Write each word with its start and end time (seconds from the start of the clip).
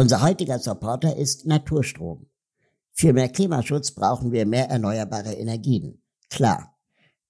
Unser 0.00 0.22
heutiger 0.22 0.58
Supporter 0.58 1.14
ist 1.14 1.44
Naturstrom. 1.44 2.24
Für 2.94 3.12
mehr 3.12 3.28
Klimaschutz 3.28 3.90
brauchen 3.90 4.32
wir 4.32 4.46
mehr 4.46 4.70
erneuerbare 4.70 5.34
Energien. 5.34 6.02
Klar. 6.30 6.74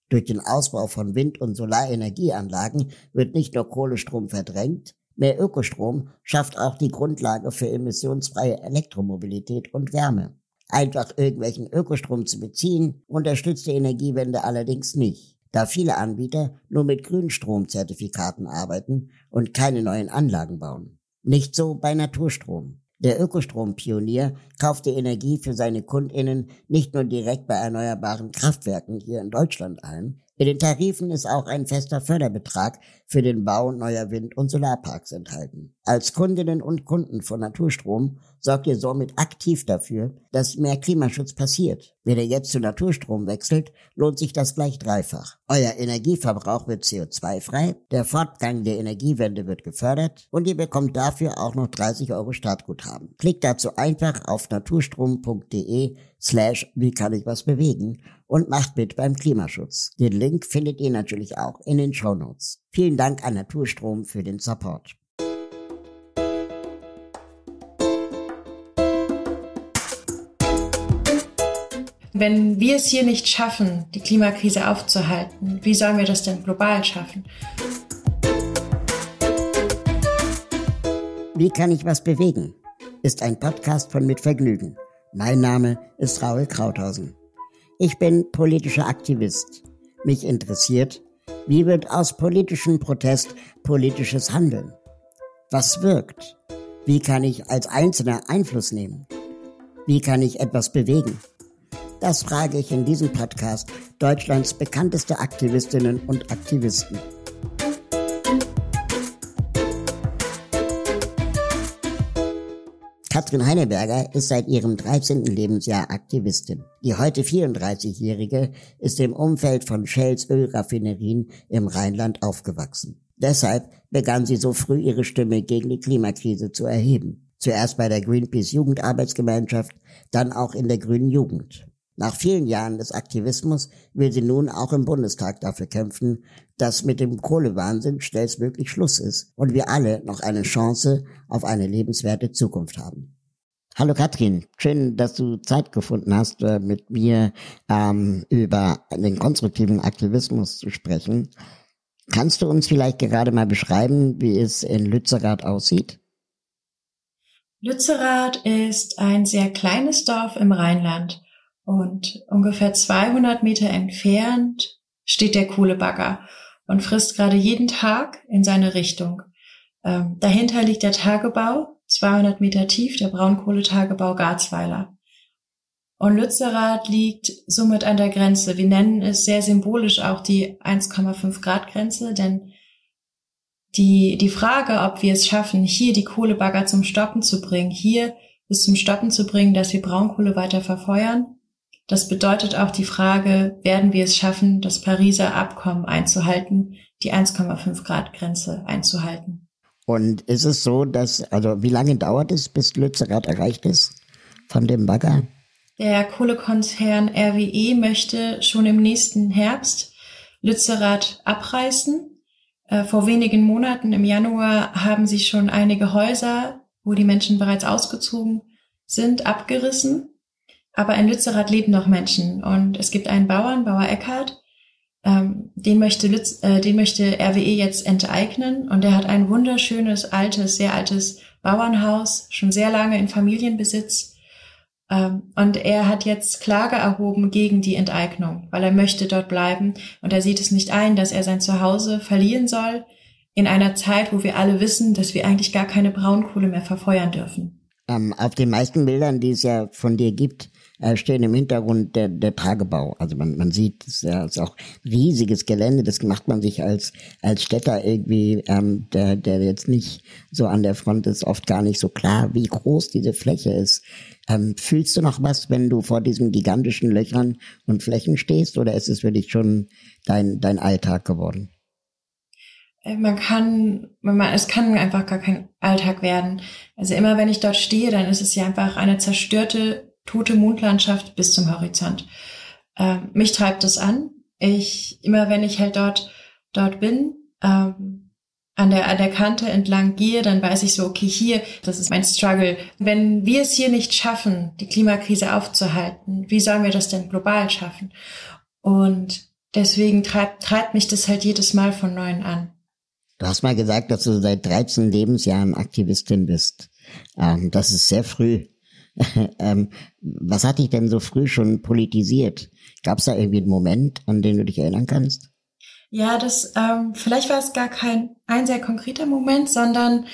Durch 0.08 0.26
den 0.26 0.38
Ausbau 0.38 0.86
von 0.86 1.16
Wind- 1.16 1.40
und 1.40 1.56
Solarenergieanlagen 1.56 2.92
wird 3.12 3.34
nicht 3.34 3.56
nur 3.56 3.68
Kohlestrom 3.68 4.28
verdrängt, 4.28 4.94
mehr 5.16 5.40
Ökostrom 5.40 6.10
schafft 6.22 6.60
auch 6.60 6.78
die 6.78 6.92
Grundlage 6.92 7.50
für 7.50 7.68
emissionsfreie 7.68 8.62
Elektromobilität 8.62 9.74
und 9.74 9.92
Wärme. 9.92 10.38
Einfach 10.68 11.10
irgendwelchen 11.16 11.66
Ökostrom 11.72 12.24
zu 12.24 12.38
beziehen, 12.38 13.02
unterstützt 13.08 13.66
die 13.66 13.74
Energiewende 13.74 14.44
allerdings 14.44 14.94
nicht, 14.94 15.36
da 15.50 15.66
viele 15.66 15.96
Anbieter 15.96 16.54
nur 16.68 16.84
mit 16.84 17.02
Grünstromzertifikaten 17.02 18.46
arbeiten 18.46 19.10
und 19.28 19.54
keine 19.54 19.82
neuen 19.82 20.08
Anlagen 20.08 20.60
bauen. 20.60 20.99
Nicht 21.22 21.54
so 21.54 21.74
bei 21.74 21.94
Naturstrom. 21.94 22.80
Der 22.98 23.20
Ökostrompionier 23.20 24.34
kauft 24.58 24.86
die 24.86 24.90
Energie 24.90 25.38
für 25.38 25.54
seine 25.54 25.82
Kundinnen 25.82 26.50
nicht 26.68 26.94
nur 26.94 27.04
direkt 27.04 27.46
bei 27.46 27.54
erneuerbaren 27.54 28.30
Kraftwerken 28.30 29.00
hier 29.00 29.20
in 29.20 29.30
Deutschland 29.30 29.84
ein, 29.84 30.22
in 30.40 30.46
den 30.46 30.58
Tarifen 30.58 31.10
ist 31.10 31.26
auch 31.26 31.44
ein 31.44 31.66
fester 31.66 32.00
Förderbetrag 32.00 32.78
für 33.06 33.20
den 33.20 33.44
Bau 33.44 33.72
neuer 33.72 34.10
Wind- 34.10 34.38
und 34.38 34.50
Solarparks 34.50 35.12
enthalten. 35.12 35.74
Als 35.84 36.14
Kundinnen 36.14 36.62
und 36.62 36.86
Kunden 36.86 37.20
von 37.20 37.40
Naturstrom 37.40 38.20
sorgt 38.38 38.66
ihr 38.66 38.76
somit 38.76 39.12
aktiv 39.16 39.66
dafür, 39.66 40.14
dass 40.32 40.56
mehr 40.56 40.78
Klimaschutz 40.78 41.34
passiert. 41.34 41.94
Wenn 42.04 42.16
ihr 42.16 42.24
jetzt 42.24 42.52
zu 42.52 42.58
Naturstrom 42.58 43.26
wechselt, 43.26 43.70
lohnt 43.94 44.18
sich 44.18 44.32
das 44.32 44.54
gleich 44.54 44.78
dreifach. 44.78 45.36
Euer 45.46 45.74
Energieverbrauch 45.76 46.66
wird 46.68 46.84
CO2-frei, 46.84 47.76
der 47.90 48.06
Fortgang 48.06 48.64
der 48.64 48.78
Energiewende 48.78 49.46
wird 49.46 49.62
gefördert 49.62 50.26
und 50.30 50.48
ihr 50.48 50.56
bekommt 50.56 50.96
dafür 50.96 51.38
auch 51.38 51.54
noch 51.54 51.66
30 51.66 52.14
Euro 52.14 52.32
Startguthaben. 52.32 53.14
Klickt 53.18 53.44
dazu 53.44 53.76
einfach 53.76 54.26
auf 54.26 54.48
naturstrom.de 54.48 55.96
slash 56.18 56.72
wie 56.74 56.92
kann 56.92 57.12
ich 57.12 57.26
was 57.26 57.42
bewegen 57.42 57.98
und 58.30 58.48
macht 58.48 58.76
mit 58.76 58.94
beim 58.94 59.16
Klimaschutz. 59.16 59.90
Den 59.98 60.12
Link 60.12 60.46
findet 60.46 60.80
ihr 60.80 60.90
natürlich 60.90 61.36
auch 61.36 61.60
in 61.64 61.78
den 61.78 61.92
Show 61.92 62.14
Notes. 62.14 62.60
Vielen 62.70 62.96
Dank 62.96 63.24
an 63.24 63.34
Naturstrom 63.34 64.04
für 64.04 64.22
den 64.22 64.38
Support. 64.38 64.94
Wenn 72.12 72.60
wir 72.60 72.76
es 72.76 72.86
hier 72.86 73.02
nicht 73.02 73.26
schaffen, 73.26 73.86
die 73.94 74.00
Klimakrise 74.00 74.68
aufzuhalten, 74.68 75.58
wie 75.62 75.74
sollen 75.74 75.98
wir 75.98 76.04
das 76.04 76.22
denn 76.22 76.44
global 76.44 76.84
schaffen? 76.84 77.24
Wie 81.34 81.50
kann 81.50 81.72
ich 81.72 81.84
was 81.84 82.04
bewegen? 82.04 82.54
Ist 83.02 83.22
ein 83.22 83.40
Podcast 83.40 83.90
von 83.90 84.06
Mit 84.06 84.20
Vergnügen. 84.20 84.76
Mein 85.12 85.40
Name 85.40 85.80
ist 85.98 86.22
Raul 86.22 86.46
Krauthausen. 86.46 87.16
Ich 87.82 87.96
bin 87.96 88.30
politischer 88.30 88.86
Aktivist. 88.86 89.62
Mich 90.04 90.26
interessiert, 90.26 91.00
wie 91.46 91.64
wird 91.64 91.90
aus 91.90 92.14
politischem 92.14 92.78
Protest 92.78 93.34
politisches 93.62 94.34
Handeln? 94.34 94.74
Was 95.50 95.80
wirkt? 95.80 96.36
Wie 96.84 97.00
kann 97.00 97.24
ich 97.24 97.48
als 97.48 97.66
Einzelner 97.66 98.20
Einfluss 98.28 98.72
nehmen? 98.72 99.06
Wie 99.86 100.02
kann 100.02 100.20
ich 100.20 100.40
etwas 100.40 100.72
bewegen? 100.72 101.18
Das 102.02 102.22
frage 102.22 102.58
ich 102.58 102.70
in 102.70 102.84
diesem 102.84 103.14
Podcast 103.14 103.72
Deutschlands 103.98 104.52
bekannteste 104.52 105.18
Aktivistinnen 105.18 106.02
und 106.06 106.30
Aktivisten. 106.30 106.98
Katrin 113.20 113.44
Heineberger 113.44 114.14
ist 114.14 114.28
seit 114.28 114.48
ihrem 114.48 114.78
13. 114.78 115.26
Lebensjahr 115.26 115.90
Aktivistin. 115.90 116.64
Die 116.82 116.94
heute 116.94 117.20
34-Jährige 117.20 118.50
ist 118.78 118.98
im 118.98 119.12
Umfeld 119.12 119.68
von 119.68 119.86
Shells 119.86 120.30
Ölraffinerien 120.30 121.30
im 121.50 121.68
Rheinland 121.68 122.22
aufgewachsen. 122.22 123.04
Deshalb 123.18 123.68
begann 123.90 124.24
sie 124.24 124.36
so 124.36 124.54
früh 124.54 124.80
ihre 124.80 125.04
Stimme 125.04 125.42
gegen 125.42 125.68
die 125.68 125.80
Klimakrise 125.80 126.50
zu 126.50 126.64
erheben. 126.64 127.30
Zuerst 127.36 127.76
bei 127.76 127.90
der 127.90 128.00
Greenpeace 128.00 128.52
Jugendarbeitsgemeinschaft, 128.52 129.72
dann 130.12 130.32
auch 130.32 130.54
in 130.54 130.68
der 130.68 130.78
Grünen 130.78 131.10
Jugend. 131.10 131.66
Nach 131.96 132.16
vielen 132.16 132.46
Jahren 132.46 132.78
des 132.78 132.92
Aktivismus 132.92 133.68
will 133.92 134.10
sie 134.10 134.22
nun 134.22 134.48
auch 134.48 134.72
im 134.72 134.86
Bundestag 134.86 135.42
dafür 135.42 135.66
kämpfen, 135.66 136.24
dass 136.56 136.84
mit 136.84 137.00
dem 137.00 137.20
Kohlewahnsinn 137.20 138.00
schnellstmöglich 138.00 138.70
Schluss 138.70 138.98
ist 138.98 139.34
und 139.36 139.52
wir 139.52 139.68
alle 139.68 140.02
noch 140.06 140.20
eine 140.20 140.40
Chance 140.40 141.04
auf 141.28 141.44
eine 141.44 141.66
lebenswerte 141.66 142.32
Zukunft 142.32 142.78
haben. 142.78 143.19
Hallo 143.76 143.94
Katrin, 143.94 144.46
schön, 144.58 144.96
dass 144.96 145.14
du 145.14 145.36
Zeit 145.36 145.72
gefunden 145.72 146.14
hast, 146.14 146.42
äh, 146.42 146.58
mit 146.58 146.90
mir 146.90 147.32
ähm, 147.68 148.26
über 148.28 148.84
den 148.92 149.18
konstruktiven 149.18 149.80
Aktivismus 149.80 150.58
zu 150.58 150.70
sprechen. 150.70 151.30
Kannst 152.12 152.42
du 152.42 152.48
uns 152.48 152.66
vielleicht 152.66 152.98
gerade 152.98 153.30
mal 153.30 153.46
beschreiben, 153.46 154.20
wie 154.20 154.38
es 154.38 154.64
in 154.64 154.84
Lützerath 154.84 155.44
aussieht? 155.44 156.00
Lützerath 157.60 158.44
ist 158.44 158.98
ein 158.98 159.24
sehr 159.24 159.50
kleines 159.50 160.04
Dorf 160.04 160.36
im 160.36 160.50
Rheinland 160.50 161.22
und 161.64 162.22
ungefähr 162.26 162.72
200 162.72 163.42
Meter 163.42 163.70
entfernt 163.70 164.80
steht 165.04 165.34
der 165.34 165.46
Kohlebagger 165.46 166.26
und 166.66 166.82
frisst 166.82 167.16
gerade 167.16 167.36
jeden 167.36 167.68
Tag 167.68 168.24
in 168.28 168.44
seine 168.44 168.74
Richtung. 168.74 169.22
Ähm, 169.84 170.16
dahinter 170.20 170.62
liegt 170.62 170.82
der 170.82 170.92
Tagebau, 170.92 171.79
200 171.90 172.40
Meter 172.40 172.66
tief, 172.66 172.96
der 172.96 173.08
Braunkohletagebau 173.08 174.14
Garzweiler. 174.14 174.96
Und 175.98 176.16
Lützerath 176.16 176.88
liegt 176.88 177.30
somit 177.46 177.84
an 177.84 177.98
der 177.98 178.08
Grenze. 178.08 178.56
Wir 178.56 178.66
nennen 178.66 179.02
es 179.02 179.24
sehr 179.26 179.42
symbolisch 179.42 180.00
auch 180.00 180.20
die 180.20 180.58
1,5 180.60 181.42
Grad 181.42 181.70
Grenze, 181.70 182.14
denn 182.14 182.52
die, 183.76 184.16
die 184.16 184.30
Frage, 184.30 184.80
ob 184.80 185.02
wir 185.02 185.12
es 185.12 185.26
schaffen, 185.26 185.62
hier 185.62 185.92
die 185.92 186.04
Kohlebagger 186.04 186.64
zum 186.66 186.84
Stoppen 186.84 187.22
zu 187.22 187.40
bringen, 187.40 187.70
hier 187.70 188.14
bis 188.48 188.64
zum 188.64 188.76
Stoppen 188.76 189.10
zu 189.10 189.26
bringen, 189.26 189.52
dass 189.52 189.72
wir 189.72 189.82
Braunkohle 189.82 190.34
weiter 190.34 190.62
verfeuern, 190.62 191.36
das 191.90 192.06
bedeutet 192.06 192.54
auch 192.54 192.70
die 192.70 192.84
Frage, 192.84 193.58
werden 193.64 193.92
wir 193.92 194.04
es 194.04 194.16
schaffen, 194.16 194.60
das 194.60 194.80
Pariser 194.80 195.34
Abkommen 195.34 195.86
einzuhalten, 195.86 196.76
die 197.02 197.12
1,5 197.12 197.82
Grad 197.82 198.12
Grenze 198.12 198.62
einzuhalten. 198.64 199.49
Und 199.90 200.20
ist 200.22 200.44
es 200.44 200.62
so, 200.62 200.84
dass, 200.84 201.20
also 201.32 201.64
wie 201.64 201.68
lange 201.68 201.96
dauert 201.96 202.30
es, 202.30 202.48
bis 202.48 202.76
Lützerath 202.76 203.26
erreicht 203.26 203.66
ist 203.66 204.00
von 204.46 204.68
dem 204.68 204.86
Bagger? 204.86 205.24
Der 205.80 206.04
Kohlekonzern 206.04 207.08
RWE 207.08 207.74
möchte 207.74 208.40
schon 208.40 208.66
im 208.66 208.80
nächsten 208.80 209.30
Herbst 209.30 209.92
Lützerath 210.42 211.20
abreißen. 211.24 212.22
Äh, 212.68 212.84
vor 212.84 213.08
wenigen 213.08 213.42
Monaten 213.42 213.92
im 213.92 214.04
Januar 214.04 214.74
haben 214.74 215.08
sie 215.08 215.18
schon 215.18 215.50
einige 215.50 215.92
Häuser, 215.92 216.60
wo 216.84 216.94
die 216.94 217.02
Menschen 217.02 217.40
bereits 217.40 217.64
ausgezogen 217.64 218.42
sind, 218.86 219.26
abgerissen. 219.26 220.14
Aber 220.72 220.94
in 220.94 221.08
Lützerath 221.08 221.50
leben 221.50 221.72
noch 221.72 221.88
Menschen 221.88 222.44
und 222.44 222.78
es 222.78 222.92
gibt 222.92 223.08
einen 223.08 223.26
Bauern, 223.26 223.64
Bauer 223.64 223.88
Eckhardt, 223.88 224.39
ähm, 225.04 225.50
den 225.54 225.78
möchte 225.78 226.08
Lütz, 226.08 226.42
äh, 226.42 226.60
den 226.60 226.76
möchte 226.76 227.18
RWE 227.18 227.40
jetzt 227.40 227.86
enteignen 227.86 228.68
und 228.68 228.84
der 228.84 228.94
hat 228.96 229.06
ein 229.06 229.28
wunderschönes, 229.28 230.12
altes, 230.12 230.56
sehr 230.56 230.74
altes 230.74 231.20
Bauernhaus, 231.42 232.26
schon 232.30 232.52
sehr 232.52 232.70
lange 232.70 232.98
in 232.98 233.08
Familienbesitz. 233.08 234.16
Ähm, 234.90 235.22
und 235.36 235.56
er 235.56 235.88
hat 235.88 236.04
jetzt 236.04 236.40
Klage 236.40 236.76
erhoben 236.76 237.30
gegen 237.30 237.62
die 237.62 237.76
Enteignung, 237.76 238.48
weil 238.50 238.64
er 238.64 238.72
möchte 238.72 239.06
dort 239.06 239.28
bleiben 239.28 239.74
und 240.02 240.12
er 240.12 240.20
sieht 240.20 240.40
es 240.40 240.50
nicht 240.50 240.70
ein, 240.70 240.96
dass 240.96 241.12
er 241.12 241.22
sein 241.22 241.40
Zuhause 241.40 242.00
verlieren 242.00 242.48
soll 242.48 242.84
in 243.34 243.46
einer 243.46 243.74
Zeit, 243.74 244.12
wo 244.12 244.22
wir 244.22 244.36
alle 244.36 244.60
wissen, 244.60 244.92
dass 244.92 245.14
wir 245.14 245.26
eigentlich 245.26 245.52
gar 245.52 245.66
keine 245.66 245.90
Braunkohle 245.90 246.48
mehr 246.48 246.62
verfeuern 246.62 247.12
dürfen. 247.12 247.60
Ähm, 247.88 248.12
auf 248.18 248.34
den 248.34 248.50
meisten 248.50 248.84
Bildern, 248.84 249.20
die 249.20 249.30
es 249.30 249.42
ja 249.42 249.68
von 249.72 249.96
dir 249.96 250.12
gibt, 250.12 250.50
äh, 250.80 250.96
stehen 250.96 251.22
im 251.22 251.34
Hintergrund 251.34 251.94
der, 251.96 252.08
der 252.08 252.34
Tagebau. 252.34 252.96
Also 252.98 253.16
man, 253.16 253.36
man 253.36 253.50
sieht, 253.52 253.86
es 253.86 254.02
ja, 254.02 254.24
ist 254.24 254.38
auch 254.38 254.56
riesiges 254.84 255.46
Gelände, 255.46 255.82
das 255.82 256.02
macht 256.02 256.28
man 256.28 256.42
sich 256.42 256.62
als, 256.62 256.92
als 257.22 257.42
Städter 257.42 257.84
irgendwie, 257.84 258.42
ähm, 258.48 258.88
der, 258.92 259.16
der 259.16 259.42
jetzt 259.42 259.68
nicht 259.68 260.02
so 260.30 260.46
an 260.46 260.62
der 260.62 260.74
Front 260.74 261.06
ist, 261.06 261.24
oft 261.24 261.46
gar 261.46 261.62
nicht 261.62 261.78
so 261.78 261.88
klar, 261.88 262.34
wie 262.34 262.44
groß 262.44 262.90
diese 262.90 263.12
Fläche 263.12 263.52
ist. 263.52 263.84
Ähm, 264.28 264.54
fühlst 264.56 264.96
du 264.96 265.02
noch 265.02 265.22
was, 265.22 265.50
wenn 265.50 265.68
du 265.68 265.82
vor 265.82 266.00
diesen 266.00 266.32
gigantischen 266.32 266.90
Löchern 266.90 267.38
und 267.66 267.82
Flächen 267.82 268.16
stehst, 268.16 268.58
oder 268.58 268.74
ist 268.74 268.88
es 268.88 269.00
für 269.00 269.12
dich 269.12 269.30
schon 269.30 269.68
dein, 270.06 270.40
dein 270.40 270.58
Alltag 270.58 271.04
geworden? 271.04 271.50
Äh, 272.82 272.96
man 272.96 273.16
kann, 273.16 273.88
man, 274.00 274.20
es 274.32 274.48
kann 274.48 274.76
einfach 274.76 275.06
gar 275.06 275.18
kein 275.18 275.48
Alltag 275.60 276.02
werden. 276.02 276.40
Also 276.76 276.94
immer 276.94 277.18
wenn 277.18 277.28
ich 277.28 277.40
dort 277.40 277.56
stehe, 277.56 277.90
dann 277.90 278.06
ist 278.06 278.22
es 278.22 278.34
ja 278.34 278.46
einfach 278.46 278.76
eine 278.76 278.98
zerstörte 278.98 279.89
tote 280.06 280.34
Mondlandschaft 280.34 281.16
bis 281.16 281.32
zum 281.32 281.50
Horizont. 281.50 282.06
Ähm, 282.76 283.10
mich 283.12 283.32
treibt 283.32 283.64
es 283.64 283.78
an. 283.78 284.10
Ich, 284.38 285.02
immer 285.02 285.28
wenn 285.28 285.42
ich 285.42 285.58
halt 285.60 285.76
dort, 285.76 286.10
dort 286.52 286.80
bin, 286.80 287.14
ähm, 287.42 288.10
an 288.60 288.70
der, 288.70 288.88
an 288.88 288.98
der 288.98 289.10
Kante 289.10 289.48
entlang 289.48 289.96
gehe, 289.96 290.22
dann 290.22 290.42
weiß 290.42 290.62
ich 290.64 290.74
so, 290.74 290.84
okay, 290.86 291.06
hier, 291.06 291.40
das 291.62 291.78
ist 291.78 291.88
mein 291.88 292.04
Struggle. 292.04 292.58
Wenn 292.78 293.24
wir 293.24 293.42
es 293.42 293.52
hier 293.52 293.70
nicht 293.70 293.94
schaffen, 293.94 294.52
die 294.60 294.68
Klimakrise 294.68 295.34
aufzuhalten, 295.34 296.26
wie 296.28 296.40
sollen 296.40 296.62
wir 296.62 296.70
das 296.70 296.88
denn 296.88 297.08
global 297.08 297.48
schaffen? 297.48 297.92
Und 298.60 299.28
deswegen 299.54 300.02
treibt, 300.02 300.42
treibt 300.42 300.74
mich 300.74 300.88
das 300.88 301.08
halt 301.08 301.24
jedes 301.24 301.54
Mal 301.54 301.72
von 301.72 301.94
neuem 301.94 302.22
an. 302.22 302.52
Du 303.18 303.26
hast 303.26 303.42
mal 303.42 303.56
gesagt, 303.56 303.90
dass 303.90 304.04
du 304.04 304.20
seit 304.20 304.44
13 304.44 304.92
Lebensjahren 304.92 305.54
Aktivistin 305.54 306.26
bist. 306.26 306.68
Ähm, 307.16 307.50
das 307.50 307.70
ist 307.70 307.88
sehr 307.88 308.04
früh. 308.04 308.46
ähm, 309.38 309.70
was 310.00 310.44
hat 310.44 310.58
dich 310.58 310.70
denn 310.70 310.88
so 310.88 311.00
früh 311.00 311.26
schon 311.26 311.62
politisiert? 311.62 312.50
Gab 312.82 312.98
es 312.98 313.04
da 313.04 313.16
irgendwie 313.16 313.38
einen 313.38 313.48
Moment, 313.48 314.02
an 314.06 314.22
den 314.22 314.36
du 314.36 314.44
dich 314.44 314.58
erinnern 314.58 314.86
kannst? 314.86 315.30
Ja, 315.90 316.18
das 316.18 316.52
ähm, 316.56 316.94
vielleicht 316.94 317.30
war 317.30 317.38
es 317.38 317.52
gar 317.52 317.68
kein 317.68 318.16
ein 318.26 318.46
sehr 318.46 318.60
konkreter 318.60 319.06
Moment, 319.06 319.48
sondern 319.48 320.06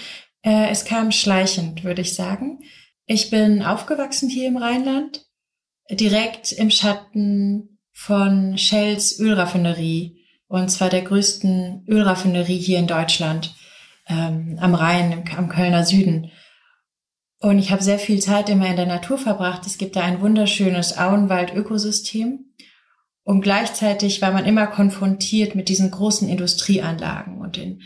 äh, 0.42 0.68
es 0.70 0.84
kam 0.84 1.12
schleichend, 1.12 1.84
würde 1.84 2.02
ich 2.02 2.14
sagen. 2.14 2.60
Ich 3.04 3.30
bin 3.30 3.62
aufgewachsen 3.62 4.28
hier 4.28 4.48
im 4.48 4.56
Rheinland, 4.56 5.26
direkt 5.90 6.52
im 6.52 6.70
Schatten 6.70 7.78
von 7.92 8.56
Shells 8.56 9.20
Ölraffinerie 9.20 10.24
und 10.48 10.70
zwar 10.70 10.90
der 10.90 11.02
größten 11.02 11.84
Ölraffinerie 11.88 12.58
hier 12.58 12.78
in 12.78 12.86
Deutschland 12.86 13.54
ähm, 14.08 14.58
am 14.60 14.74
Rhein, 14.74 15.12
im, 15.12 15.24
am 15.36 15.48
Kölner 15.48 15.84
Süden. 15.84 16.30
Und 17.38 17.58
ich 17.58 17.70
habe 17.70 17.82
sehr 17.82 17.98
viel 17.98 18.20
Zeit 18.20 18.48
immer 18.48 18.68
in 18.68 18.76
der 18.76 18.86
Natur 18.86 19.18
verbracht. 19.18 19.66
Es 19.66 19.78
gibt 19.78 19.96
da 19.96 20.02
ein 20.02 20.20
wunderschönes 20.20 20.96
Auenwald-Ökosystem. 20.96 22.46
Und 23.24 23.40
gleichzeitig 23.40 24.22
war 24.22 24.32
man 24.32 24.46
immer 24.46 24.66
konfrontiert 24.68 25.54
mit 25.54 25.68
diesen 25.68 25.90
großen 25.90 26.28
Industrieanlagen 26.28 27.38
und 27.38 27.56
den 27.56 27.82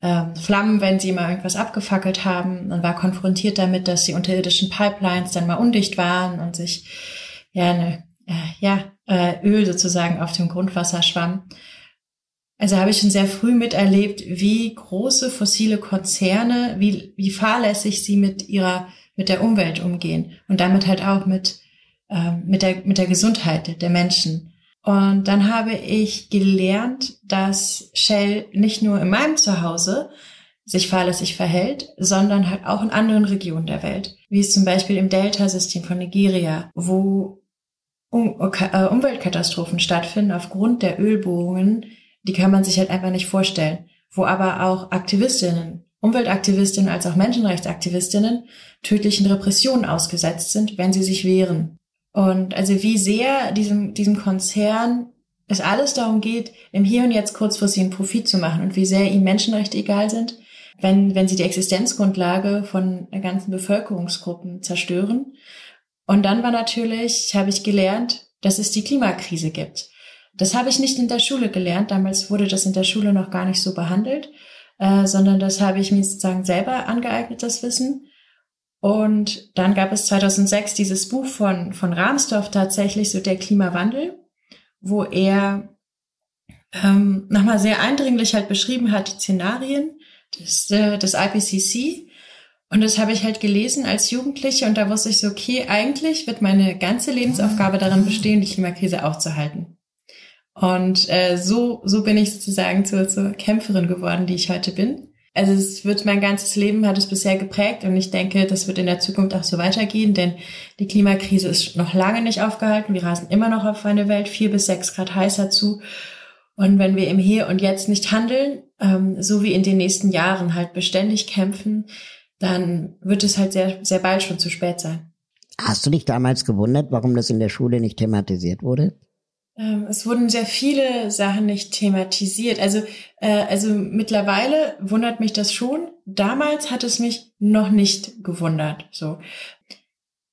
ähm, 0.00 0.36
Flammen, 0.36 0.80
wenn 0.80 1.00
sie 1.00 1.12
mal 1.12 1.30
irgendwas 1.30 1.56
abgefackelt 1.56 2.24
haben. 2.24 2.68
Man 2.68 2.82
war 2.82 2.94
konfrontiert 2.94 3.58
damit, 3.58 3.88
dass 3.88 4.04
die 4.04 4.12
unterirdischen 4.12 4.70
Pipelines 4.70 5.32
dann 5.32 5.46
mal 5.46 5.54
undicht 5.54 5.98
waren 5.98 6.40
und 6.40 6.54
sich 6.54 6.86
ja, 7.52 7.70
eine, 7.70 8.04
äh, 8.26 8.32
ja 8.60 8.84
äh, 9.06 9.42
Öl 9.42 9.66
sozusagen 9.66 10.20
auf 10.20 10.32
dem 10.32 10.48
Grundwasser 10.48 11.02
schwamm. 11.02 11.48
Also 12.58 12.76
habe 12.76 12.90
ich 12.90 12.98
schon 12.98 13.10
sehr 13.10 13.26
früh 13.26 13.52
miterlebt, 13.52 14.22
wie 14.26 14.74
große 14.74 15.30
fossile 15.30 15.78
Konzerne, 15.78 16.76
wie, 16.78 17.12
wie 17.16 17.30
fahrlässig 17.30 18.04
sie 18.04 18.16
mit 18.16 18.48
ihrer, 18.48 18.88
mit 19.16 19.28
der 19.28 19.42
Umwelt 19.42 19.80
umgehen 19.80 20.32
und 20.48 20.60
damit 20.60 20.86
halt 20.86 21.04
auch 21.04 21.26
mit, 21.26 21.60
ähm, 22.08 22.44
mit, 22.46 22.62
der, 22.62 22.76
mit 22.84 22.98
der 22.98 23.06
Gesundheit 23.06 23.82
der 23.82 23.90
Menschen. 23.90 24.52
Und 24.82 25.24
dann 25.24 25.52
habe 25.52 25.72
ich 25.72 26.30
gelernt, 26.30 27.18
dass 27.24 27.90
Shell 27.94 28.46
nicht 28.52 28.82
nur 28.82 29.00
in 29.00 29.08
meinem 29.08 29.36
Zuhause 29.36 30.10
sich 30.66 30.88
fahrlässig 30.88 31.36
verhält, 31.36 31.88
sondern 31.98 32.48
halt 32.48 32.64
auch 32.66 32.82
in 32.82 32.90
anderen 32.90 33.24
Regionen 33.24 33.66
der 33.66 33.82
Welt, 33.82 34.16
wie 34.28 34.40
es 34.40 34.52
zum 34.52 34.64
Beispiel 34.64 34.96
im 34.96 35.08
Delta-System 35.08 35.84
von 35.84 35.98
Nigeria, 35.98 36.70
wo 36.74 37.42
äh, 38.12 38.86
Umweltkatastrophen 38.86 39.78
stattfinden 39.78 40.32
aufgrund 40.32 40.82
der 40.82 41.00
Ölbohrungen, 41.00 41.86
die 42.24 42.32
kann 42.32 42.50
man 42.50 42.64
sich 42.64 42.78
halt 42.78 42.90
einfach 42.90 43.10
nicht 43.10 43.26
vorstellen, 43.26 43.88
wo 44.10 44.24
aber 44.24 44.64
auch 44.64 44.90
Aktivistinnen, 44.90 45.84
Umweltaktivistinnen 46.00 46.90
als 46.90 47.06
auch 47.06 47.16
Menschenrechtsaktivistinnen 47.16 48.44
tödlichen 48.82 49.26
Repressionen 49.26 49.84
ausgesetzt 49.84 50.52
sind, 50.52 50.76
wenn 50.76 50.92
sie 50.92 51.02
sich 51.02 51.24
wehren. 51.24 51.78
Und 52.12 52.54
also 52.54 52.82
wie 52.82 52.98
sehr 52.98 53.52
diesem, 53.52 53.94
diesem 53.94 54.16
Konzern 54.16 55.06
es 55.48 55.60
alles 55.60 55.94
darum 55.94 56.20
geht, 56.20 56.52
im 56.72 56.84
Hier 56.84 57.04
und 57.04 57.10
Jetzt 57.10 57.34
kurzfristig 57.34 57.82
einen 57.82 57.90
Profit 57.90 58.28
zu 58.28 58.38
machen 58.38 58.62
und 58.62 58.76
wie 58.76 58.86
sehr 58.86 59.10
ihnen 59.10 59.24
Menschenrechte 59.24 59.76
egal 59.76 60.08
sind, 60.10 60.38
wenn, 60.80 61.14
wenn 61.14 61.28
sie 61.28 61.36
die 61.36 61.42
Existenzgrundlage 61.42 62.64
von 62.64 63.08
ganzen 63.20 63.50
Bevölkerungsgruppen 63.50 64.62
zerstören. 64.62 65.34
Und 66.06 66.24
dann 66.24 66.42
war 66.42 66.50
natürlich, 66.50 67.34
habe 67.34 67.50
ich 67.50 67.62
gelernt, 67.62 68.26
dass 68.40 68.58
es 68.58 68.70
die 68.70 68.84
Klimakrise 68.84 69.50
gibt. 69.50 69.88
Das 70.36 70.54
habe 70.54 70.68
ich 70.68 70.78
nicht 70.78 70.98
in 70.98 71.08
der 71.08 71.20
Schule 71.20 71.48
gelernt. 71.48 71.90
Damals 71.90 72.30
wurde 72.30 72.48
das 72.48 72.66
in 72.66 72.72
der 72.72 72.84
Schule 72.84 73.12
noch 73.12 73.30
gar 73.30 73.44
nicht 73.44 73.62
so 73.62 73.74
behandelt, 73.74 74.30
äh, 74.78 75.06
sondern 75.06 75.38
das 75.38 75.60
habe 75.60 75.78
ich 75.78 75.92
mir 75.92 76.02
sozusagen 76.02 76.44
selber 76.44 76.86
angeeignet, 76.86 77.42
das 77.42 77.62
Wissen. 77.62 78.08
Und 78.80 79.56
dann 79.56 79.74
gab 79.74 79.92
es 79.92 80.06
2006 80.06 80.74
dieses 80.74 81.08
Buch 81.08 81.24
von, 81.24 81.72
von 81.72 81.92
Rahmsdorf 81.92 82.50
tatsächlich, 82.50 83.10
so 83.10 83.20
der 83.20 83.36
Klimawandel, 83.36 84.18
wo 84.80 85.04
er 85.04 85.74
ähm, 86.82 87.26
nochmal 87.30 87.58
sehr 87.58 87.80
eindringlich 87.80 88.34
halt 88.34 88.48
beschrieben 88.48 88.92
hat, 88.92 89.08
die 89.08 89.20
Szenarien 89.20 89.98
des, 90.38 90.70
äh, 90.70 90.98
des 90.98 91.14
IPCC. 91.14 92.10
Und 92.68 92.80
das 92.80 92.98
habe 92.98 93.12
ich 93.12 93.22
halt 93.22 93.40
gelesen 93.40 93.86
als 93.86 94.10
Jugendliche 94.10 94.66
und 94.66 94.76
da 94.76 94.90
wusste 94.90 95.10
ich 95.10 95.18
so, 95.18 95.28
okay, 95.28 95.66
eigentlich 95.68 96.26
wird 96.26 96.42
meine 96.42 96.76
ganze 96.76 97.12
Lebensaufgabe 97.12 97.78
darin 97.78 98.04
bestehen, 98.04 98.40
die 98.40 98.52
Klimakrise 98.52 99.04
aufzuhalten. 99.04 99.78
Und 100.54 101.08
äh, 101.08 101.36
so, 101.36 101.82
so 101.84 102.04
bin 102.04 102.16
ich 102.16 102.32
sozusagen 102.32 102.84
zur, 102.84 103.08
zur 103.08 103.32
Kämpferin 103.32 103.88
geworden, 103.88 104.26
die 104.26 104.34
ich 104.34 104.50
heute 104.50 104.70
bin. 104.70 105.08
Also 105.36 105.52
es 105.52 105.84
wird 105.84 106.04
mein 106.04 106.20
ganzes 106.20 106.54
Leben 106.54 106.86
hat 106.86 106.96
es 106.96 107.08
bisher 107.08 107.36
geprägt 107.36 107.82
und 107.82 107.96
ich 107.96 108.12
denke, 108.12 108.46
das 108.46 108.68
wird 108.68 108.78
in 108.78 108.86
der 108.86 109.00
Zukunft 109.00 109.34
auch 109.34 109.42
so 109.42 109.58
weitergehen, 109.58 110.14
denn 110.14 110.34
die 110.78 110.86
Klimakrise 110.86 111.48
ist 111.48 111.74
noch 111.74 111.92
lange 111.92 112.22
nicht 112.22 112.40
aufgehalten. 112.40 112.94
Wir 112.94 113.02
rasen 113.02 113.30
immer 113.30 113.48
noch 113.48 113.64
auf 113.64 113.84
eine 113.84 114.06
Welt 114.06 114.28
vier 114.28 114.52
bis 114.52 114.66
sechs 114.66 114.94
Grad 114.94 115.16
heißer 115.16 115.50
zu. 115.50 115.80
Und 116.54 116.78
wenn 116.78 116.94
wir 116.94 117.08
im 117.08 117.18
Hier 117.18 117.48
und 117.48 117.60
Jetzt 117.60 117.88
nicht 117.88 118.12
handeln, 118.12 118.62
ähm, 118.80 119.20
so 119.20 119.42
wie 119.42 119.54
in 119.54 119.64
den 119.64 119.76
nächsten 119.76 120.12
Jahren 120.12 120.54
halt 120.54 120.72
beständig 120.72 121.26
kämpfen, 121.26 121.86
dann 122.38 122.94
wird 123.00 123.24
es 123.24 123.36
halt 123.36 123.52
sehr, 123.52 123.78
sehr 123.82 123.98
bald 123.98 124.22
schon 124.22 124.38
zu 124.38 124.50
spät 124.50 124.78
sein. 124.78 125.12
Hast 125.60 125.84
du 125.84 125.90
dich 125.90 126.04
damals 126.04 126.44
gewundert, 126.44 126.92
warum 126.92 127.16
das 127.16 127.30
in 127.30 127.40
der 127.40 127.48
Schule 127.48 127.80
nicht 127.80 127.98
thematisiert 127.98 128.62
wurde? 128.62 128.96
Ähm, 129.56 129.86
es 129.88 130.04
wurden 130.06 130.28
sehr 130.28 130.46
viele 130.46 131.10
Sachen 131.10 131.46
nicht 131.46 131.72
thematisiert. 131.72 132.58
Also, 132.58 132.82
äh, 133.20 133.44
also 133.48 133.68
mittlerweile 133.68 134.76
wundert 134.80 135.20
mich 135.20 135.32
das 135.32 135.52
schon. 135.52 135.90
Damals 136.06 136.70
hat 136.70 136.84
es 136.84 136.98
mich 136.98 137.32
noch 137.38 137.70
nicht 137.70 138.24
gewundert. 138.24 138.86
So. 138.90 139.18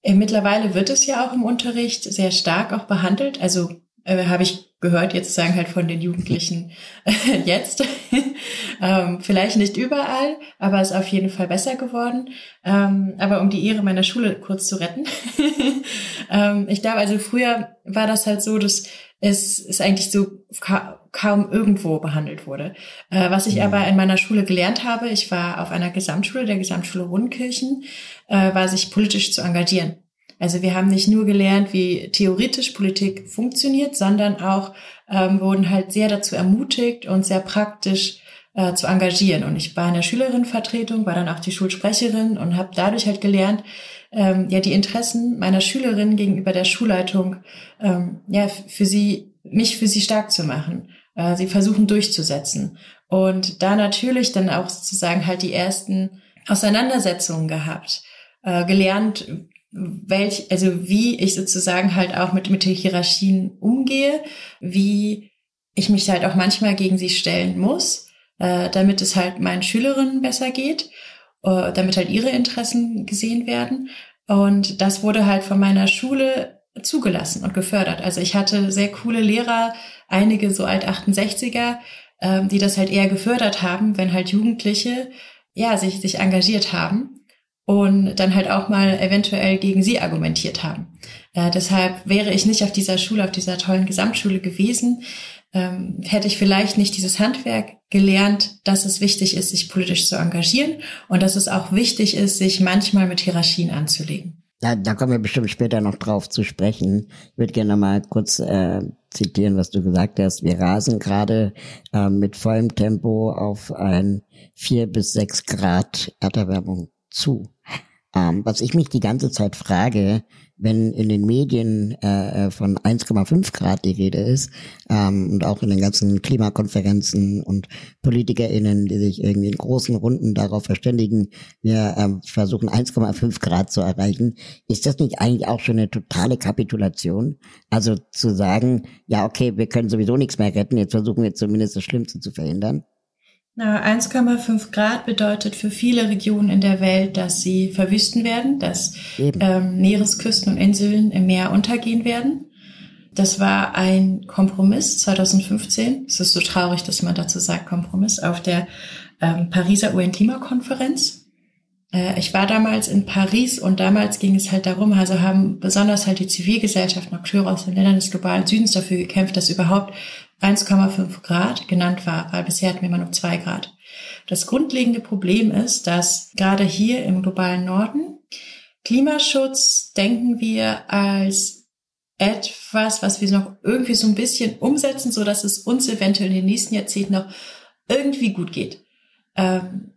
Äh, 0.02 0.14
mittlerweile 0.14 0.74
wird 0.74 0.90
es 0.90 1.06
ja 1.06 1.28
auch 1.28 1.34
im 1.34 1.44
Unterricht 1.44 2.04
sehr 2.04 2.32
stark 2.32 2.74
auch 2.74 2.86
behandelt. 2.86 3.42
Also 3.42 3.81
äh, 4.04 4.26
habe 4.26 4.44
ich 4.44 4.72
gehört, 4.82 5.14
jetzt 5.14 5.36
sagen 5.36 5.56
halt 5.56 5.70
von 5.70 5.88
den 5.88 6.02
Jugendlichen 6.02 6.72
jetzt. 7.46 7.84
ähm, 8.82 9.22
vielleicht 9.22 9.58
nicht 9.58 9.78
überall, 9.78 10.38
aber 10.58 10.82
ist 10.82 10.92
auf 10.92 11.08
jeden 11.08 11.30
Fall 11.30 11.48
besser 11.48 11.76
geworden. 11.76 12.30
Ähm, 12.66 13.14
aber 13.20 13.42
um 13.42 13.50
die 13.50 13.66
Ehre 13.68 13.84
meiner 13.84 14.04
Schule 14.04 14.36
kurz 14.36 14.68
zu 14.68 14.80
retten. 14.80 15.06
ähm, 16.32 16.68
ich 16.68 16.82
glaube, 16.82 16.98
also 16.98 17.20
früher 17.20 17.78
war 17.86 18.08
das 18.08 18.26
halt 18.26 18.42
so, 18.42 18.58
dass 18.58 18.88
es 19.24 19.60
ist 19.60 19.82
eigentlich 19.82 20.12
so 20.12 20.44
ka 20.60 20.98
kaum 21.12 21.52
irgendwo 21.52 22.00
behandelt 22.00 22.48
wurde. 22.48 22.74
Äh, 23.10 23.30
was 23.30 23.46
ich 23.46 23.56
ja. 23.56 23.66
aber 23.66 23.86
in 23.86 23.98
meiner 23.98 24.18
Schule 24.18 24.46
gelernt 24.46 24.86
habe, 24.86 25.10
ich 25.10 25.30
war 25.30 25.62
auf 25.62 25.70
einer 25.70 25.90
Gesamtschule, 25.90 26.46
der 26.46 26.58
Gesamtschule 26.58 27.04
Rundkirchen, 27.04 27.84
äh, 28.28 28.56
war 28.56 28.68
sich 28.70 28.92
politisch 28.92 29.34
zu 29.34 29.42
engagieren. 29.42 29.98
Also 30.42 30.64
wir 30.64 30.74
haben 30.74 30.88
nicht 30.88 31.08
nur 31.08 31.26
gelernt, 31.26 31.72
wie 31.72 32.10
theoretisch 32.10 32.72
Politik 32.72 33.30
funktioniert, 33.30 33.96
sondern 33.96 34.42
auch 34.42 34.74
ähm, 35.08 35.40
wurden 35.40 35.70
halt 35.70 35.92
sehr 35.92 36.10
dazu 36.10 36.36
ermutigt 36.36 37.06
und 37.06 37.24
sehr 37.24 37.42
praktisch 37.42 38.22
äh, 38.56 38.74
zu 38.74 38.88
engagieren. 38.88 39.44
Und 39.44 39.56
ich 39.56 39.78
war 39.78 39.90
in 39.90 39.94
der 39.94 40.02
Schülerinnenvertretung, 40.02 41.06
war 41.06 41.14
dann 41.14 41.30
auch 41.30 41.40
die 41.40 41.52
Schulsprecherin 41.52 42.40
und 42.40 42.58
habe 42.58 42.72
dadurch 42.74 43.06
halt 43.06 43.22
gelernt, 43.22 43.64
ähm, 44.12 44.50
ja 44.50 44.60
die 44.60 44.74
Interessen 44.74 45.38
meiner 45.38 45.62
Schülerinnen 45.62 46.16
gegenüber 46.16 46.54
der 46.54 46.66
Schulleitung 46.66 47.38
ähm, 47.80 48.22
ja 48.28 48.48
für 48.48 48.86
sie 48.86 49.36
mich 49.44 49.78
für 49.78 49.88
sie 49.88 50.02
stark 50.02 50.32
zu 50.32 50.44
machen, 50.44 50.90
äh, 51.16 51.36
sie 51.36 51.48
versuchen 51.48 51.86
durchzusetzen 51.86 52.80
und 53.08 53.62
da 53.62 53.76
natürlich 53.76 54.32
dann 54.32 54.50
auch 54.50 54.70
sozusagen 54.70 55.28
halt 55.28 55.44
die 55.44 55.54
ersten 55.54 56.22
Auseinandersetzungen 56.48 57.48
gehabt, 57.48 58.02
äh, 58.44 58.66
gelernt, 58.66 59.28
welch, 59.72 60.52
also 60.52 60.88
wie 60.88 61.20
ich 61.20 61.36
sozusagen 61.36 61.96
halt 61.96 62.16
auch 62.16 62.34
mit, 62.34 62.50
mit 62.50 62.66
den 62.66 62.76
Hierarchien 62.76 63.58
umgehe, 63.60 64.22
wie 64.60 65.32
ich 65.74 65.90
mich 65.90 66.10
halt 66.10 66.26
auch 66.26 66.36
manchmal 66.36 66.76
gegen 66.76 66.98
sie 66.98 67.10
stellen 67.10 67.58
muss, 67.58 68.08
äh, 68.40 68.70
damit 68.70 69.02
es 69.02 69.16
halt 69.16 69.40
meinen 69.40 69.64
Schülerinnen 69.64 70.22
besser 70.22 70.52
geht 70.52 70.90
äh, 71.44 71.72
damit 71.74 71.98
halt 71.98 72.10
ihre 72.10 72.30
Interessen 72.30 73.06
gesehen 73.06 73.48
werden. 73.48 73.90
Und 74.28 74.82
das 74.82 75.04
wurde 75.04 75.26
halt 75.26 75.44
von 75.44 75.60
meiner 75.60 75.88
Schule 75.88 76.62
zugelassen 76.84 77.44
und 77.44 77.54
gefördert. 77.54 78.02
Also 78.02 78.22
ich 78.22 78.36
hatte 78.36 78.72
sehr 78.72 78.92
coole 78.92 79.20
Lehrer, 79.20 79.74
einige 80.08 80.52
so 80.52 80.66
alt 80.66 80.88
68er, 80.88 81.78
ähm, 82.22 82.48
die 82.48 82.60
das 82.60 82.78
halt 82.78 82.90
eher 82.90 83.08
gefördert 83.10 83.62
haben, 83.62 83.98
wenn 83.98 84.14
halt 84.14 84.30
Jugendliche 84.30 85.10
ja 85.54 85.78
sich 85.78 86.00
sich 86.00 86.20
engagiert 86.20 86.72
haben 86.72 87.21
und 87.72 88.16
dann 88.16 88.36
halt 88.36 88.52
auch 88.52 88.68
mal 88.68 89.00
eventuell 89.00 89.58
gegen 89.58 89.82
sie 89.82 90.02
argumentiert 90.02 90.62
haben. 90.62 90.88
Äh, 91.34 91.52
deshalb 91.52 91.96
wäre 92.04 92.34
ich 92.34 92.46
nicht 92.46 92.64
auf 92.64 92.74
dieser 92.74 92.98
Schule, 92.98 93.24
auf 93.24 93.32
dieser 93.32 93.58
tollen 93.58 93.86
Gesamtschule 93.86 94.40
gewesen, 94.40 95.04
ähm, 95.54 96.00
hätte 96.04 96.28
ich 96.28 96.38
vielleicht 96.38 96.78
nicht 96.78 96.98
dieses 96.98 97.20
Handwerk 97.20 97.78
gelernt, 97.90 98.60
dass 98.66 98.84
es 98.84 99.00
wichtig 99.00 99.38
ist, 99.38 99.52
sich 99.52 99.70
politisch 99.70 100.10
zu 100.10 100.18
engagieren 100.18 100.82
und 101.08 101.24
dass 101.24 101.38
es 101.38 101.48
auch 101.48 101.72
wichtig 101.72 102.18
ist, 102.18 102.40
sich 102.40 102.60
manchmal 102.60 103.08
mit 103.08 103.22
Hierarchien 103.22 103.72
anzulegen. 103.72 104.44
Ja, 104.62 104.76
da 104.76 104.94
kommen 104.94 105.14
wir 105.14 105.20
bestimmt 105.20 105.50
später 105.50 105.80
noch 105.80 105.96
drauf 105.96 106.30
zu 106.30 106.44
sprechen. 106.44 107.08
Ich 107.32 107.38
würde 107.38 107.54
gerne 107.54 107.78
mal 107.78 108.02
kurz 108.02 108.40
äh, 108.40 108.82
zitieren, 109.10 109.56
was 109.56 109.70
du 109.70 109.82
gesagt 109.82 110.20
hast. 110.20 110.44
Wir 110.44 110.60
rasen 110.60 111.00
gerade 111.00 111.54
äh, 111.94 112.10
mit 112.10 112.36
vollem 112.36 112.76
Tempo 112.76 113.32
auf 113.32 113.72
ein 113.72 114.24
vier 114.54 114.88
bis 114.88 115.14
sechs 115.14 115.46
Grad 115.46 116.14
Erderwärmung 116.20 116.90
zu. 117.12 117.54
Ähm, 118.14 118.42
was 118.44 118.60
ich 118.60 118.74
mich 118.74 118.90
die 118.90 119.00
ganze 119.00 119.32
Zeit 119.32 119.56
frage, 119.56 120.24
wenn 120.58 120.92
in 120.94 121.08
den 121.08 121.26
Medien 121.26 121.96
äh, 122.04 122.48
äh 122.48 122.52
von 122.52 122.78
1,5 122.78 123.54
Grad 123.54 123.86
die 123.86 123.94
Rede 123.94 124.20
ist 124.20 124.52
ähm, 124.90 125.32
und 125.32 125.46
auch 125.46 125.64
in 125.64 125.70
den 125.70 125.80
ganzen 125.80 126.22
Klimakonferenzen 126.22 127.42
und 127.42 127.68
PolitikerInnen, 128.02 128.86
die 128.86 128.98
sich 128.98 129.24
irgendwie 129.24 129.48
in 129.48 129.58
großen 129.58 129.96
Runden 129.96 130.34
darauf 130.34 130.66
verständigen, 130.66 131.30
wir 131.62 131.96
ähm, 131.98 132.22
versuchen 132.26 132.70
1,5 132.70 133.40
Grad 133.40 133.72
zu 133.72 133.80
erreichen, 133.80 134.36
ist 134.68 134.86
das 134.86 135.00
nicht 135.00 135.20
eigentlich 135.20 135.48
auch 135.48 135.62
schon 135.62 135.80
eine 135.80 135.90
totale 135.90 136.38
Kapitulation? 136.38 137.38
Also 137.70 137.96
zu 138.12 138.36
sagen, 138.36 138.84
ja 139.08 139.26
okay, 139.26 139.56
wir 139.56 139.68
können 139.68 139.90
sowieso 139.90 140.18
nichts 140.18 140.38
mehr 140.38 140.54
retten, 140.54 140.78
jetzt 140.78 140.92
versuchen 140.92 141.24
wir 141.24 141.34
zumindest 141.34 141.78
das 141.78 141.84
Schlimmste 141.84 142.20
zu 142.20 142.32
verhindern? 142.32 142.84
1,5 143.58 144.72
Grad 144.72 145.06
bedeutet 145.06 145.56
für 145.56 145.70
viele 145.70 146.08
Regionen 146.08 146.50
in 146.50 146.62
der 146.62 146.80
Welt, 146.80 147.18
dass 147.18 147.42
sie 147.42 147.72
verwüsten 147.72 148.24
werden, 148.24 148.60
dass 148.60 148.96
ähm, 149.18 149.78
Meeresküsten 149.82 150.54
und 150.54 150.58
Inseln 150.58 151.12
im 151.12 151.26
Meer 151.26 151.52
untergehen 151.52 152.06
werden. 152.06 152.46
Das 153.14 153.42
war 153.42 153.76
ein 153.76 154.26
Kompromiss 154.26 155.00
2015. 155.00 156.06
Es 156.08 156.22
ist 156.22 156.32
so 156.34 156.40
traurig, 156.40 156.84
dass 156.84 157.02
man 157.02 157.14
dazu 157.14 157.40
sagt 157.40 157.66
Kompromiss 157.66 158.20
auf 158.20 158.42
der 158.42 158.68
ähm, 159.20 159.50
Pariser 159.50 159.94
UN-Klimakonferenz. 159.94 161.26
Äh, 161.94 162.18
ich 162.18 162.34
war 162.34 162.48
damals 162.48 162.88
in 162.88 163.06
Paris 163.06 163.60
und 163.60 163.82
damals 163.82 164.20
ging 164.20 164.36
es 164.36 164.54
halt 164.54 164.66
darum, 164.66 164.94
also 164.94 165.20
haben 165.20 165.60
besonders 165.60 166.08
halt 166.08 166.20
die 166.20 166.28
Zivilgesellschaft 166.28 167.12
und 167.12 167.18
Akteure 167.18 167.52
aus 167.52 167.66
den 167.66 167.76
Ländern 167.76 167.96
des 167.96 168.12
globalen 168.12 168.48
Südens 168.48 168.72
dafür 168.72 168.98
gekämpft, 168.98 169.36
dass 169.36 169.50
überhaupt 169.50 169.94
1,5 170.42 171.22
Grad 171.22 171.68
genannt 171.68 172.06
war, 172.06 172.32
weil 172.32 172.44
bisher 172.44 172.70
hatten 172.70 172.82
wir 172.82 172.90
immer 172.90 172.98
nur 172.98 173.12
2 173.12 173.38
Grad. 173.38 173.74
Das 174.28 174.48
grundlegende 174.48 175.00
Problem 175.00 175.52
ist, 175.52 175.88
dass 175.88 176.32
gerade 176.36 176.64
hier 176.64 177.04
im 177.04 177.22
globalen 177.22 177.66
Norden 177.66 178.20
Klimaschutz 178.84 179.94
denken 179.94 180.40
wir 180.40 180.90
als 180.92 181.68
etwas, 182.18 183.02
was 183.02 183.22
wir 183.22 183.32
noch 183.32 183.54
irgendwie 183.64 183.96
so 183.96 184.08
ein 184.08 184.16
bisschen 184.16 184.58
umsetzen, 184.60 185.12
so 185.12 185.24
dass 185.24 185.44
es 185.44 185.60
uns 185.60 185.88
eventuell 185.88 186.30
in 186.30 186.36
den 186.36 186.46
nächsten 186.46 186.76
Jahrzehnten 186.76 187.14
noch 187.14 187.26
irgendwie 187.88 188.34
gut 188.34 188.52
geht. 188.52 188.84
Ähm, 189.36 189.94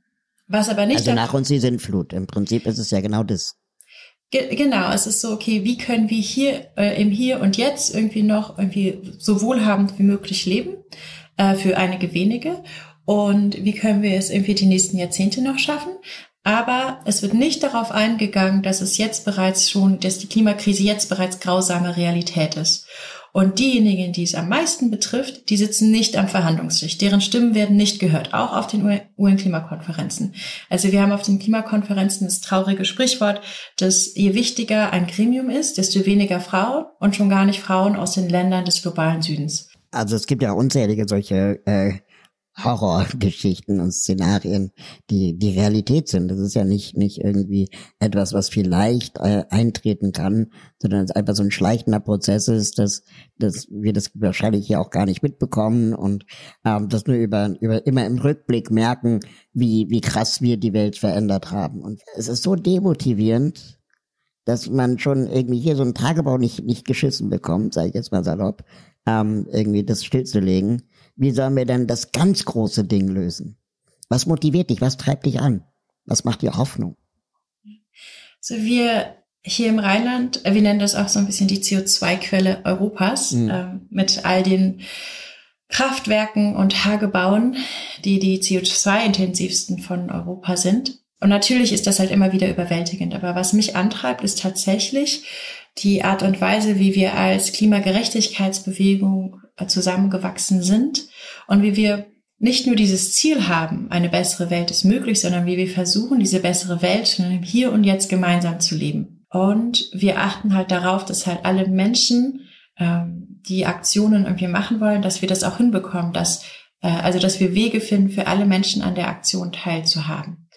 was 0.46 0.68
aber 0.68 0.86
nicht. 0.86 0.98
Also 0.98 1.14
nach 1.14 1.34
uns 1.34 1.48
die 1.48 1.58
Sintflut. 1.58 2.12
Im 2.12 2.26
Prinzip 2.26 2.66
ist 2.66 2.78
es 2.78 2.90
ja 2.90 3.00
genau 3.00 3.22
das. 3.22 3.56
Ge 4.30 4.54
genau, 4.54 4.92
es 4.92 5.06
ist 5.06 5.20
so, 5.20 5.32
okay, 5.32 5.64
wie 5.64 5.78
können 5.78 6.10
wir 6.10 6.20
hier 6.20 6.66
äh, 6.76 7.00
im 7.00 7.10
Hier 7.10 7.40
und 7.40 7.56
Jetzt 7.56 7.94
irgendwie 7.94 8.22
noch 8.22 8.58
irgendwie 8.58 8.98
so 9.18 9.42
wohlhabend 9.42 9.98
wie 9.98 10.02
möglich 10.02 10.46
leben 10.46 10.76
äh, 11.36 11.54
für 11.54 11.76
einige 11.76 12.12
wenige 12.14 12.62
und 13.04 13.64
wie 13.64 13.74
können 13.74 14.02
wir 14.02 14.16
es 14.16 14.30
irgendwie 14.30 14.54
die 14.54 14.66
nächsten 14.66 14.98
Jahrzehnte 14.98 15.42
noch 15.42 15.58
schaffen. 15.58 15.92
Aber 16.42 17.00
es 17.06 17.22
wird 17.22 17.32
nicht 17.32 17.62
darauf 17.62 17.90
eingegangen, 17.90 18.62
dass 18.62 18.82
es 18.82 18.98
jetzt 18.98 19.24
bereits 19.24 19.70
schon, 19.70 19.98
dass 20.00 20.18
die 20.18 20.26
Klimakrise 20.26 20.82
jetzt 20.82 21.08
bereits 21.08 21.40
grausame 21.40 21.96
Realität 21.96 22.56
ist. 22.56 22.86
Und 23.36 23.58
diejenigen, 23.58 24.12
die 24.12 24.22
es 24.22 24.36
am 24.36 24.48
meisten 24.48 24.92
betrifft, 24.92 25.50
die 25.50 25.56
sitzen 25.56 25.90
nicht 25.90 26.16
am 26.16 26.28
Verhandlungstisch. 26.28 26.98
Deren 26.98 27.20
Stimmen 27.20 27.56
werden 27.56 27.76
nicht 27.76 27.98
gehört, 27.98 28.32
auch 28.32 28.56
auf 28.56 28.68
den 28.68 29.00
UN-Klimakonferenzen. 29.18 30.36
Also 30.70 30.92
wir 30.92 31.02
haben 31.02 31.10
auf 31.10 31.22
den 31.22 31.40
Klimakonferenzen 31.40 32.28
das 32.28 32.40
traurige 32.40 32.84
Sprichwort, 32.84 33.40
dass 33.76 34.14
je 34.14 34.34
wichtiger 34.34 34.92
ein 34.92 35.08
Gremium 35.08 35.50
ist, 35.50 35.78
desto 35.78 36.06
weniger 36.06 36.38
Frauen 36.38 36.84
und 37.00 37.16
schon 37.16 37.28
gar 37.28 37.44
nicht 37.44 37.58
Frauen 37.58 37.96
aus 37.96 38.12
den 38.12 38.28
Ländern 38.28 38.66
des 38.66 38.82
globalen 38.82 39.20
Südens. 39.20 39.68
Also 39.90 40.14
es 40.14 40.28
gibt 40.28 40.44
ja 40.44 40.52
unzählige 40.52 41.04
solche 41.08 41.60
äh, 41.66 41.94
Horrorgeschichten 42.62 43.80
und 43.80 43.92
Szenarien, 43.92 44.70
die 45.10 45.36
die 45.36 45.58
Realität 45.58 46.08
sind. 46.08 46.28
Das 46.28 46.38
ist 46.38 46.54
ja 46.54 46.64
nicht 46.64 46.96
nicht 46.96 47.18
irgendwie 47.18 47.68
etwas, 47.98 48.32
was 48.32 48.48
vielleicht 48.48 49.18
äh, 49.18 49.44
eintreten 49.50 50.12
kann, 50.12 50.52
sondern 50.78 51.04
es 51.04 51.10
einfach 51.10 51.34
so 51.34 51.42
ein 51.42 51.50
schleichender 51.50 52.00
Prozess 52.00 52.46
ist, 52.48 52.78
dass 52.78 53.02
dass 53.38 53.66
wir 53.70 53.92
das 53.92 54.12
wahrscheinlich 54.14 54.68
hier 54.68 54.80
auch 54.80 54.90
gar 54.90 55.04
nicht 55.04 55.22
mitbekommen 55.22 55.94
und 55.94 56.26
ähm, 56.64 56.88
das 56.88 57.06
nur 57.06 57.16
über 57.16 57.54
über 57.60 57.86
immer 57.86 58.06
im 58.06 58.18
Rückblick 58.18 58.70
merken, 58.70 59.20
wie 59.52 59.86
wie 59.90 60.00
krass 60.00 60.40
wir 60.40 60.56
die 60.56 60.72
Welt 60.72 60.96
verändert 60.96 61.50
haben. 61.50 61.82
Und 61.82 62.02
es 62.16 62.28
ist 62.28 62.44
so 62.44 62.54
demotivierend, 62.54 63.80
dass 64.44 64.70
man 64.70 65.00
schon 65.00 65.26
irgendwie 65.26 65.58
hier 65.58 65.74
so 65.74 65.82
ein 65.82 65.94
Tagebau 65.94 66.38
nicht 66.38 66.64
nicht 66.64 66.86
geschissen 66.86 67.30
bekommt, 67.30 67.74
sage 67.74 67.88
ich 67.88 67.94
jetzt 67.94 68.12
mal 68.12 68.22
salopp, 68.22 68.62
ähm, 69.06 69.48
irgendwie 69.50 69.84
das 69.84 70.04
stillzulegen 70.04 70.82
wie 71.16 71.30
sollen 71.30 71.56
wir 71.56 71.64
denn 71.64 71.86
das 71.86 72.12
ganz 72.12 72.44
große 72.44 72.84
Ding 72.84 73.08
lösen? 73.08 73.56
Was 74.08 74.26
motiviert 74.26 74.70
dich? 74.70 74.80
Was 74.80 74.96
treibt 74.96 75.26
dich 75.26 75.40
an? 75.40 75.64
Was 76.04 76.24
macht 76.24 76.42
dir 76.42 76.56
Hoffnung? 76.56 76.96
So 78.40 78.56
wir 78.56 79.16
hier 79.42 79.68
im 79.68 79.78
Rheinland, 79.78 80.44
äh, 80.44 80.54
wir 80.54 80.62
nennen 80.62 80.80
das 80.80 80.94
auch 80.94 81.08
so 81.08 81.18
ein 81.18 81.26
bisschen 81.26 81.48
die 81.48 81.62
CO2-Quelle 81.62 82.62
Europas, 82.64 83.32
mhm. 83.32 83.50
äh, 83.50 83.66
mit 83.90 84.24
all 84.24 84.42
den 84.42 84.80
Kraftwerken 85.68 86.56
und 86.56 86.72
Tagebauen, 86.72 87.56
die 88.04 88.18
die 88.18 88.40
CO2-intensivsten 88.40 89.80
von 89.80 90.10
Europa 90.10 90.56
sind. 90.56 91.00
Und 91.20 91.30
natürlich 91.30 91.72
ist 91.72 91.86
das 91.86 92.00
halt 92.00 92.10
immer 92.10 92.32
wieder 92.32 92.48
überwältigend. 92.48 93.14
Aber 93.14 93.34
was 93.34 93.52
mich 93.52 93.76
antreibt, 93.76 94.22
ist 94.22 94.40
tatsächlich 94.40 95.24
die 95.78 96.04
Art 96.04 96.22
und 96.22 96.40
Weise, 96.40 96.78
wie 96.78 96.94
wir 96.94 97.14
als 97.14 97.52
Klimagerechtigkeitsbewegung 97.52 99.40
zusammengewachsen 99.66 100.62
sind 100.62 101.06
und 101.46 101.62
wie 101.62 101.76
wir 101.76 102.06
nicht 102.38 102.66
nur 102.66 102.76
dieses 102.76 103.14
Ziel 103.14 103.48
haben, 103.48 103.90
eine 103.90 104.08
bessere 104.08 104.50
Welt 104.50 104.70
ist 104.70 104.84
möglich, 104.84 105.20
sondern 105.20 105.46
wie 105.46 105.56
wir 105.56 105.68
versuchen, 105.68 106.18
diese 106.18 106.40
bessere 106.40 106.82
Welt 106.82 107.06
hier 107.42 107.72
und 107.72 107.84
jetzt 107.84 108.10
gemeinsam 108.10 108.60
zu 108.60 108.74
leben. 108.74 109.26
Und 109.30 109.88
wir 109.92 110.20
achten 110.20 110.54
halt 110.54 110.70
darauf, 110.70 111.04
dass 111.04 111.26
halt 111.26 111.44
alle 111.44 111.68
Menschen, 111.68 112.48
ähm, 112.78 113.40
die 113.48 113.66
Aktionen 113.66 114.24
irgendwie 114.24 114.48
machen 114.48 114.80
wollen, 114.80 115.02
dass 115.02 115.20
wir 115.22 115.28
das 115.28 115.44
auch 115.44 115.58
hinbekommen, 115.58 116.12
dass 116.12 116.44
äh, 116.84 116.88
also 116.88 117.18
dass 117.18 117.40
wir 117.40 117.54
Wege 117.54 117.80
finden, 117.80 118.10
für 118.10 118.26
alle 118.26 118.44
Menschen 118.44 118.82
an 118.82 118.94
der 118.94 119.08
Aktion 119.08 119.50
teilzuhaben. 119.50 120.48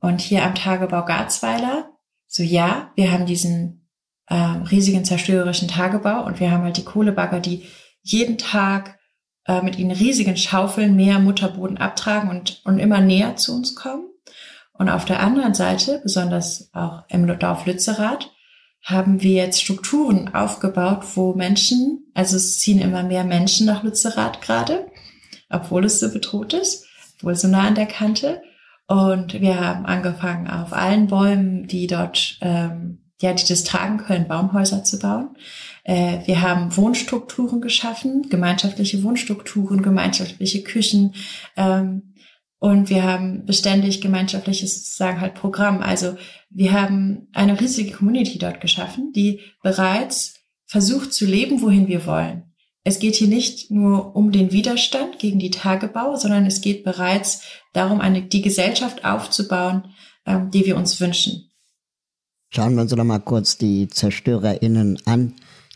Und 0.00 0.20
hier 0.20 0.44
am 0.44 0.54
Tagebau 0.54 1.04
Garzweiler, 1.04 1.90
so 2.26 2.42
ja, 2.42 2.92
wir 2.96 3.12
haben 3.12 3.26
diesen 3.26 3.88
äh, 4.26 4.34
riesigen 4.34 5.04
zerstörerischen 5.04 5.68
Tagebau 5.68 6.24
und 6.24 6.40
wir 6.40 6.50
haben 6.50 6.64
halt 6.64 6.76
die 6.76 6.84
Kohlebagger, 6.84 7.40
die 7.40 7.64
jeden 8.10 8.38
Tag 8.38 8.98
äh, 9.46 9.62
mit 9.62 9.78
ihnen 9.78 9.90
riesigen 9.90 10.36
Schaufeln 10.36 10.96
mehr 10.96 11.18
Mutterboden 11.18 11.78
abtragen 11.78 12.30
und, 12.30 12.62
und 12.64 12.78
immer 12.78 13.00
näher 13.00 13.36
zu 13.36 13.54
uns 13.54 13.74
kommen. 13.74 14.06
Und 14.72 14.88
auf 14.88 15.04
der 15.04 15.20
anderen 15.20 15.54
Seite, 15.54 16.00
besonders 16.02 16.70
auch 16.74 17.04
im 17.08 17.26
Dorf 17.38 17.66
Lützerath, 17.66 18.30
haben 18.82 19.22
wir 19.22 19.32
jetzt 19.32 19.62
Strukturen 19.62 20.34
aufgebaut, 20.34 21.04
wo 21.14 21.34
Menschen, 21.34 22.06
also 22.14 22.36
es 22.36 22.60
ziehen 22.60 22.78
immer 22.78 23.02
mehr 23.02 23.24
Menschen 23.24 23.66
nach 23.66 23.82
Lützerath 23.82 24.42
gerade, 24.42 24.86
obwohl 25.50 25.84
es 25.84 25.98
so 25.98 26.12
bedroht 26.12 26.52
ist, 26.52 26.86
obwohl 27.16 27.32
es 27.32 27.40
so 27.40 27.48
nah 27.48 27.66
an 27.66 27.74
der 27.74 27.86
Kante. 27.86 28.42
Und 28.86 29.40
wir 29.40 29.58
haben 29.58 29.86
angefangen, 29.86 30.48
auf 30.48 30.72
allen 30.72 31.08
Bäumen, 31.08 31.66
die 31.66 31.88
dort, 31.88 32.38
ähm, 32.40 32.98
ja, 33.20 33.32
die 33.32 33.46
das 33.46 33.64
tragen 33.64 33.98
können, 33.98 34.28
Baumhäuser 34.28 34.84
zu 34.84 34.98
bauen. 34.98 35.36
Äh, 35.84 36.26
wir 36.26 36.42
haben 36.42 36.76
Wohnstrukturen 36.76 37.60
geschaffen, 37.60 38.28
gemeinschaftliche 38.28 39.02
Wohnstrukturen, 39.02 39.82
gemeinschaftliche 39.82 40.62
Küchen. 40.62 41.14
Ähm, 41.56 42.14
und 42.58 42.90
wir 42.90 43.04
haben 43.04 43.44
beständig 43.46 44.00
gemeinschaftliches 44.00 44.74
sozusagen 44.74 45.20
halt 45.20 45.34
Programm. 45.34 45.80
Also 45.82 46.16
wir 46.50 46.72
haben 46.72 47.28
eine 47.32 47.60
riesige 47.60 47.92
Community 47.92 48.38
dort 48.38 48.60
geschaffen, 48.60 49.12
die 49.14 49.40
bereits 49.62 50.34
versucht 50.66 51.12
zu 51.12 51.26
leben, 51.26 51.62
wohin 51.62 51.86
wir 51.86 52.06
wollen. 52.06 52.54
Es 52.82 52.98
geht 52.98 53.16
hier 53.16 53.28
nicht 53.28 53.70
nur 53.70 54.14
um 54.14 54.30
den 54.30 54.52
Widerstand 54.52 55.18
gegen 55.18 55.38
die 55.38 55.50
Tagebau, 55.50 56.16
sondern 56.16 56.46
es 56.46 56.60
geht 56.60 56.84
bereits 56.84 57.42
darum, 57.72 58.00
eine, 58.00 58.22
die 58.22 58.42
Gesellschaft 58.42 59.04
aufzubauen, 59.04 59.94
ähm, 60.24 60.50
die 60.50 60.66
wir 60.66 60.76
uns 60.76 61.00
wünschen. 61.00 61.45
Schauen 62.50 62.74
wir 62.74 62.82
uns 62.82 62.92
noch 62.94 63.04
mal 63.04 63.18
kurz 63.18 63.58
die 63.58 63.88
ZerstörerInnen 63.88 64.98
an 65.04 65.34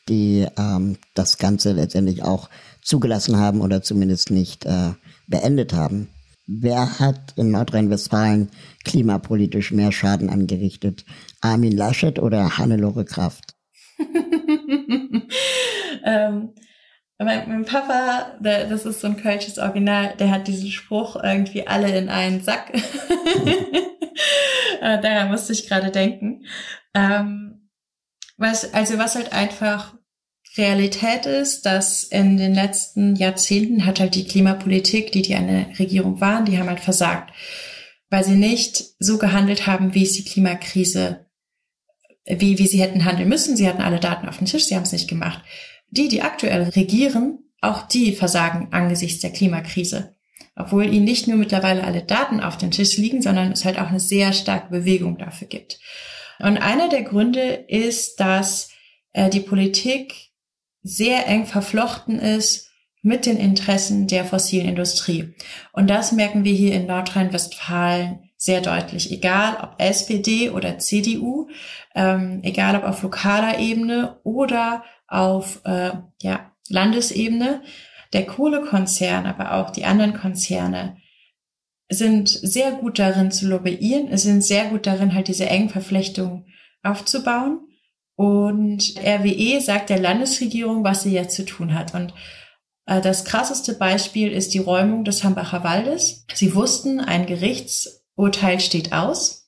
die 0.09 0.47
ähm, 0.59 0.97
das 1.15 1.39
Ganze 1.39 1.73
letztendlich 1.73 2.23
auch 2.23 2.51
zugelassen 2.83 3.37
haben 3.37 3.61
oder 3.61 3.83
zumindest 3.83 4.31
nicht 4.31 4.67
äh, 4.67 4.93
beendet 5.27 5.73
haben. 5.73 6.09
Wer 6.47 6.99
hat 6.99 7.35
in 7.37 7.53
Nordrhein-Westfalen 7.53 8.51
klimapolitisch 8.85 9.71
mehr 9.71 9.93
Schaden 9.93 10.29
angerichtet? 10.29 11.05
Armin 11.41 11.77
Laschet 11.77 12.19
oder 12.19 12.59
Hannelore 12.59 13.05
Kraft? 13.05 13.55
ähm, 16.05 16.51
mein, 17.25 17.49
mein 17.49 17.65
Papa, 17.65 18.37
der, 18.41 18.67
das 18.67 18.87
ist 18.87 19.01
so 19.01 19.07
ein 19.07 19.17
kölsches 19.17 19.59
Original, 19.59 20.15
der 20.19 20.31
hat 20.31 20.49
diesen 20.49 20.71
Spruch 20.71 21.17
irgendwie 21.23 21.67
alle 21.67 21.97
in 21.97 22.09
einen 22.09 22.43
Sack. 22.43 22.73
Äh, 24.83 25.01
daran 25.03 25.31
musste 25.31 25.53
ich 25.53 25.69
gerade 25.69 25.91
denken. 25.91 26.47
Ähm, 26.95 27.71
was, 28.39 28.73
also 28.73 28.97
was 28.97 29.15
halt 29.15 29.33
einfach 29.33 29.95
Realität 30.57 31.27
ist, 31.27 31.67
dass 31.67 32.03
in 32.03 32.37
den 32.37 32.55
letzten 32.55 33.15
Jahrzehnten 33.15 33.85
hat 33.85 34.01
halt 34.01 34.15
die 34.15 34.25
Klimapolitik, 34.25 35.13
die 35.13 35.23
die 35.23 35.35
eine 35.35 35.67
Regierung 35.79 36.21
waren, 36.21 36.45
die 36.45 36.59
haben 36.59 36.69
halt 36.69 36.81
versagt, 36.81 37.33
weil 38.09 38.25
sie 38.25 38.37
nicht 38.37 38.95
so 38.99 39.19
gehandelt 39.19 39.67
haben, 39.67 39.95
wie 39.95 40.03
es 40.03 40.15
die 40.15 40.25
Klimakrise, 40.25 41.27
wie, 42.27 42.59
wie 42.59 42.67
sie 42.67 42.81
hätten 42.81 43.05
handeln 43.05 43.29
müssen. 43.29 43.57
Sie 43.57 43.69
hatten 43.69 43.83
alle 43.83 44.01
Daten 44.01 44.29
auf 44.29 44.39
dem 44.39 44.47
Tisch, 44.47 44.65
sie 44.65 44.77
haben 44.77 44.83
es 44.83 44.93
nicht 44.93 45.09
gemacht. 45.09 45.43
Die, 45.91 46.09
die 46.09 46.23
aktuell 46.23 46.63
regieren, 46.71 47.39
auch 47.61 47.83
die 47.83 48.13
versagen 48.13 48.69
angesichts 48.71 49.21
der 49.21 49.33
Klimakrise. 49.33 50.17
Obwohl 50.57 50.93
ihnen 50.93 51.05
nicht 51.05 51.27
nur 51.27 51.37
mittlerweile 51.37 51.85
alle 51.85 52.03
Daten 52.03 52.41
auf 52.41 52.59
dem 52.59 52.71
Tisch 52.71 52.97
liegen, 52.97 53.23
sondern 53.23 53.53
es 53.53 53.65
halt 53.65 53.79
auch 53.79 53.89
eine 53.89 54.01
sehr 54.01 54.33
starke 54.33 54.71
Bewegung 54.71 55.19
dafür 55.19 55.49
gibt. 55.49 55.79
Und 56.39 56.59
einer 56.59 56.89
der 56.89 57.03
Gründe 57.03 57.65
ist, 57.69 58.21
dass 58.21 58.71
äh, 59.13 59.31
die 59.31 59.41
Politik 59.41 60.31
sehr 60.83 61.27
eng 61.27 61.47
verflochten 61.47 62.19
ist 62.19 62.71
mit 63.03 63.27
den 63.27 63.37
Interessen 63.37 64.07
der 64.07 64.25
fossilen 64.25 64.69
Industrie. 64.69 65.35
Und 65.73 65.89
das 65.89 66.13
merken 66.13 66.45
wir 66.45 66.53
hier 66.53 66.75
in 66.75 66.87
Nordrhein-Westfalen 66.87 68.31
sehr 68.37 68.63
deutlich, 68.63 69.13
egal 69.13 69.59
ob 69.63 69.75
SPD 69.79 70.51
oder 70.51 70.79
CDU, 70.79 71.49
ähm, 71.95 72.41
egal 72.43 72.77
ob 72.77 72.85
auf 72.85 73.03
lokaler 73.03 73.59
Ebene 73.59 74.19
oder 74.25 74.83
auf 75.11 75.61
äh, 75.65 75.91
ja, 76.23 76.53
Landesebene. 76.69 77.63
Der 78.13 78.27
Kohlekonzern, 78.27 79.27
aber 79.27 79.55
auch 79.55 79.71
die 79.71 79.85
anderen 79.85 80.15
Konzerne 80.15 80.97
sind 81.89 82.29
sehr 82.29 82.73
gut 82.73 82.99
darin 82.99 83.31
zu 83.31 83.47
lobbyieren, 83.47 84.17
sind 84.17 84.43
sehr 84.43 84.67
gut 84.67 84.87
darin, 84.87 85.15
halt 85.15 85.29
diese 85.29 85.47
engen 85.47 85.69
Verflechtungen 85.69 86.47
aufzubauen. 86.83 87.61
Und 88.17 88.95
RWE 88.99 89.61
sagt 89.61 89.91
der 89.91 89.99
Landesregierung, 89.99 90.85
was 90.85 91.03
sie 91.03 91.13
jetzt 91.13 91.35
zu 91.35 91.45
tun 91.45 91.75
hat. 91.75 91.95
Und 91.95 92.15
äh, 92.87 93.01
das 93.01 93.25
krasseste 93.25 93.75
Beispiel 93.75 94.31
ist 94.31 94.55
die 94.55 94.59
Räumung 94.59 95.05
des 95.05 95.25
Hambacher 95.25 95.65
Waldes. 95.65 96.27
Sie 96.35 96.55
wussten, 96.55 97.01
ein 97.01 97.27
Gerichtsurteil 97.27 98.61
steht 98.61 98.93
aus. 98.93 99.40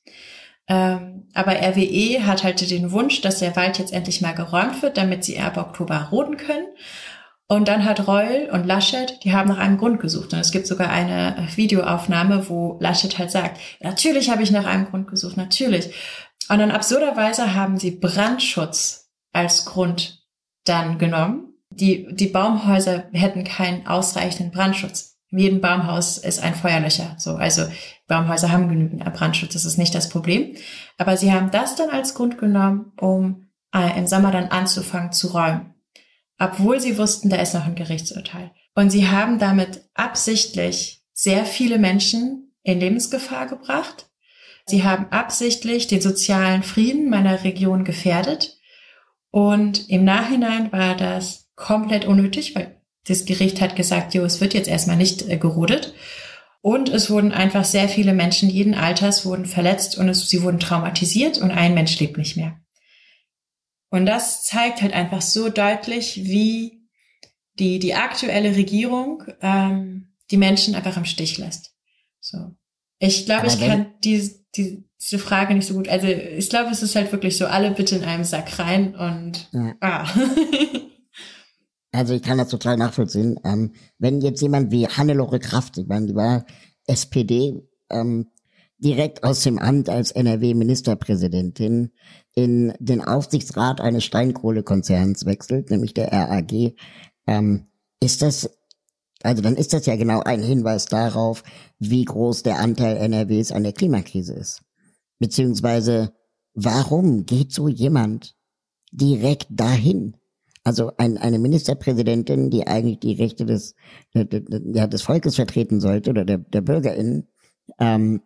Ähm, 0.68 1.28
aber 1.34 1.52
RWE 1.52 2.26
hat 2.26 2.44
halt 2.44 2.70
den 2.70 2.92
Wunsch, 2.92 3.20
dass 3.20 3.38
der 3.38 3.56
Wald 3.56 3.78
jetzt 3.78 3.92
endlich 3.92 4.20
mal 4.20 4.34
geräumt 4.34 4.82
wird, 4.82 4.96
damit 4.96 5.24
sie 5.24 5.38
ab 5.38 5.56
Oktober 5.56 6.08
roden 6.10 6.36
können. 6.36 6.66
Und 7.48 7.68
dann 7.68 7.84
hat 7.84 8.08
Reul 8.08 8.48
und 8.50 8.64
Laschet, 8.64 9.22
die 9.24 9.32
haben 9.32 9.48
nach 9.48 9.58
einem 9.58 9.76
Grund 9.76 10.00
gesucht. 10.00 10.32
Und 10.32 10.38
es 10.38 10.52
gibt 10.52 10.66
sogar 10.66 10.88
eine 10.88 11.48
Videoaufnahme, 11.54 12.48
wo 12.48 12.78
Laschet 12.80 13.18
halt 13.18 13.30
sagt, 13.30 13.60
natürlich 13.80 14.30
habe 14.30 14.42
ich 14.42 14.50
nach 14.50 14.64
einem 14.64 14.86
Grund 14.86 15.08
gesucht, 15.08 15.36
natürlich. 15.36 15.92
Und 16.48 16.58
dann 16.58 16.70
absurderweise 16.70 17.54
haben 17.54 17.78
sie 17.78 17.90
Brandschutz 17.90 19.10
als 19.32 19.66
Grund 19.66 20.24
dann 20.64 20.98
genommen. 20.98 21.54
Die, 21.70 22.08
die 22.14 22.26
Baumhäuser 22.26 23.04
hätten 23.12 23.44
keinen 23.44 23.86
ausreichenden 23.86 24.50
Brandschutz. 24.50 25.11
In 25.32 25.38
jedem 25.38 25.60
Baumhaus 25.60 26.18
ist 26.18 26.42
ein 26.42 26.54
Feuerlöcher. 26.54 27.16
So, 27.18 27.34
also 27.34 27.62
Baumhäuser 28.06 28.52
haben 28.52 28.68
genügend 28.68 29.04
Brandschutz, 29.12 29.54
das 29.54 29.64
ist 29.64 29.78
nicht 29.78 29.94
das 29.94 30.08
Problem. 30.08 30.54
Aber 30.98 31.16
sie 31.16 31.32
haben 31.32 31.50
das 31.50 31.74
dann 31.74 31.90
als 31.90 32.14
Grund 32.14 32.38
genommen, 32.38 32.92
um 33.00 33.48
äh, 33.74 33.98
im 33.98 34.06
Sommer 34.06 34.30
dann 34.30 34.48
anzufangen 34.48 35.12
zu 35.12 35.28
räumen. 35.28 35.74
Obwohl 36.38 36.80
sie 36.80 36.98
wussten, 36.98 37.30
da 37.30 37.36
ist 37.36 37.54
noch 37.54 37.66
ein 37.66 37.74
Gerichtsurteil. 37.74 38.52
Und 38.74 38.90
sie 38.90 39.08
haben 39.08 39.38
damit 39.38 39.82
absichtlich 39.94 41.02
sehr 41.12 41.44
viele 41.44 41.78
Menschen 41.78 42.54
in 42.62 42.78
Lebensgefahr 42.78 43.46
gebracht 43.46 44.06
Sie 44.66 44.84
haben 44.84 45.06
absichtlich 45.10 45.86
den 45.86 46.00
sozialen 46.00 46.62
Frieden 46.62 47.10
meiner 47.10 47.44
Region 47.44 47.84
gefährdet. 47.84 48.58
Und 49.30 49.88
im 49.88 50.04
Nachhinein 50.04 50.70
war 50.72 50.96
das 50.96 51.50
komplett 51.56 52.04
unnötig, 52.04 52.54
weil 52.54 52.80
das 53.06 53.24
Gericht 53.24 53.60
hat 53.60 53.76
gesagt, 53.76 54.14
jo, 54.14 54.24
es 54.24 54.40
wird 54.40 54.54
jetzt 54.54 54.68
erstmal 54.68 54.96
nicht 54.96 55.28
äh, 55.28 55.36
gerodet. 55.36 55.94
Und 56.60 56.88
es 56.88 57.10
wurden 57.10 57.32
einfach 57.32 57.64
sehr 57.64 57.88
viele 57.88 58.14
Menschen 58.14 58.48
jeden 58.48 58.74
Alters 58.74 59.26
wurden 59.26 59.46
verletzt 59.46 59.98
und 59.98 60.08
es, 60.08 60.28
sie 60.28 60.42
wurden 60.44 60.60
traumatisiert 60.60 61.38
und 61.38 61.50
ein 61.50 61.74
Mensch 61.74 61.98
lebt 61.98 62.16
nicht 62.16 62.36
mehr. 62.36 62.60
Und 63.90 64.06
das 64.06 64.44
zeigt 64.44 64.80
halt 64.80 64.94
einfach 64.94 65.22
so 65.22 65.48
deutlich, 65.48 66.24
wie 66.24 66.82
die, 67.58 67.80
die 67.80 67.94
aktuelle 67.94 68.54
Regierung 68.54 69.24
ähm, 69.42 70.14
die 70.30 70.36
Menschen 70.36 70.76
einfach 70.76 70.96
im 70.96 71.04
Stich 71.04 71.36
lässt. 71.36 71.74
So. 72.20 72.54
Ich 73.00 73.26
glaube, 73.26 73.48
ich 73.48 73.58
kann 73.58 73.92
die, 74.04 74.30
die, 74.54 74.84
diese 75.00 75.18
Frage 75.18 75.54
nicht 75.54 75.66
so 75.66 75.74
gut. 75.74 75.88
Also 75.88 76.06
ich 76.06 76.48
glaube, 76.48 76.70
es 76.70 76.82
ist 76.82 76.94
halt 76.94 77.10
wirklich 77.10 77.36
so, 77.36 77.46
alle 77.46 77.72
bitte 77.72 77.96
in 77.96 78.04
einem 78.04 78.24
Sack 78.24 78.60
rein 78.60 78.94
und 78.94 79.48
ja. 79.52 79.74
ah. 79.80 80.08
also 81.92 82.14
ich 82.14 82.22
kann 82.22 82.38
das 82.38 82.48
total 82.48 82.76
nachvollziehen. 82.76 83.38
Ähm, 83.44 83.72
wenn 83.98 84.20
jetzt 84.20 84.40
jemand 84.40 84.72
wie 84.72 84.86
Hannelore 84.86 85.38
Kraft, 85.38 85.78
ich 85.78 85.86
meine, 85.86 86.06
die 86.06 86.14
war 86.14 86.44
SPD, 86.86 87.62
ähm, 87.90 88.28
direkt 88.78 89.22
aus 89.22 89.42
dem 89.42 89.58
Amt 89.58 89.88
als 89.88 90.10
NRW-Ministerpräsidentin 90.10 91.92
in 92.34 92.72
den 92.80 93.00
Aufsichtsrat 93.00 93.80
eines 93.80 94.04
Steinkohlekonzerns 94.04 95.24
wechselt, 95.24 95.70
nämlich 95.70 95.94
der 95.94 96.10
RAG, 96.10 96.74
ähm, 97.28 97.68
ist 98.00 98.22
das 98.22 98.50
also 99.22 99.42
dann 99.42 99.56
ist 99.56 99.72
das 99.72 99.86
ja 99.86 99.96
genau 99.96 100.20
ein 100.20 100.42
Hinweis 100.42 100.86
darauf, 100.86 101.42
wie 101.78 102.04
groß 102.04 102.42
der 102.42 102.58
Anteil 102.58 102.96
NRWs 102.96 103.52
an 103.52 103.62
der 103.62 103.72
Klimakrise 103.72 104.34
ist. 104.34 104.62
Beziehungsweise, 105.18 106.12
warum 106.54 107.24
geht 107.24 107.52
so 107.52 107.68
jemand 107.68 108.36
direkt 108.90 109.46
dahin? 109.50 110.16
Also 110.64 110.92
ein, 110.96 111.18
eine 111.18 111.38
Ministerpräsidentin, 111.38 112.50
die 112.50 112.66
eigentlich 112.66 113.00
die 113.00 113.14
Rechte 113.14 113.44
des, 113.44 113.74
ja, 114.14 114.86
des 114.86 115.02
Volkes 115.02 115.36
vertreten 115.36 115.80
sollte 115.80 116.10
oder 116.10 116.24
der, 116.24 116.38
der 116.38 116.60
BürgerInnen, 116.60 117.28
ähm, 117.78 118.22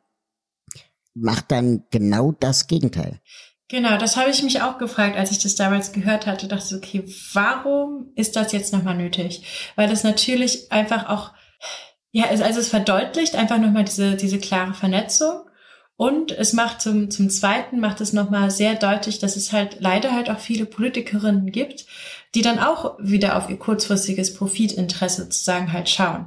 macht 1.15 1.51
dann 1.51 1.85
genau 1.91 2.33
das 2.33 2.67
Gegenteil. 2.67 3.21
Genau, 3.69 3.97
das 3.99 4.17
habe 4.17 4.31
ich 4.31 4.43
mich 4.43 4.63
auch 4.63 4.79
gefragt, 4.79 5.17
als 5.17 5.33
ich 5.33 5.39
das 5.39 5.57
damals 5.57 5.93
gehört 5.93 6.27
hatte. 6.27 6.47
Dachte 6.47 6.67
so, 6.67 6.77
okay, 6.77 7.05
warum 7.33 8.13
ist 8.15 8.37
das 8.37 8.53
jetzt 8.53 8.73
nochmal 8.73 8.97
nötig? 8.97 9.73
Weil 9.75 9.89
das 9.89 10.05
natürlich 10.05 10.71
einfach 10.71 11.09
auch, 11.09 11.33
ja, 12.13 12.27
also 12.27 12.45
es 12.45 12.69
verdeutlicht 12.69 13.35
einfach 13.35 13.59
nochmal 13.59 13.85
diese, 13.85 14.15
diese 14.15 14.39
klare 14.39 14.75
Vernetzung. 14.75 15.46
Und 15.97 16.31
es 16.31 16.53
macht 16.53 16.83
zum, 16.83 17.11
zum 17.11 17.31
Zweiten, 17.31 17.81
macht 17.81 18.03
es 18.03 18.13
nochmal 18.13 18.51
sehr 18.51 18.75
deutlich, 18.75 19.19
dass 19.19 19.37
es 19.37 19.53
halt 19.53 19.79
leider 19.81 20.13
halt 20.13 20.29
auch 20.29 20.39
viele 20.39 20.67
Politikerinnen 20.67 21.51
gibt, 21.51 21.87
die 22.35 22.43
dann 22.43 22.59
auch 22.59 22.99
wieder 22.99 23.37
auf 23.37 23.49
ihr 23.49 23.59
kurzfristiges 23.59 24.35
Profitinteresse 24.35 25.23
sozusagen 25.23 25.73
halt 25.73 25.89
schauen. 25.89 26.27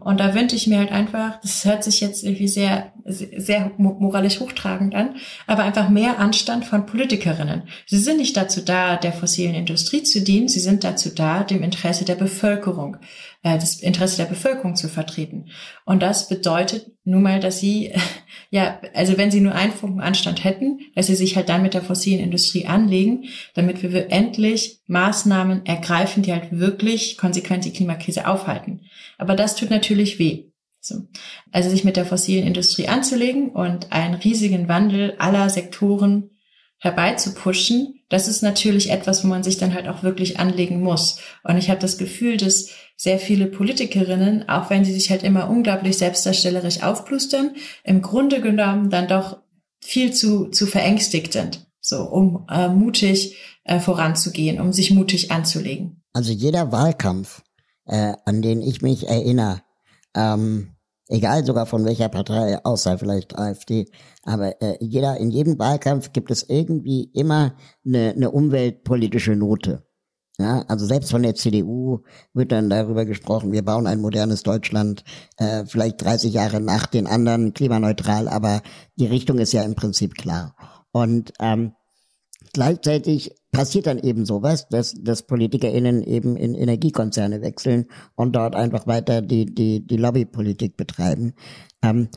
Und 0.00 0.18
da 0.18 0.34
wünsche 0.34 0.56
ich 0.56 0.66
mir 0.66 0.78
halt 0.78 0.90
einfach, 0.90 1.38
das 1.42 1.64
hört 1.66 1.84
sich 1.84 2.00
jetzt 2.00 2.24
irgendwie 2.24 2.48
sehr, 2.48 2.92
sehr 3.04 3.70
moralisch 3.76 4.40
hochtragend 4.40 4.94
an, 4.94 5.16
aber 5.46 5.64
einfach 5.64 5.90
mehr 5.90 6.18
Anstand 6.18 6.64
von 6.64 6.86
Politikerinnen. 6.86 7.64
Sie 7.84 7.98
sind 7.98 8.16
nicht 8.16 8.34
dazu 8.34 8.62
da, 8.62 8.96
der 8.96 9.12
fossilen 9.12 9.54
Industrie 9.54 10.02
zu 10.02 10.22
dienen, 10.22 10.48
sie 10.48 10.60
sind 10.60 10.84
dazu 10.84 11.10
da, 11.10 11.44
dem 11.44 11.62
Interesse 11.62 12.06
der 12.06 12.14
Bevölkerung, 12.14 12.96
äh, 13.42 13.58
das 13.58 13.80
Interesse 13.80 14.18
der 14.18 14.26
Bevölkerung 14.26 14.76
zu 14.76 14.88
vertreten. 14.88 15.46
Und 15.84 16.02
das 16.02 16.28
bedeutet 16.28 16.90
nun 17.04 17.22
mal, 17.22 17.40
dass 17.40 17.60
sie, 17.60 17.92
ja, 18.50 18.80
also 18.94 19.16
wenn 19.16 19.30
sie 19.30 19.40
nur 19.40 19.54
einen 19.54 19.72
Funken 19.72 20.00
Anstand 20.00 20.44
hätten, 20.44 20.80
dass 20.94 21.06
sie 21.06 21.14
sich 21.14 21.36
halt 21.36 21.48
dann 21.48 21.62
mit 21.62 21.74
der 21.74 21.82
fossilen 21.82 22.20
Industrie 22.20 22.66
anlegen, 22.66 23.24
damit 23.54 23.82
wir 23.82 24.10
endlich 24.10 24.80
Maßnahmen 24.86 25.64
ergreifen, 25.66 26.22
die 26.22 26.32
halt 26.32 26.48
wirklich 26.58 27.16
konsequent 27.16 27.64
die 27.64 27.72
Klimakrise 27.72 28.26
aufhalten. 28.26 28.82
Aber 29.18 29.34
das 29.36 29.56
tut 29.56 29.70
natürlich 29.70 30.18
weh. 30.18 30.44
So. 30.80 31.02
Also 31.52 31.68
sich 31.68 31.84
mit 31.84 31.96
der 31.96 32.06
fossilen 32.06 32.46
Industrie 32.46 32.88
anzulegen 32.88 33.50
und 33.50 33.92
einen 33.92 34.14
riesigen 34.14 34.68
Wandel 34.68 35.14
aller 35.18 35.50
Sektoren 35.50 36.30
herbeizupushen, 36.78 38.00
das 38.08 38.26
ist 38.26 38.42
natürlich 38.42 38.90
etwas, 38.90 39.22
wo 39.22 39.28
man 39.28 39.42
sich 39.42 39.56
dann 39.56 39.72
halt 39.72 39.86
auch 39.86 40.02
wirklich 40.02 40.40
anlegen 40.40 40.82
muss. 40.82 41.20
Und 41.44 41.58
ich 41.58 41.70
habe 41.70 41.80
das 41.80 41.96
Gefühl, 41.96 42.38
dass 42.38 42.70
sehr 43.00 43.18
viele 43.18 43.46
Politikerinnen, 43.46 44.48
auch 44.48 44.68
wenn 44.68 44.84
sie 44.84 44.92
sich 44.92 45.10
halt 45.10 45.22
immer 45.22 45.48
unglaublich 45.48 45.96
selbstdarstellerisch 45.96 46.82
aufplustern, 46.82 47.52
im 47.82 48.02
Grunde 48.02 48.40
genommen 48.40 48.90
dann 48.90 49.08
doch 49.08 49.38
viel 49.80 50.12
zu, 50.12 50.48
zu 50.48 50.66
verängstigt 50.66 51.32
sind, 51.32 51.66
so 51.80 52.02
um 52.02 52.46
äh, 52.50 52.68
mutig 52.68 53.38
äh, 53.64 53.80
voranzugehen, 53.80 54.60
um 54.60 54.74
sich 54.74 54.90
mutig 54.90 55.30
anzulegen. 55.30 56.02
Also 56.12 56.32
jeder 56.32 56.72
Wahlkampf 56.72 57.42
äh, 57.90 58.14
an 58.24 58.40
den 58.40 58.62
ich 58.62 58.82
mich 58.82 59.08
erinnere. 59.08 59.62
Ähm, 60.14 60.76
egal 61.08 61.44
sogar 61.44 61.66
von 61.66 61.84
welcher 61.84 62.08
Partei, 62.08 62.64
außer 62.64 62.98
vielleicht 62.98 63.36
AfD. 63.36 63.86
Aber 64.22 64.60
äh, 64.62 64.76
jeder, 64.80 65.16
in 65.18 65.30
jedem 65.30 65.58
Wahlkampf 65.58 66.12
gibt 66.12 66.30
es 66.30 66.48
irgendwie 66.48 67.10
immer 67.12 67.56
eine, 67.84 68.12
eine 68.14 68.30
umweltpolitische 68.30 69.34
Note. 69.36 69.84
Ja, 70.40 70.64
also 70.68 70.86
selbst 70.86 71.10
von 71.10 71.22
der 71.22 71.34
CDU 71.34 72.00
wird 72.32 72.50
dann 72.50 72.70
darüber 72.70 73.04
gesprochen, 73.04 73.52
wir 73.52 73.62
bauen 73.62 73.86
ein 73.86 74.00
modernes 74.00 74.42
Deutschland, 74.42 75.04
äh, 75.36 75.66
vielleicht 75.66 76.02
30 76.02 76.32
Jahre 76.32 76.60
nach 76.60 76.86
den 76.86 77.06
anderen, 77.06 77.52
klimaneutral, 77.52 78.26
aber 78.26 78.62
die 78.96 79.06
Richtung 79.06 79.38
ist 79.38 79.52
ja 79.52 79.62
im 79.62 79.74
Prinzip 79.74 80.14
klar. 80.14 80.54
Und 80.92 81.34
ähm, 81.40 81.72
gleichzeitig 82.54 83.34
passiert 83.52 83.86
dann 83.86 83.98
eben 83.98 84.24
sowas, 84.24 84.66
dass, 84.68 84.94
dass 84.98 85.26
PolitikerInnen 85.26 86.02
eben 86.04 86.36
in 86.36 86.54
Energiekonzerne 86.54 87.42
wechseln 87.42 87.86
und 88.14 88.34
dort 88.34 88.54
einfach 88.54 88.86
weiter 88.86 89.20
die, 89.20 89.44
die, 89.44 89.86
die 89.86 89.96
Lobbypolitik 89.98 90.78
betreiben. 90.78 91.34
Ähm, 91.82 92.08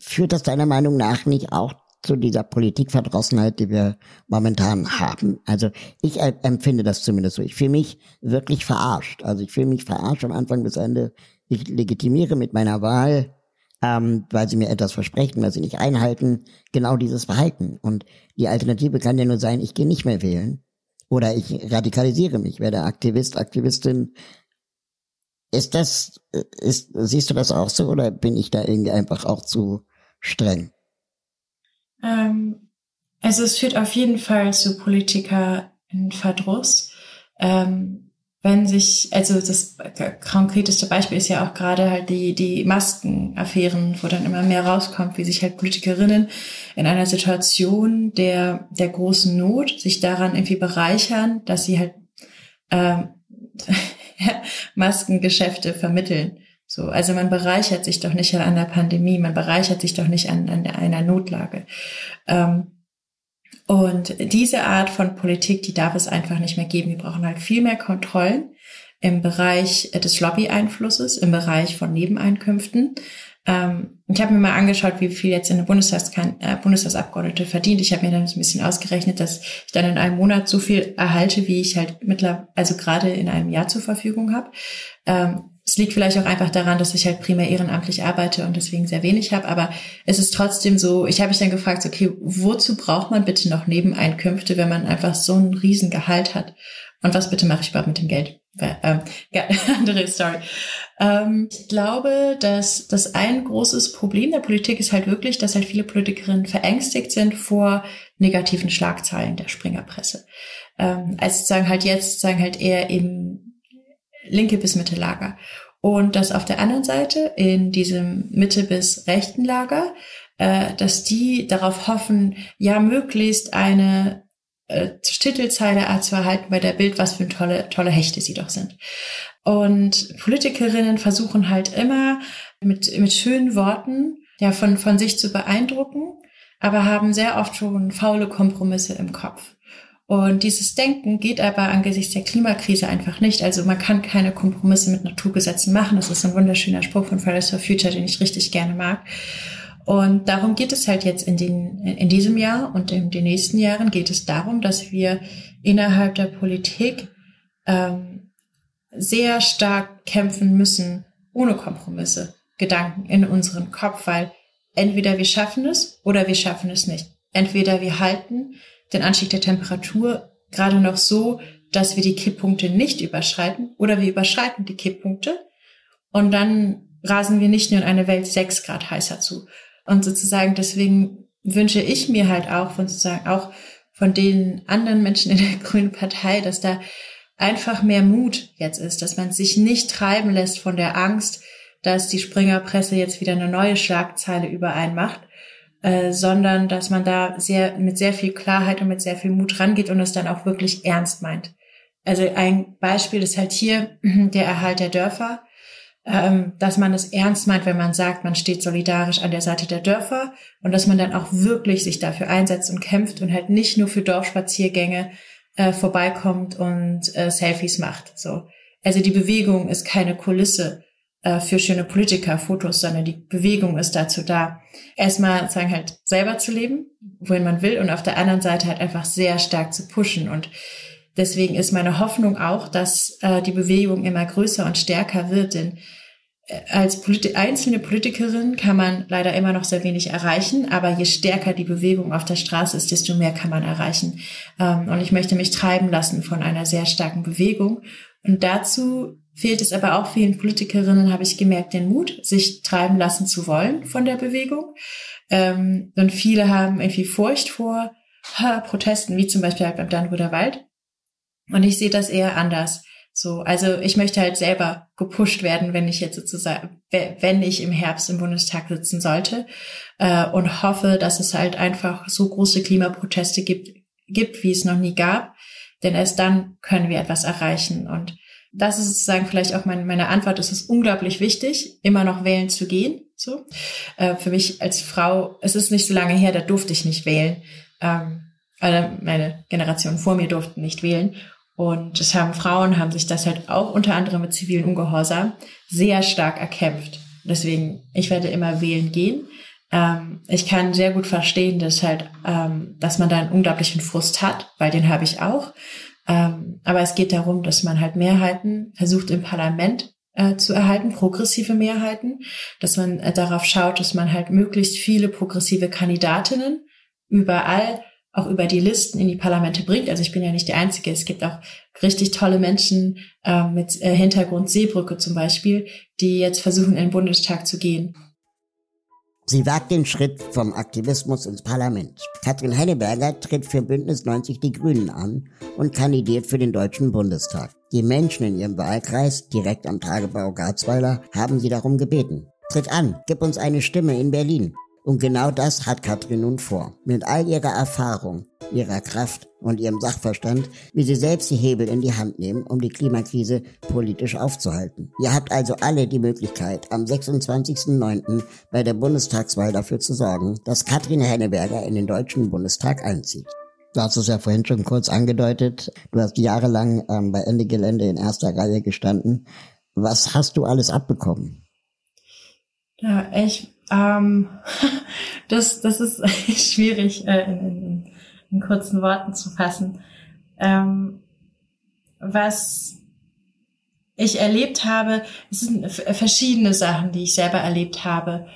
führt 0.00 0.32
das 0.32 0.42
deiner 0.42 0.66
Meinung 0.66 0.96
nach 0.96 1.26
nicht 1.26 1.52
auch 1.52 1.74
zu 2.02 2.16
dieser 2.16 2.42
Politikverdrossenheit, 2.42 3.58
die 3.60 3.68
wir 3.68 3.98
momentan 4.26 4.98
haben. 4.98 5.38
Also 5.44 5.70
ich 6.02 6.20
empfinde 6.20 6.82
das 6.82 7.02
zumindest 7.02 7.36
so. 7.36 7.42
Ich 7.42 7.54
fühle 7.54 7.70
mich 7.70 7.98
wirklich 8.20 8.64
verarscht. 8.64 9.22
Also 9.22 9.42
ich 9.42 9.52
fühle 9.52 9.66
mich 9.66 9.84
verarscht 9.84 10.24
am 10.24 10.32
Anfang 10.32 10.62
bis 10.62 10.76
Ende. 10.76 11.12
Ich 11.48 11.68
legitimiere 11.68 12.36
mit 12.36 12.54
meiner 12.54 12.80
Wahl, 12.80 13.34
ähm, 13.82 14.26
weil 14.30 14.48
sie 14.48 14.56
mir 14.56 14.70
etwas 14.70 14.92
versprechen, 14.92 15.42
weil 15.42 15.52
sie 15.52 15.60
nicht 15.60 15.78
einhalten, 15.78 16.44
genau 16.72 16.96
dieses 16.96 17.26
Verhalten. 17.26 17.78
Und 17.82 18.06
die 18.36 18.48
Alternative 18.48 18.98
kann 18.98 19.18
ja 19.18 19.24
nur 19.24 19.38
sein, 19.38 19.60
ich 19.60 19.74
gehe 19.74 19.86
nicht 19.86 20.04
mehr 20.04 20.22
wählen. 20.22 20.62
Oder 21.10 21.34
ich 21.34 21.72
radikalisiere 21.72 22.38
mich, 22.38 22.60
werde 22.60 22.82
Aktivist, 22.82 23.36
Aktivistin. 23.36 24.14
Ist 25.52 25.74
das, 25.74 26.20
ist, 26.60 26.90
siehst 26.94 27.28
du 27.28 27.34
das 27.34 27.50
auch 27.50 27.68
so 27.68 27.88
oder 27.88 28.10
bin 28.12 28.36
ich 28.36 28.50
da 28.50 28.62
irgendwie 28.62 28.92
einfach 28.92 29.24
auch 29.24 29.42
zu 29.42 29.84
streng? 30.20 30.70
Ähm, 32.02 32.70
also 33.20 33.42
es 33.42 33.58
führt 33.58 33.76
auf 33.76 33.92
jeden 33.92 34.18
Fall 34.18 34.52
zu 34.52 34.78
Politiker 34.78 35.72
in 35.88 36.12
Verdruss. 36.12 36.92
Ähm, 37.38 38.10
wenn 38.42 38.66
sich, 38.66 39.10
also 39.12 39.34
das 39.34 39.76
konkreteste 40.30 40.86
Beispiel 40.86 41.18
ist 41.18 41.28
ja 41.28 41.46
auch 41.46 41.52
gerade 41.52 41.90
halt 41.90 42.08
die, 42.08 42.34
die 42.34 42.64
Maskenaffären, 42.64 43.98
wo 44.00 44.08
dann 44.08 44.24
immer 44.24 44.42
mehr 44.42 44.64
rauskommt, 44.64 45.18
wie 45.18 45.24
sich 45.24 45.42
halt 45.42 45.58
Politikerinnen 45.58 46.28
in 46.74 46.86
einer 46.86 47.04
Situation 47.04 48.14
der, 48.14 48.68
der 48.70 48.88
großen 48.88 49.36
Not 49.36 49.78
sich 49.78 50.00
daran 50.00 50.34
irgendwie 50.34 50.56
bereichern, 50.56 51.42
dass 51.44 51.66
sie 51.66 51.78
halt 51.78 51.94
ähm, 52.70 53.10
Maskengeschäfte 54.74 55.74
vermitteln. 55.74 56.38
So, 56.72 56.84
also 56.84 57.14
man 57.14 57.30
bereichert 57.30 57.84
sich 57.84 57.98
doch 57.98 58.14
nicht 58.14 58.32
an 58.36 58.54
der 58.54 58.64
Pandemie, 58.64 59.18
man 59.18 59.34
bereichert 59.34 59.80
sich 59.80 59.94
doch 59.94 60.06
nicht 60.06 60.30
an, 60.30 60.48
an 60.48 60.64
einer 60.68 61.02
Notlage. 61.02 61.66
Ähm, 62.28 62.84
und 63.66 64.14
diese 64.32 64.62
Art 64.62 64.88
von 64.88 65.16
Politik, 65.16 65.64
die 65.64 65.74
darf 65.74 65.96
es 65.96 66.06
einfach 66.06 66.38
nicht 66.38 66.56
mehr 66.56 66.66
geben. 66.66 66.90
Wir 66.90 66.98
brauchen 66.98 67.26
halt 67.26 67.40
viel 67.40 67.60
mehr 67.60 67.74
Kontrollen 67.74 68.54
im 69.00 69.20
Bereich 69.20 69.90
des 69.90 70.20
Lobby-Einflusses, 70.20 71.18
im 71.18 71.32
Bereich 71.32 71.76
von 71.76 71.92
Nebeneinkünften. 71.92 72.94
Ähm, 73.46 74.04
ich 74.06 74.20
habe 74.22 74.32
mir 74.32 74.38
mal 74.38 74.56
angeschaut, 74.56 75.00
wie 75.00 75.08
viel 75.08 75.30
jetzt 75.30 75.50
eine 75.50 75.64
Bundestags 75.64 76.12
äh, 76.16 76.56
Bundestagsabgeordnete 76.62 77.46
verdient. 77.46 77.80
Ich 77.80 77.92
habe 77.92 78.06
mir 78.06 78.12
dann 78.12 78.28
ein 78.28 78.38
bisschen 78.38 78.62
ausgerechnet, 78.64 79.18
dass 79.18 79.40
ich 79.40 79.72
dann 79.72 79.86
in 79.86 79.98
einem 79.98 80.18
Monat 80.18 80.48
so 80.48 80.60
viel 80.60 80.94
erhalte, 80.96 81.48
wie 81.48 81.60
ich 81.60 81.76
halt 81.76 81.96
mittlerweile, 82.04 82.46
also 82.54 82.76
gerade 82.76 83.10
in 83.10 83.28
einem 83.28 83.48
Jahr 83.48 83.66
zur 83.66 83.82
Verfügung 83.82 84.32
habe. 84.32 84.52
Ähm, 85.04 85.49
es 85.70 85.78
liegt 85.78 85.92
vielleicht 85.92 86.18
auch 86.18 86.24
einfach 86.24 86.50
daran, 86.50 86.78
dass 86.78 86.94
ich 86.94 87.06
halt 87.06 87.20
primär 87.20 87.48
ehrenamtlich 87.48 88.02
arbeite 88.02 88.44
und 88.44 88.56
deswegen 88.56 88.88
sehr 88.88 89.04
wenig 89.04 89.32
habe. 89.32 89.46
Aber 89.46 89.70
es 90.04 90.18
ist 90.18 90.34
trotzdem 90.34 90.80
so, 90.80 91.06
ich 91.06 91.20
habe 91.20 91.28
mich 91.28 91.38
dann 91.38 91.50
gefragt, 91.50 91.86
okay, 91.86 92.10
wozu 92.20 92.76
braucht 92.76 93.12
man 93.12 93.24
bitte 93.24 93.48
noch 93.48 93.68
Nebeneinkünfte, 93.68 94.56
wenn 94.56 94.68
man 94.68 94.84
einfach 94.84 95.14
so 95.14 95.34
einen 95.34 95.54
riesen 95.54 95.88
Gehalt 95.90 96.34
hat? 96.34 96.56
Und 97.04 97.14
was 97.14 97.30
bitte 97.30 97.46
mache 97.46 97.60
ich 97.60 97.70
überhaupt 97.70 97.86
mit 97.86 97.98
dem 97.98 98.08
Geld? 98.08 98.40
Ähm, 98.58 99.02
ja, 99.30 99.44
andere 99.78 100.08
Story. 100.08 100.38
Ähm, 100.98 101.48
ich 101.52 101.68
glaube, 101.68 102.36
dass 102.40 102.88
das 102.88 103.14
ein 103.14 103.44
großes 103.44 103.92
Problem 103.92 104.32
der 104.32 104.40
Politik 104.40 104.80
ist 104.80 104.92
halt 104.92 105.06
wirklich, 105.06 105.38
dass 105.38 105.54
halt 105.54 105.66
viele 105.66 105.84
Politikerinnen 105.84 106.46
verängstigt 106.46 107.12
sind 107.12 107.36
vor 107.36 107.84
negativen 108.18 108.70
Schlagzeilen 108.70 109.36
der 109.36 109.46
Springerpresse. 109.46 110.26
Ähm, 110.80 111.16
also 111.20 111.44
sagen 111.44 111.68
halt 111.68 111.84
jetzt, 111.84 112.18
sagen 112.18 112.40
halt 112.40 112.60
eher 112.60 112.90
eben 112.90 113.50
linke 114.30 114.58
bis 114.58 114.76
Mitte 114.76 114.96
Lager. 114.96 115.36
Und 115.80 116.14
dass 116.14 116.32
auf 116.32 116.44
der 116.44 116.58
anderen 116.58 116.84
Seite 116.84 117.32
in 117.36 117.72
diesem 117.72 118.28
Mitte 118.30 118.64
bis 118.64 119.06
rechten 119.06 119.44
Lager, 119.44 119.94
äh, 120.38 120.74
dass 120.76 121.04
die 121.04 121.46
darauf 121.46 121.88
hoffen, 121.88 122.36
ja 122.58 122.80
möglichst 122.80 123.54
eine 123.54 124.24
äh, 124.68 124.98
Titelzeile 125.02 126.00
zu 126.00 126.16
erhalten 126.16 126.50
bei 126.50 126.60
der 126.60 126.74
Bild, 126.74 126.98
was 126.98 127.14
für 127.14 127.28
tolle, 127.28 127.68
tolle 127.70 127.90
Hechte 127.90 128.20
sie 128.20 128.34
doch 128.34 128.50
sind. 128.50 128.76
Und 129.42 130.16
Politikerinnen 130.18 130.98
versuchen 130.98 131.48
halt 131.48 131.72
immer 131.74 132.20
mit, 132.60 132.96
mit 132.98 133.12
schönen 133.12 133.54
Worten 133.54 134.18
ja 134.38 134.52
von, 134.52 134.76
von 134.76 134.98
sich 134.98 135.18
zu 135.18 135.32
beeindrucken, 135.32 136.18
aber 136.58 136.84
haben 136.84 137.12
sehr 137.12 137.38
oft 137.38 137.56
schon 137.56 137.90
faule 137.90 138.28
Kompromisse 138.28 138.94
im 138.94 139.12
Kopf. 139.12 139.56
Und 140.10 140.42
dieses 140.42 140.74
Denken 140.74 141.20
geht 141.20 141.40
aber 141.40 141.68
angesichts 141.68 142.14
der 142.14 142.24
Klimakrise 142.24 142.88
einfach 142.88 143.20
nicht. 143.20 143.44
Also 143.44 143.64
man 143.64 143.78
kann 143.78 144.02
keine 144.02 144.32
Kompromisse 144.32 144.90
mit 144.90 145.04
Naturgesetzen 145.04 145.72
machen. 145.72 145.94
Das 145.94 146.10
ist 146.10 146.24
ein 146.24 146.34
wunderschöner 146.34 146.82
Spruch 146.82 147.04
von 147.04 147.20
Fridays 147.20 147.50
for 147.50 147.60
Future, 147.60 147.94
den 147.94 148.06
ich 148.06 148.20
richtig 148.20 148.50
gerne 148.50 148.74
mag. 148.74 149.04
Und 149.84 150.28
darum 150.28 150.56
geht 150.56 150.72
es 150.72 150.88
halt 150.88 151.04
jetzt 151.04 151.28
in, 151.28 151.36
den, 151.36 151.86
in 151.86 152.08
diesem 152.08 152.36
Jahr 152.36 152.74
und 152.74 152.90
in 152.90 153.12
den 153.12 153.22
nächsten 153.22 153.56
Jahren 153.56 153.92
geht 153.92 154.10
es 154.10 154.26
darum, 154.26 154.60
dass 154.60 154.90
wir 154.90 155.20
innerhalb 155.62 156.16
der 156.16 156.24
Politik 156.26 157.06
ähm, 157.66 158.32
sehr 158.90 159.40
stark 159.40 160.06
kämpfen 160.06 160.56
müssen, 160.56 161.04
ohne 161.32 161.54
Kompromisse, 161.54 162.34
Gedanken 162.58 163.06
in 163.06 163.24
unseren 163.24 163.70
Kopf, 163.70 164.08
weil 164.08 164.32
entweder 164.74 165.18
wir 165.18 165.24
schaffen 165.24 165.66
es 165.66 166.00
oder 166.02 166.26
wir 166.26 166.34
schaffen 166.34 166.68
es 166.68 166.88
nicht. 166.88 167.06
Entweder 167.32 167.80
wir 167.80 168.00
halten 168.00 168.56
den 168.92 169.02
Anstieg 169.02 169.30
der 169.30 169.40
Temperatur 169.40 170.32
gerade 170.50 170.80
noch 170.80 170.96
so, 170.96 171.40
dass 171.72 171.96
wir 171.96 172.02
die 172.02 172.16
Kipppunkte 172.16 172.68
nicht 172.68 173.00
überschreiten 173.00 173.74
oder 173.78 174.00
wir 174.00 174.08
überschreiten 174.08 174.64
die 174.64 174.76
Kipppunkte 174.76 175.38
und 176.10 176.32
dann 176.32 176.88
rasen 177.02 177.40
wir 177.40 177.48
nicht 177.48 177.70
nur 177.70 177.80
in 177.80 177.86
eine 177.86 178.06
Welt 178.06 178.26
sechs 178.26 178.62
Grad 178.62 178.90
heißer 178.90 179.20
zu. 179.20 179.46
Und 179.86 180.04
sozusagen 180.04 180.54
deswegen 180.54 181.28
wünsche 181.42 181.80
ich 181.80 182.08
mir 182.08 182.28
halt 182.28 182.50
auch 182.50 182.72
von 182.72 182.88
sozusagen 182.88 183.26
auch 183.26 183.52
von 183.92 184.14
den 184.14 184.62
anderen 184.66 185.02
Menschen 185.02 185.32
in 185.32 185.38
der 185.38 185.56
Grünen 185.62 185.92
Partei, 185.92 186.40
dass 186.40 186.60
da 186.60 186.80
einfach 187.36 187.82
mehr 187.82 188.02
Mut 188.02 188.50
jetzt 188.56 188.78
ist, 188.78 189.00
dass 189.02 189.16
man 189.16 189.32
sich 189.32 189.56
nicht 189.56 189.90
treiben 189.90 190.30
lässt 190.30 190.58
von 190.58 190.76
der 190.76 190.96
Angst, 190.96 191.42
dass 191.82 192.08
die 192.08 192.18
Springerpresse 192.18 192.96
jetzt 192.96 193.20
wieder 193.22 193.32
eine 193.32 193.48
neue 193.48 193.76
Schlagzeile 193.76 194.48
über 194.48 194.74
einen 194.74 194.94
macht, 194.94 195.20
äh, 195.82 196.12
sondern 196.12 196.68
dass 196.68 196.90
man 196.90 197.04
da 197.04 197.38
sehr 197.38 197.78
mit 197.78 197.98
sehr 197.98 198.12
viel 198.12 198.32
Klarheit 198.32 198.80
und 198.80 198.88
mit 198.88 199.00
sehr 199.00 199.16
viel 199.16 199.30
Mut 199.30 199.58
rangeht 199.60 199.90
und 199.90 200.00
es 200.00 200.12
dann 200.12 200.28
auch 200.28 200.44
wirklich 200.44 200.84
ernst 200.84 201.22
meint. 201.22 201.54
Also 202.04 202.28
ein 202.34 202.76
Beispiel 202.78 203.22
ist 203.22 203.36
halt 203.36 203.52
hier 203.52 203.98
der 204.02 204.44
Erhalt 204.44 204.80
der 204.80 204.88
Dörfer, 204.88 205.42
ähm, 206.06 206.52
dass 206.58 206.78
man 206.78 206.94
es 206.94 207.12
ernst 207.12 207.46
meint, 207.46 207.66
wenn 207.66 207.76
man 207.76 207.94
sagt, 207.94 208.24
man 208.24 208.34
steht 208.34 208.62
solidarisch 208.62 209.22
an 209.22 209.30
der 209.30 209.42
Seite 209.42 209.66
der 209.66 209.80
Dörfer 209.80 210.32
und 210.62 210.72
dass 210.72 210.86
man 210.86 210.98
dann 210.98 211.12
auch 211.12 211.28
wirklich 211.30 211.84
sich 211.84 211.98
dafür 211.98 212.28
einsetzt 212.28 212.70
und 212.70 212.80
kämpft 212.80 213.20
und 213.20 213.32
halt 213.32 213.50
nicht 213.50 213.76
nur 213.76 213.88
für 213.88 214.02
Dorfspaziergänge 214.02 215.10
äh, 215.56 215.72
vorbeikommt 215.72 216.58
und 216.58 217.14
äh, 217.14 217.30
Selfies 217.30 217.78
macht. 217.78 218.18
So, 218.18 218.48
also 218.82 219.00
die 219.00 219.10
Bewegung 219.10 219.68
ist 219.68 219.84
keine 219.84 220.16
Kulisse, 220.16 220.84
für 221.22 221.58
schöne 221.58 221.84
Politiker-Fotos, 221.84 222.80
sondern 222.80 223.04
die 223.04 223.26
Bewegung 223.28 223.76
ist 223.76 223.92
dazu 223.92 224.22
da, 224.22 224.62
erstmal 224.96 225.50
sagen 225.50 225.70
halt 225.70 225.98
selber 226.04 226.38
zu 226.38 226.50
leben, 226.50 226.86
wohin 227.18 227.44
man 227.44 227.60
will 227.60 227.78
und 227.78 227.90
auf 227.90 228.02
der 228.02 228.16
anderen 228.16 228.40
Seite 228.40 228.68
halt 228.68 228.80
einfach 228.80 229.04
sehr 229.04 229.38
stark 229.38 229.74
zu 229.74 229.86
pushen 229.86 230.30
und 230.30 230.48
deswegen 231.16 231.54
ist 231.54 231.72
meine 231.72 231.98
Hoffnung 231.98 232.38
auch, 232.38 232.68
dass 232.68 233.18
äh, 233.20 233.42
die 233.42 233.52
Bewegung 233.52 234.04
immer 234.04 234.24
größer 234.24 234.64
und 234.64 234.78
stärker 234.78 235.30
wird, 235.30 235.54
denn 235.54 235.78
äh, 236.46 236.60
als 236.70 237.02
Polit 237.02 237.36
einzelne 237.36 237.78
Politikerin 237.78 238.56
kann 238.56 238.76
man 238.76 239.04
leider 239.08 239.34
immer 239.34 239.52
noch 239.52 239.64
sehr 239.64 239.84
wenig 239.84 240.08
erreichen, 240.08 240.70
aber 240.70 240.90
je 240.90 241.04
stärker 241.04 241.52
die 241.52 241.64
Bewegung 241.64 242.12
auf 242.12 242.24
der 242.24 242.36
Straße 242.36 242.76
ist, 242.76 242.90
desto 242.90 243.14
mehr 243.14 243.32
kann 243.32 243.50
man 243.50 243.62
erreichen. 243.62 244.20
Ähm, 244.58 244.88
und 244.88 245.00
ich 245.00 245.12
möchte 245.12 245.34
mich 245.34 245.50
treiben 245.50 245.90
lassen 245.90 246.22
von 246.22 246.42
einer 246.42 246.66
sehr 246.66 246.86
starken 246.86 247.22
Bewegung. 247.22 247.82
Und 248.22 248.42
dazu 248.42 249.18
fehlt 249.34 249.60
es 249.60 249.72
aber 249.72 249.98
auch 249.98 250.12
vielen 250.12 250.38
Politikerinnen, 250.38 251.12
habe 251.12 251.22
ich 251.22 251.38
gemerkt, 251.38 251.72
den 251.72 251.88
Mut, 251.88 252.24
sich 252.24 252.62
treiben 252.62 252.98
lassen 252.98 253.26
zu 253.26 253.46
wollen 253.46 253.84
von 253.84 254.04
der 254.04 254.16
Bewegung. 254.16 254.74
Ähm, 255.30 255.92
und 255.96 256.12
viele 256.12 256.48
haben 256.48 256.80
irgendwie 256.80 257.04
Furcht 257.04 257.48
vor 257.48 257.92
ha, 258.34 258.60
Protesten, 258.60 259.16
wie 259.16 259.26
zum 259.26 259.42
Beispiel 259.42 259.66
halt 259.66 259.76
beim 259.76 259.88
Dannröder 259.88 260.32
Wald. 260.32 260.64
Und 261.52 261.62
ich 261.62 261.78
sehe 261.78 261.90
das 261.90 262.10
eher 262.10 262.36
anders. 262.36 262.82
So, 263.12 263.40
also 263.40 263.78
ich 263.80 263.96
möchte 263.96 264.20
halt 264.20 264.36
selber 264.36 264.88
gepusht 264.96 265.42
werden, 265.42 265.72
wenn 265.72 265.88
ich 265.88 266.00
jetzt 266.00 266.16
sozusagen, 266.16 266.80
wenn 266.90 267.42
ich 267.42 267.62
im 267.62 267.72
Herbst 267.72 268.08
im 268.08 268.18
Bundestag 268.18 268.68
sitzen 268.68 269.00
sollte 269.00 269.46
äh, 269.98 270.26
und 270.26 270.62
hoffe, 270.62 270.96
dass 270.98 271.18
es 271.18 271.34
halt 271.34 271.56
einfach 271.56 272.08
so 272.08 272.28
große 272.28 272.62
Klimaproteste 272.62 273.42
gibt, 273.42 273.68
gibt, 274.06 274.42
wie 274.42 274.52
es 274.52 274.64
noch 274.64 274.76
nie 274.76 274.94
gab 274.94 275.34
Denn 275.82 275.94
erst 275.94 276.18
dann 276.18 276.56
können 276.62 276.88
wir 276.88 277.00
etwas 277.00 277.24
erreichen. 277.24 277.88
Und 277.88 278.16
das 278.52 278.78
ist 278.78 278.86
sozusagen 278.86 279.26
vielleicht 279.26 279.54
auch 279.54 279.64
mein, 279.64 279.86
meine 279.86 280.08
Antwort. 280.08 280.38
Es 280.38 280.52
ist 280.52 280.68
unglaublich 280.68 281.20
wichtig, 281.20 281.78
immer 281.82 282.04
noch 282.04 282.24
wählen 282.24 282.48
zu 282.48 282.66
gehen. 282.66 283.02
So 283.16 283.46
äh, 283.96 284.16
für 284.16 284.30
mich 284.30 284.60
als 284.62 284.80
Frau, 284.80 285.38
es 285.42 285.54
ist 285.54 285.70
nicht 285.70 285.86
so 285.86 285.94
lange 285.94 286.14
her, 286.14 286.32
da 286.32 286.40
durfte 286.40 286.72
ich 286.72 286.84
nicht 286.84 287.06
wählen. 287.06 287.42
Ähm, 287.80 288.22
meine 288.60 289.44
Generation 289.48 289.96
vor 289.96 290.16
mir 290.16 290.28
durften 290.28 290.60
nicht 290.60 290.82
wählen. 290.82 291.16
Und 291.56 292.00
es 292.00 292.14
haben 292.14 292.34
Frauen, 292.34 292.78
haben 292.78 292.92
sich 292.92 293.06
das 293.06 293.26
halt 293.26 293.48
auch 293.48 293.74
unter 293.74 293.94
anderem 293.94 294.22
mit 294.22 294.32
zivilen 294.32 294.64
Ungehorsam 294.64 295.34
sehr 295.68 296.02
stark 296.02 296.40
erkämpft. 296.40 296.98
Deswegen, 297.24 297.82
ich 297.92 298.10
werde 298.10 298.28
immer 298.28 298.60
wählen 298.60 298.92
gehen. 298.92 299.28
Ähm, 299.70 300.22
ich 300.26 300.46
kann 300.46 300.74
sehr 300.74 300.90
gut 300.92 301.06
verstehen, 301.06 301.58
dass 301.58 301.82
halt, 301.82 302.08
ähm, 302.26 302.76
dass 302.80 302.98
man 302.98 303.08
da 303.08 303.18
einen 303.18 303.32
unglaublichen 303.32 303.80
Frust 303.80 304.22
hat, 304.22 304.50
weil 304.58 304.70
den 304.70 304.88
habe 304.88 305.04
ich 305.04 305.20
auch. 305.20 305.52
Ähm, 306.10 306.60
aber 306.64 306.80
es 306.80 306.96
geht 306.96 307.12
darum, 307.12 307.44
dass 307.44 307.62
man 307.62 307.80
halt 307.80 307.94
Mehrheiten 307.94 308.72
versucht 308.74 309.10
im 309.10 309.22
Parlament 309.22 309.94
äh, 310.14 310.34
zu 310.34 310.52
erhalten, 310.52 310.90
progressive 310.90 311.54
Mehrheiten, 311.54 312.18
dass 312.58 312.76
man 312.76 312.98
äh, 312.98 313.12
darauf 313.12 313.44
schaut, 313.44 313.78
dass 313.78 313.94
man 313.94 314.12
halt 314.12 314.30
möglichst 314.30 314.76
viele 314.76 315.08
progressive 315.08 315.70
Kandidatinnen 315.70 316.66
überall 317.08 317.84
auch 318.12 318.26
über 318.26 318.46
die 318.46 318.58
Listen 318.58 318.98
in 318.98 319.06
die 319.06 319.16
Parlamente 319.16 319.62
bringt. 319.62 319.88
Also 319.88 320.02
ich 320.02 320.10
bin 320.10 320.24
ja 320.24 320.32
nicht 320.32 320.48
die 320.48 320.54
Einzige. 320.54 320.90
Es 320.90 321.04
gibt 321.04 321.22
auch 321.22 321.38
richtig 321.80 322.10
tolle 322.10 322.40
Menschen 322.40 322.98
äh, 323.22 323.44
mit 323.44 323.80
äh, 323.80 323.94
Hintergrund 323.94 324.50
Seebrücke 324.50 324.96
zum 324.96 325.14
Beispiel, 325.14 325.68
die 326.00 326.18
jetzt 326.18 326.40
versuchen, 326.40 326.72
in 326.76 326.86
den 326.86 326.90
Bundestag 326.90 327.46
zu 327.46 327.56
gehen. 327.56 327.94
Sie 329.30 329.46
wagt 329.46 329.70
den 329.70 329.86
Schritt 329.86 330.20
vom 330.20 330.52
Aktivismus 330.54 331.24
ins 331.24 331.42
Parlament. 331.42 332.00
Katrin 332.24 332.50
Henneberger 332.50 333.20
tritt 333.20 333.46
für 333.46 333.62
Bündnis 333.62 334.04
90 334.04 334.40
Die 334.40 334.50
Grünen 334.50 334.90
an 334.90 335.28
und 335.56 335.72
kandidiert 335.72 336.26
für 336.26 336.36
den 336.36 336.52
Deutschen 336.52 336.90
Bundestag. 336.90 337.52
Die 337.70 337.84
Menschen 337.84 338.26
in 338.26 338.40
ihrem 338.40 338.58
Wahlkreis, 338.58 339.28
direkt 339.28 339.68
am 339.68 339.78
Tagebau 339.78 340.32
Garzweiler, 340.32 341.02
haben 341.14 341.38
sie 341.38 341.48
darum 341.48 341.78
gebeten. 341.78 342.26
Tritt 342.50 342.72
an, 342.72 342.96
gib 343.06 343.22
uns 343.22 343.38
eine 343.38 343.62
Stimme 343.62 344.00
in 344.00 344.10
Berlin. 344.10 344.52
Und 344.84 345.00
genau 345.00 345.30
das 345.30 345.66
hat 345.66 345.82
Katrin 345.82 346.22
nun 346.22 346.38
vor. 346.38 346.74
Mit 346.84 347.04
all 347.04 347.28
ihrer 347.28 347.50
Erfahrung, 347.50 348.26
ihrer 348.50 348.80
Kraft 348.80 349.28
und 349.40 349.60
ihrem 349.60 349.80
Sachverstand, 349.80 350.48
wie 350.72 350.82
sie 350.82 350.94
selbst 350.94 351.30
die 351.30 351.36
Hebel 351.36 351.68
in 351.68 351.80
die 351.80 351.92
Hand 351.92 352.18
nehmen, 352.18 352.44
um 352.44 352.60
die 352.60 352.70
Klimakrise 352.70 353.42
politisch 353.60 354.16
aufzuhalten. 354.16 354.92
Ihr 355.02 355.12
habt 355.12 355.32
also 355.32 355.54
alle 355.60 355.86
die 355.86 355.98
Möglichkeit, 355.98 356.72
am 356.72 356.84
26.09. 356.84 358.22
bei 358.50 358.62
der 358.62 358.74
Bundestagswahl 358.74 359.52
dafür 359.52 359.80
zu 359.80 359.94
sorgen, 359.94 360.38
dass 360.44 360.64
Katrin 360.64 361.00
Henneberger 361.00 361.62
in 361.62 361.74
den 361.74 361.86
Deutschen 361.86 362.30
Bundestag 362.30 362.82
einzieht. 362.84 363.26
Du 363.74 363.80
hast 363.80 363.96
es 363.96 364.08
ja 364.08 364.18
vorhin 364.18 364.44
schon 364.44 364.64
kurz 364.64 364.88
angedeutet. 364.88 365.70
Du 365.92 366.00
hast 366.00 366.18
jahrelang 366.18 366.84
ähm, 366.88 367.12
bei 367.12 367.20
Ende 367.20 367.46
Gelände 367.46 367.84
in 367.84 367.98
erster 367.98 368.36
Reihe 368.36 368.62
gestanden. 368.62 369.26
Was 369.74 370.14
hast 370.14 370.36
du 370.36 370.44
alles 370.44 370.70
abbekommen? 370.70 371.44
Ja, 372.80 373.12
ich 373.14 373.52
ähm, 373.70 374.28
das, 375.28 375.60
das 375.60 375.80
ist 375.80 376.02
schwierig 376.54 377.06
äh, 377.06 377.24
in, 377.24 377.38
in, 377.38 377.86
in, 378.30 378.40
kurzen 378.40 378.82
Worten 378.82 379.14
zu 379.14 379.30
fassen. 379.30 379.82
Ähm, 380.38 381.00
was 381.98 382.78
ich 383.96 384.18
erlebt 384.18 384.64
habe, 384.64 385.02
es 385.30 385.40
sind 385.40 385.70
verschiedene 385.70 386.54
Sachen, 386.54 386.92
die 386.92 387.02
ich 387.02 387.14
selber 387.14 387.38
erlebt 387.38 387.84
habe. 387.84 388.26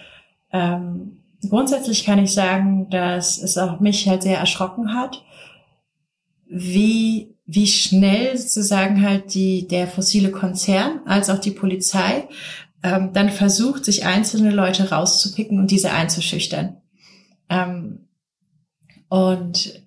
Ähm, 0.52 1.22
grundsätzlich 1.48 2.04
kann 2.04 2.18
ich 2.18 2.34
sagen, 2.34 2.90
dass 2.90 3.38
es 3.38 3.56
auch 3.56 3.80
mich 3.80 4.06
halt 4.06 4.22
sehr 4.22 4.38
erschrocken 4.38 4.94
hat, 4.94 5.24
wie, 6.46 7.34
wie 7.46 7.66
schnell 7.66 8.36
sozusagen 8.36 9.02
halt 9.02 9.34
die, 9.34 9.66
der 9.66 9.86
fossile 9.86 10.30
Konzern 10.30 11.00
als 11.06 11.30
auch 11.30 11.38
die 11.38 11.50
Polizei 11.50 12.28
ähm, 12.84 13.14
dann 13.14 13.30
versucht, 13.30 13.86
sich 13.86 14.04
einzelne 14.04 14.50
Leute 14.50 14.90
rauszupicken 14.90 15.58
und 15.58 15.70
diese 15.70 15.90
einzuschüchtern. 15.90 16.76
Ähm, 17.48 18.06
und 19.08 19.82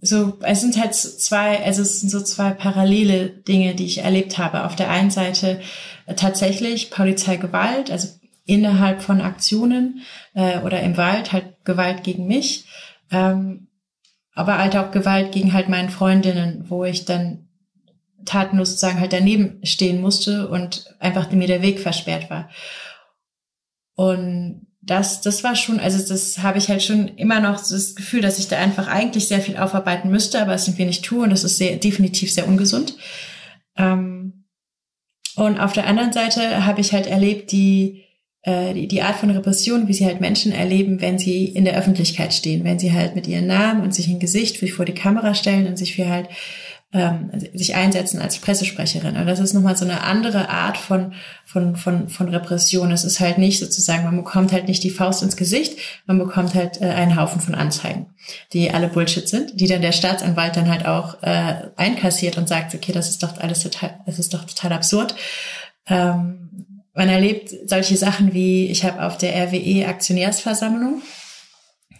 so, 0.00 0.38
es 0.40 0.62
sind 0.62 0.78
halt 0.78 0.94
zwei, 0.94 1.62
also 1.62 1.82
es 1.82 2.00
sind 2.00 2.08
so 2.08 2.22
zwei 2.22 2.52
parallele 2.52 3.28
Dinge, 3.28 3.74
die 3.74 3.84
ich 3.84 3.98
erlebt 3.98 4.38
habe. 4.38 4.64
Auf 4.64 4.76
der 4.76 4.90
einen 4.90 5.10
Seite 5.10 5.60
äh, 6.06 6.14
tatsächlich 6.14 6.90
Polizeigewalt, 6.90 7.90
also 7.90 8.08
innerhalb 8.46 9.02
von 9.02 9.20
Aktionen 9.20 10.00
äh, 10.32 10.60
oder 10.60 10.80
im 10.80 10.96
Wald 10.96 11.32
halt 11.32 11.64
Gewalt 11.64 12.02
gegen 12.02 12.26
mich, 12.26 12.64
ähm, 13.10 13.68
aber 14.32 14.56
halt 14.56 14.74
auch 14.74 14.90
Gewalt 14.90 15.32
gegen 15.32 15.52
halt 15.52 15.68
meinen 15.68 15.90
Freundinnen, 15.90 16.64
wo 16.68 16.84
ich 16.84 17.04
dann 17.04 17.47
tatenlos 18.28 18.70
sozusagen 18.70 19.00
halt 19.00 19.12
daneben 19.12 19.60
stehen 19.64 20.00
musste 20.00 20.48
und 20.48 20.94
einfach 21.00 21.30
mir 21.30 21.48
der 21.48 21.62
Weg 21.62 21.80
versperrt 21.80 22.30
war. 22.30 22.50
Und 23.94 24.66
das, 24.80 25.20
das 25.20 25.44
war 25.44 25.54
schon, 25.54 25.80
also 25.80 25.98
das 26.06 26.38
habe 26.38 26.58
ich 26.58 26.68
halt 26.68 26.82
schon 26.82 27.08
immer 27.16 27.40
noch 27.40 27.58
das 27.58 27.94
Gefühl, 27.94 28.20
dass 28.20 28.38
ich 28.38 28.48
da 28.48 28.58
einfach 28.58 28.88
eigentlich 28.88 29.28
sehr 29.28 29.40
viel 29.40 29.56
aufarbeiten 29.56 30.10
müsste, 30.10 30.40
aber 30.40 30.54
es 30.54 30.64
sind 30.64 30.78
wir 30.78 30.86
nicht 30.86 31.04
tue 31.04 31.24
und 31.24 31.30
das 31.30 31.44
ist 31.44 31.58
sehr, 31.58 31.76
definitiv 31.76 32.32
sehr 32.32 32.48
ungesund. 32.48 32.96
Ähm, 33.76 34.44
und 35.36 35.60
auf 35.60 35.72
der 35.72 35.86
anderen 35.86 36.12
Seite 36.12 36.64
habe 36.64 36.80
ich 36.80 36.92
halt 36.92 37.06
erlebt, 37.06 37.52
die, 37.52 38.04
äh, 38.42 38.72
die, 38.72 38.88
die 38.88 39.02
Art 39.02 39.16
von 39.16 39.30
Repression, 39.30 39.88
wie 39.88 39.94
sie 39.94 40.06
halt 40.06 40.20
Menschen 40.20 40.52
erleben, 40.52 41.00
wenn 41.00 41.18
sie 41.18 41.44
in 41.44 41.64
der 41.64 41.76
Öffentlichkeit 41.76 42.32
stehen, 42.32 42.64
wenn 42.64 42.78
sie 42.78 42.92
halt 42.92 43.14
mit 43.14 43.26
ihren 43.26 43.46
Namen 43.46 43.82
und 43.82 43.94
sich 43.94 44.08
ein 44.08 44.20
Gesicht 44.20 44.58
vor 44.70 44.84
die 44.84 44.94
Kamera 44.94 45.34
stellen 45.34 45.66
und 45.66 45.76
sich 45.76 45.94
für 45.94 46.08
halt 46.08 46.28
ähm, 46.90 47.30
sich 47.52 47.74
einsetzen 47.74 48.20
als 48.20 48.38
Pressesprecherin. 48.38 49.16
Und 49.16 49.26
das 49.26 49.40
ist 49.40 49.52
nochmal 49.52 49.76
so 49.76 49.84
eine 49.84 50.02
andere 50.02 50.48
Art 50.48 50.78
von, 50.78 51.12
von, 51.44 51.76
von, 51.76 52.08
von 52.08 52.28
Repression. 52.30 52.90
Es 52.90 53.04
ist 53.04 53.20
halt 53.20 53.36
nicht 53.36 53.58
sozusagen, 53.58 54.04
man 54.04 54.16
bekommt 54.16 54.52
halt 54.52 54.68
nicht 54.68 54.82
die 54.82 54.90
Faust 54.90 55.22
ins 55.22 55.36
Gesicht, 55.36 55.78
man 56.06 56.18
bekommt 56.18 56.54
halt 56.54 56.80
äh, 56.80 56.86
einen 56.86 57.20
Haufen 57.20 57.42
von 57.42 57.54
Anzeigen, 57.54 58.06
die 58.54 58.70
alle 58.70 58.88
Bullshit 58.88 59.28
sind, 59.28 59.60
die 59.60 59.66
dann 59.66 59.82
der 59.82 59.92
Staatsanwalt 59.92 60.56
dann 60.56 60.70
halt 60.70 60.86
auch 60.86 61.22
äh, 61.22 61.68
einkassiert 61.76 62.38
und 62.38 62.48
sagt, 62.48 62.74
okay, 62.74 62.92
das 62.92 63.10
ist 63.10 63.22
doch 63.22 63.36
alles 63.36 63.62
total, 63.62 64.00
das 64.06 64.18
ist 64.18 64.32
doch 64.32 64.44
total 64.44 64.72
absurd. 64.72 65.14
Ähm, 65.86 66.84
man 66.94 67.10
erlebt 67.10 67.54
solche 67.66 67.98
Sachen 67.98 68.32
wie, 68.32 68.66
ich 68.68 68.84
habe 68.84 69.04
auf 69.04 69.18
der 69.18 69.34
RWE 69.34 69.86
Aktionärsversammlung 69.86 71.02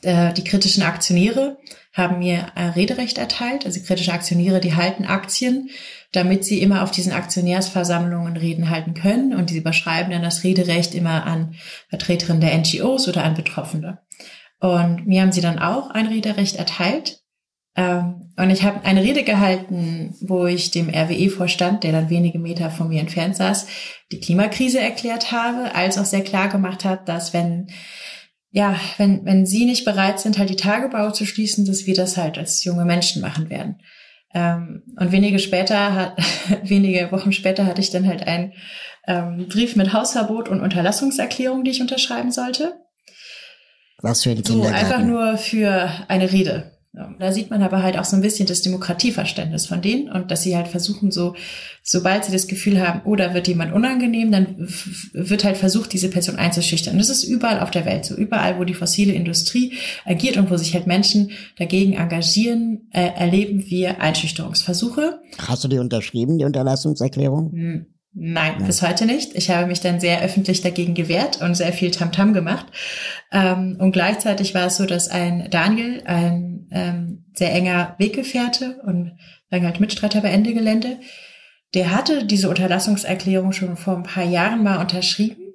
äh, 0.03 0.33
die 0.33 0.45
kritischen 0.45 0.83
Aktionäre 0.83 1.59
haben 1.99 2.21
mir 2.21 2.47
äh, 2.55 2.63
Rederecht 2.69 3.19
erteilt. 3.19 3.67
Also 3.67 3.81
kritische 3.81 4.13
Aktionäre, 4.13 4.61
die 4.61 4.75
halten 4.75 5.05
Aktien, 5.05 5.69
damit 6.13 6.45
sie 6.45 6.63
immer 6.63 6.83
auf 6.83 6.91
diesen 6.91 7.13
Aktionärsversammlungen 7.13 8.37
Reden 8.37 8.71
halten 8.71 8.95
können. 8.95 9.35
Und 9.35 9.51
sie 9.51 9.59
überschreiben 9.59 10.13
dann 10.13 10.23
das 10.23 10.45
Rederecht 10.45 10.95
immer 10.95 11.27
an 11.27 11.55
Vertreterinnen 11.91 12.41
der 12.41 12.57
NGOs 12.57 13.09
oder 13.09 13.25
an 13.25 13.35
Betroffene. 13.35 13.99
Und 14.61 15.07
mir 15.07 15.23
haben 15.23 15.33
sie 15.33 15.41
dann 15.41 15.59
auch 15.59 15.91
ein 15.91 16.07
Rederecht 16.07 16.57
erteilt. 16.57 17.21
Ähm, 17.77 18.33
und 18.37 18.51
ich 18.51 18.63
habe 18.65 18.85
eine 18.85 19.03
Rede 19.03 19.23
gehalten, 19.23 20.15
wo 20.21 20.47
ich 20.47 20.71
dem 20.71 20.89
RWE-Vorstand, 20.89 21.85
der 21.85 21.93
dann 21.93 22.11
wenige 22.11 22.39
Meter 22.39 22.71
von 22.71 22.89
mir 22.89 23.01
entfernt 23.01 23.37
saß, 23.37 23.67
die 24.11 24.21
Klimakrise 24.21 24.81
erklärt 24.81 25.33
habe, 25.33 25.75
als 25.75 25.99
auch 25.99 26.05
sehr 26.05 26.23
klar 26.23 26.49
gemacht 26.49 26.85
hat, 26.85 27.09
dass 27.09 27.33
wenn 27.33 27.69
ja, 28.59 28.75
wenn, 28.97 29.25
wenn 29.25 29.47
sie 29.47 29.67
nicht 29.67 29.85
bereit 29.85 30.19
sind, 30.19 30.37
halt 30.37 30.51
die 30.51 30.57
Tagebau 30.57 31.13
zu 31.13 31.25
schließen, 31.25 31.65
dass 31.65 31.87
wir 31.87 31.95
das 31.95 32.17
halt 32.17 32.39
als 32.39 32.65
junge 32.65 32.85
Menschen 32.85 33.23
machen 33.23 33.51
werden. 33.51 33.81
Ähm, 34.35 34.83
und 34.99 35.13
wenige 35.13 35.39
später, 35.39 35.95
hat, 35.95 36.19
wenige 36.65 37.13
Wochen 37.13 37.33
später 37.33 37.67
hatte 37.67 37.81
ich 37.81 37.91
dann 37.91 38.09
halt 38.09 38.27
einen 38.27 38.55
ähm, 39.07 39.47
Brief 39.49 39.77
mit 39.77 39.93
Hausverbot 39.93 40.49
und 40.49 40.61
Unterlassungserklärung, 40.61 41.63
die 41.63 41.71
ich 41.71 41.81
unterschreiben 41.81 42.33
sollte. 42.33 42.75
Was 44.03 44.25
für 44.25 44.31
ein 44.31 44.43
Kindergarten? 44.43 44.77
So 44.77 44.93
einfach 44.93 45.05
nur 45.05 45.39
für 45.39 45.89
eine 46.09 46.33
Rede. 46.33 46.78
Da 47.19 47.33
sieht 47.33 47.51
man 47.51 47.63
aber 47.63 47.83
halt 47.83 47.97
auch 47.99 48.05
so 48.05 48.17
ein 48.17 48.23
bisschen 48.23 48.49
das 48.49 48.63
Demokratieverständnis 48.63 49.67
von 49.67 49.81
denen 49.81 50.11
und 50.11 50.31
dass 50.31 50.43
sie 50.43 50.57
halt 50.57 50.69
versuchen, 50.69 51.11
so, 51.11 51.35
sobald 51.83 52.25
sie 52.25 52.33
das 52.33 52.49
Gefühl 52.49 52.81
haben, 52.81 53.03
oh, 53.05 53.15
da 53.15 53.35
wird 53.35 53.47
jemand 53.47 53.73
unangenehm, 53.73 54.33
dann 54.33 54.69
wird 55.13 55.45
halt 55.45 55.57
versucht, 55.57 55.93
diese 55.93 56.11
Person 56.11 56.37
einzuschüchtern. 56.37 56.99
Das 56.99 57.09
ist 57.09 57.25
überall 57.25 57.61
auf 57.61 57.71
der 57.71 57.85
Welt 57.85 58.05
so. 58.05 58.17
Überall, 58.17 58.59
wo 58.59 58.65
die 58.65 58.75
fossile 58.75 59.13
Industrie 59.13 59.75
agiert 60.05 60.37
und 60.37 60.51
wo 60.51 60.57
sich 60.57 60.75
halt 60.75 60.87
Menschen 60.87 61.31
dagegen 61.57 61.93
engagieren, 61.93 62.89
äh, 62.91 63.11
erleben 63.15 63.65
wir 63.67 64.01
Einschüchterungsversuche. 64.01 65.21
Hast 65.39 65.63
du 65.65 65.69
die 65.69 65.79
unterschrieben, 65.79 66.39
die 66.39 66.45
Unterlassungserklärung? 66.45 67.53
Hm. 67.53 67.87
Nein, 68.21 68.55
Nein, 68.59 68.67
bis 68.67 68.83
heute 68.83 69.07
nicht. 69.07 69.35
Ich 69.37 69.51
habe 69.51 69.67
mich 69.67 69.81
dann 69.81 70.01
sehr 70.01 70.23
öffentlich 70.23 70.61
dagegen 70.61 70.95
gewehrt 70.95 71.41
und 71.41 71.55
sehr 71.55 71.73
viel 71.73 71.91
Tamtam 71.91 72.31
-Tam 72.31 72.33
gemacht. 72.33 72.67
Ähm, 73.31 73.77
und 73.79 73.93
gleichzeitig 73.93 74.55
war 74.55 74.67
es 74.67 74.77
so, 74.77 74.87
dass 74.87 75.09
ein 75.09 75.49
Daniel, 75.51 76.03
ein 76.05 76.58
ähm, 76.71 77.25
sehr 77.35 77.53
enger 77.53 77.95
Weggefährte 77.99 78.81
und 78.85 79.19
sagen 79.51 79.65
halt 79.65 79.81
Mitstreiter 79.81 80.21
bei 80.21 80.31
Ende 80.31 80.55
Gelände, 80.55 81.01
der 81.75 81.95
hatte 81.95 82.25
diese 82.25 82.49
Unterlassungserklärung 82.49 83.53
schon 83.53 83.77
vor 83.77 83.97
ein 83.97 84.03
paar 84.03 84.25
Jahren 84.25 84.63
mal 84.63 84.81
unterschrieben. 84.81 85.55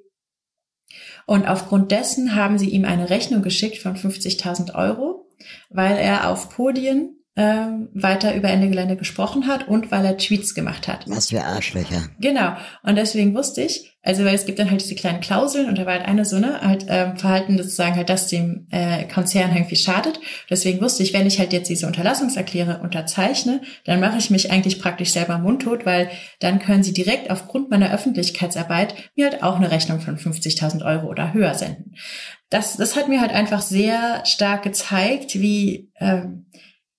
Und 1.26 1.48
aufgrund 1.48 1.90
dessen 1.90 2.34
haben 2.34 2.58
sie 2.58 2.68
ihm 2.68 2.84
eine 2.84 3.10
Rechnung 3.10 3.42
geschickt 3.42 3.78
von 3.78 3.96
50.000 3.96 4.74
Euro, 4.74 5.28
weil 5.70 5.96
er 5.96 6.30
auf 6.30 6.50
Podien 6.50 7.23
ähm, 7.36 7.88
weiter 7.94 8.34
über 8.34 8.48
Ende 8.48 8.68
Gelände 8.68 8.96
gesprochen 8.96 9.48
hat 9.48 9.66
und 9.66 9.90
weil 9.90 10.04
er 10.04 10.16
Tweets 10.16 10.54
gemacht 10.54 10.86
hat. 10.86 11.04
Was 11.08 11.30
für 11.30 11.42
Arschlöcher. 11.42 12.08
Genau. 12.20 12.56
Und 12.84 12.96
deswegen 12.96 13.34
wusste 13.34 13.62
ich, 13.62 13.92
also 14.02 14.24
weil 14.24 14.34
es 14.34 14.46
gibt 14.46 14.58
dann 14.58 14.70
halt 14.70 14.82
diese 14.82 14.94
kleinen 14.94 15.20
Klauseln 15.20 15.66
und 15.68 15.78
da 15.78 15.86
war 15.86 15.94
halt 15.94 16.04
eine 16.06 16.24
so, 16.24 16.38
ne, 16.38 16.60
halt 16.60 16.86
ähm, 16.88 17.16
Verhalten 17.16 17.56
sozusagen 17.56 17.96
halt, 17.96 18.08
das 18.08 18.28
dem 18.28 18.68
äh, 18.70 19.04
Konzern 19.04 19.50
irgendwie 19.52 19.76
schadet. 19.76 20.20
Deswegen 20.48 20.80
wusste 20.80 21.02
ich, 21.02 21.12
wenn 21.12 21.26
ich 21.26 21.40
halt 21.40 21.52
jetzt 21.52 21.70
diese 21.70 21.86
Unterlassungserkläre 21.88 22.80
unterzeichne, 22.82 23.62
dann 23.84 23.98
mache 23.98 24.18
ich 24.18 24.30
mich 24.30 24.52
eigentlich 24.52 24.78
praktisch 24.78 25.10
selber 25.10 25.38
mundtot, 25.38 25.86
weil 25.86 26.10
dann 26.38 26.60
können 26.60 26.84
sie 26.84 26.92
direkt 26.92 27.30
aufgrund 27.30 27.70
meiner 27.70 27.92
Öffentlichkeitsarbeit 27.92 28.94
mir 29.16 29.30
halt 29.30 29.42
auch 29.42 29.56
eine 29.56 29.70
Rechnung 29.72 30.00
von 30.00 30.18
50.000 30.18 30.84
Euro 30.84 31.08
oder 31.08 31.32
höher 31.32 31.54
senden. 31.54 31.94
Das, 32.50 32.76
das 32.76 32.94
hat 32.94 33.08
mir 33.08 33.20
halt 33.20 33.32
einfach 33.32 33.62
sehr 33.62 34.24
stark 34.26 34.62
gezeigt, 34.62 35.40
wie 35.40 35.90
ähm, 35.98 36.46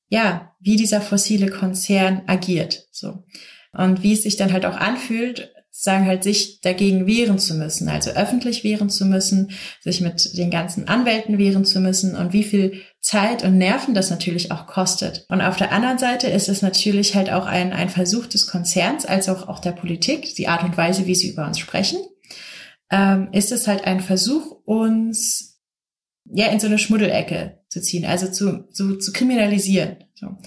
ja, 0.07 0.55
wie 0.59 0.75
dieser 0.75 1.01
fossile 1.01 1.47
Konzern 1.49 2.23
agiert, 2.27 2.87
so. 2.91 3.23
Und 3.71 4.03
wie 4.03 4.13
es 4.13 4.23
sich 4.23 4.37
dann 4.37 4.53
halt 4.53 4.65
auch 4.65 4.77
anfühlt, 4.77 5.51
sagen 5.77 6.05
halt, 6.05 6.23
sich 6.23 6.61
dagegen 6.61 7.05
wehren 7.05 7.37
zu 7.37 7.53
müssen, 7.53 7.89
also 7.89 8.11
öffentlich 8.11 8.63
wehren 8.63 8.89
zu 8.89 9.05
müssen, 9.05 9.51
sich 9.81 9.99
mit 9.99 10.37
den 10.37 10.49
ganzen 10.49 10.87
Anwälten 10.87 11.37
wehren 11.37 11.65
zu 11.65 11.81
müssen 11.81 12.15
und 12.15 12.31
wie 12.31 12.45
viel 12.45 12.81
Zeit 13.01 13.43
und 13.43 13.57
Nerven 13.57 13.93
das 13.93 14.09
natürlich 14.09 14.53
auch 14.53 14.67
kostet. 14.67 15.25
Und 15.27 15.41
auf 15.41 15.57
der 15.57 15.73
anderen 15.73 15.97
Seite 15.97 16.27
ist 16.27 16.47
es 16.47 16.61
natürlich 16.61 17.13
halt 17.13 17.29
auch 17.29 17.45
ein, 17.45 17.73
ein 17.73 17.89
Versuch 17.89 18.25
des 18.25 18.47
Konzerns, 18.47 19.05
als 19.05 19.27
auch, 19.27 19.49
auch 19.49 19.59
der 19.59 19.73
Politik, 19.73 20.33
die 20.35 20.47
Art 20.47 20.63
und 20.63 20.77
Weise, 20.77 21.07
wie 21.07 21.15
sie 21.15 21.29
über 21.29 21.45
uns 21.45 21.59
sprechen, 21.59 21.99
ähm, 22.89 23.27
ist 23.33 23.51
es 23.51 23.67
halt 23.67 23.83
ein 23.83 23.99
Versuch, 23.99 24.61
uns 24.63 25.59
ja 26.23 26.47
in 26.47 26.61
so 26.61 26.67
eine 26.67 26.79
Schmuddelecke 26.79 27.59
zu 27.75 27.81
ziehen, 27.81 28.05
also 28.05 28.31
zu, 28.31 28.69
zu, 28.71 28.97
zu 28.97 29.11
kriminalisieren. 29.11 29.97
So. 30.13 30.37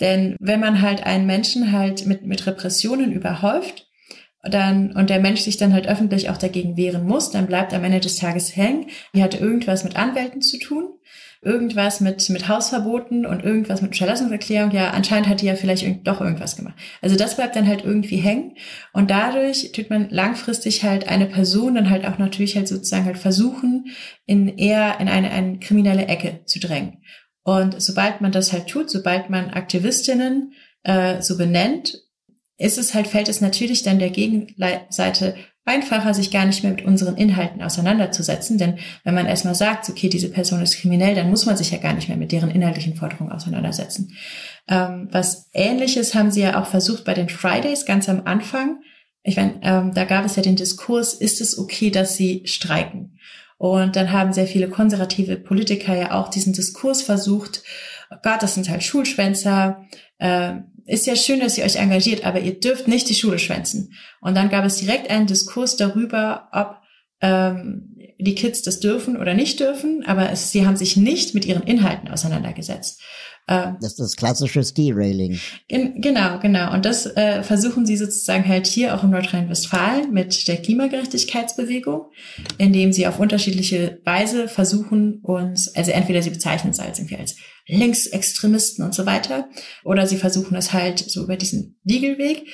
Denn 0.00 0.36
wenn 0.40 0.58
man 0.58 0.82
halt 0.82 1.04
einen 1.06 1.26
Menschen 1.26 1.70
halt 1.70 2.06
mit, 2.06 2.26
mit 2.26 2.44
Repressionen 2.44 3.12
überhäuft, 3.12 3.88
dann, 4.42 4.90
und 4.96 5.08
der 5.08 5.20
Mensch 5.20 5.42
sich 5.42 5.56
dann 5.56 5.72
halt 5.72 5.86
öffentlich 5.86 6.28
auch 6.28 6.36
dagegen 6.36 6.76
wehren 6.76 7.06
muss, 7.06 7.30
dann 7.30 7.46
bleibt 7.46 7.72
am 7.72 7.84
Ende 7.84 8.00
des 8.00 8.16
Tages 8.16 8.56
hängen. 8.56 8.86
Die 9.14 9.22
hatte 9.22 9.38
irgendwas 9.38 9.84
mit 9.84 9.94
Anwälten 9.94 10.42
zu 10.42 10.58
tun, 10.58 10.88
irgendwas 11.44 12.00
mit, 12.00 12.28
mit 12.30 12.46
Hausverboten 12.46 13.26
und 13.26 13.42
irgendwas 13.42 13.82
mit 13.82 13.90
Unterlassungserklärung. 13.90 14.70
Ja, 14.70 14.90
anscheinend 14.90 15.28
hat 15.28 15.40
die 15.40 15.46
ja 15.46 15.56
vielleicht 15.56 16.06
doch 16.06 16.20
irgendwas 16.20 16.56
gemacht. 16.56 16.74
Also 17.00 17.16
das 17.16 17.34
bleibt 17.34 17.56
dann 17.56 17.66
halt 17.66 17.84
irgendwie 17.84 18.16
hängen. 18.16 18.56
Und 18.92 19.10
dadurch 19.10 19.72
tut 19.72 19.90
man 19.90 20.08
langfristig 20.10 20.84
halt 20.84 21.08
eine 21.08 21.26
Person 21.26 21.74
dann 21.74 21.90
halt 21.90 22.06
auch 22.06 22.18
natürlich 22.18 22.56
halt 22.56 22.68
sozusagen 22.68 23.06
halt 23.06 23.18
versuchen, 23.18 23.86
in 24.24 24.56
eher 24.56 25.00
in 25.00 25.08
eine, 25.08 25.32
eine 25.32 25.58
kriminelle 25.58 26.06
Ecke 26.06 26.44
zu 26.46 26.60
drängen. 26.60 27.02
Und 27.42 27.82
sobald 27.82 28.20
man 28.20 28.30
das 28.30 28.52
halt 28.52 28.68
tut, 28.68 28.88
sobald 28.88 29.28
man 29.28 29.50
Aktivistinnen 29.50 30.52
äh, 30.84 31.20
so 31.22 31.36
benennt, 31.36 31.98
ist 32.56 32.78
es 32.78 32.94
halt, 32.94 33.08
fällt 33.08 33.28
es 33.28 33.40
natürlich 33.40 33.82
dann 33.82 33.98
der 33.98 34.10
Gegenseite 34.10 35.34
einfacher, 35.64 36.12
sich 36.12 36.30
gar 36.30 36.44
nicht 36.44 36.62
mehr 36.62 36.72
mit 36.72 36.84
unseren 36.84 37.16
Inhalten 37.16 37.62
auseinanderzusetzen. 37.62 38.58
Denn 38.58 38.78
wenn 39.04 39.14
man 39.14 39.26
erstmal 39.26 39.54
sagt, 39.54 39.88
okay, 39.88 40.08
diese 40.08 40.30
Person 40.30 40.60
ist 40.60 40.80
kriminell, 40.80 41.14
dann 41.14 41.30
muss 41.30 41.46
man 41.46 41.56
sich 41.56 41.70
ja 41.70 41.78
gar 41.78 41.94
nicht 41.94 42.08
mehr 42.08 42.16
mit 42.16 42.32
deren 42.32 42.50
inhaltlichen 42.50 42.96
Forderungen 42.96 43.32
auseinandersetzen. 43.32 44.12
Ähm, 44.68 45.08
was 45.12 45.48
ähnliches 45.52 46.14
haben 46.14 46.30
sie 46.30 46.42
ja 46.42 46.60
auch 46.60 46.66
versucht 46.66 47.04
bei 47.04 47.14
den 47.14 47.28
Fridays 47.28 47.86
ganz 47.86 48.08
am 48.08 48.22
Anfang. 48.24 48.80
Ich 49.22 49.36
meine, 49.36 49.60
ähm, 49.62 49.94
da 49.94 50.04
gab 50.04 50.24
es 50.24 50.34
ja 50.34 50.42
den 50.42 50.56
Diskurs, 50.56 51.14
ist 51.14 51.40
es 51.40 51.56
okay, 51.56 51.90
dass 51.90 52.16
sie 52.16 52.42
streiken? 52.44 53.18
Und 53.56 53.94
dann 53.94 54.10
haben 54.10 54.32
sehr 54.32 54.48
viele 54.48 54.68
konservative 54.68 55.36
Politiker 55.36 55.94
ja 55.94 56.18
auch 56.20 56.28
diesen 56.28 56.52
Diskurs 56.52 57.02
versucht, 57.02 57.62
oh 58.10 58.16
Gott, 58.20 58.42
das 58.42 58.54
sind 58.54 58.68
halt 58.68 58.82
Schulschwänzer, 58.82 59.86
äh, 60.18 60.54
ist 60.86 61.06
ja 61.06 61.16
schön, 61.16 61.40
dass 61.40 61.58
ihr 61.58 61.64
euch 61.64 61.76
engagiert, 61.76 62.24
aber 62.24 62.40
ihr 62.40 62.58
dürft 62.58 62.88
nicht 62.88 63.08
die 63.08 63.14
Schule 63.14 63.38
schwänzen. 63.38 63.94
Und 64.20 64.36
dann 64.36 64.50
gab 64.50 64.64
es 64.64 64.76
direkt 64.76 65.10
einen 65.10 65.26
Diskurs 65.26 65.76
darüber, 65.76 66.48
ob 66.52 66.76
ähm, 67.20 67.96
die 68.18 68.34
Kids 68.34 68.62
das 68.62 68.80
dürfen 68.80 69.16
oder 69.16 69.34
nicht 69.34 69.60
dürfen, 69.60 70.04
aber 70.06 70.30
es, 70.30 70.52
sie 70.52 70.66
haben 70.66 70.76
sich 70.76 70.96
nicht 70.96 71.34
mit 71.34 71.44
ihren 71.44 71.62
Inhalten 71.62 72.08
auseinandergesetzt. 72.08 73.00
Ähm, 73.48 73.76
das 73.80 73.92
ist 73.92 74.00
das 74.00 74.16
klassische 74.16 74.60
Derailing. 74.60 75.38
genau, 75.68 76.38
genau. 76.38 76.72
Und 76.72 76.84
das 76.84 77.06
äh, 77.06 77.42
versuchen 77.42 77.86
sie 77.86 77.96
sozusagen 77.96 78.46
halt 78.46 78.66
hier 78.66 78.94
auch 78.94 79.02
in 79.02 79.10
Nordrhein-Westfalen 79.10 80.12
mit 80.12 80.46
der 80.46 80.58
Klimagerechtigkeitsbewegung, 80.58 82.06
indem 82.58 82.92
sie 82.92 83.06
auf 83.06 83.18
unterschiedliche 83.18 84.00
Weise 84.04 84.46
versuchen, 84.46 85.20
uns, 85.22 85.74
also 85.74 85.90
entweder 85.90 86.22
sie 86.22 86.30
bezeichnen 86.30 86.70
es 86.70 86.78
als 86.78 86.98
irgendwie 86.98 87.16
als 87.16 87.36
Linksextremisten 87.66 88.84
und 88.84 88.94
so 88.94 89.06
weiter, 89.06 89.48
oder 89.84 90.06
sie 90.06 90.16
versuchen 90.16 90.56
es 90.56 90.72
halt 90.72 90.98
so 90.98 91.24
über 91.24 91.36
diesen 91.36 91.78
Diegelweg, 91.84 92.46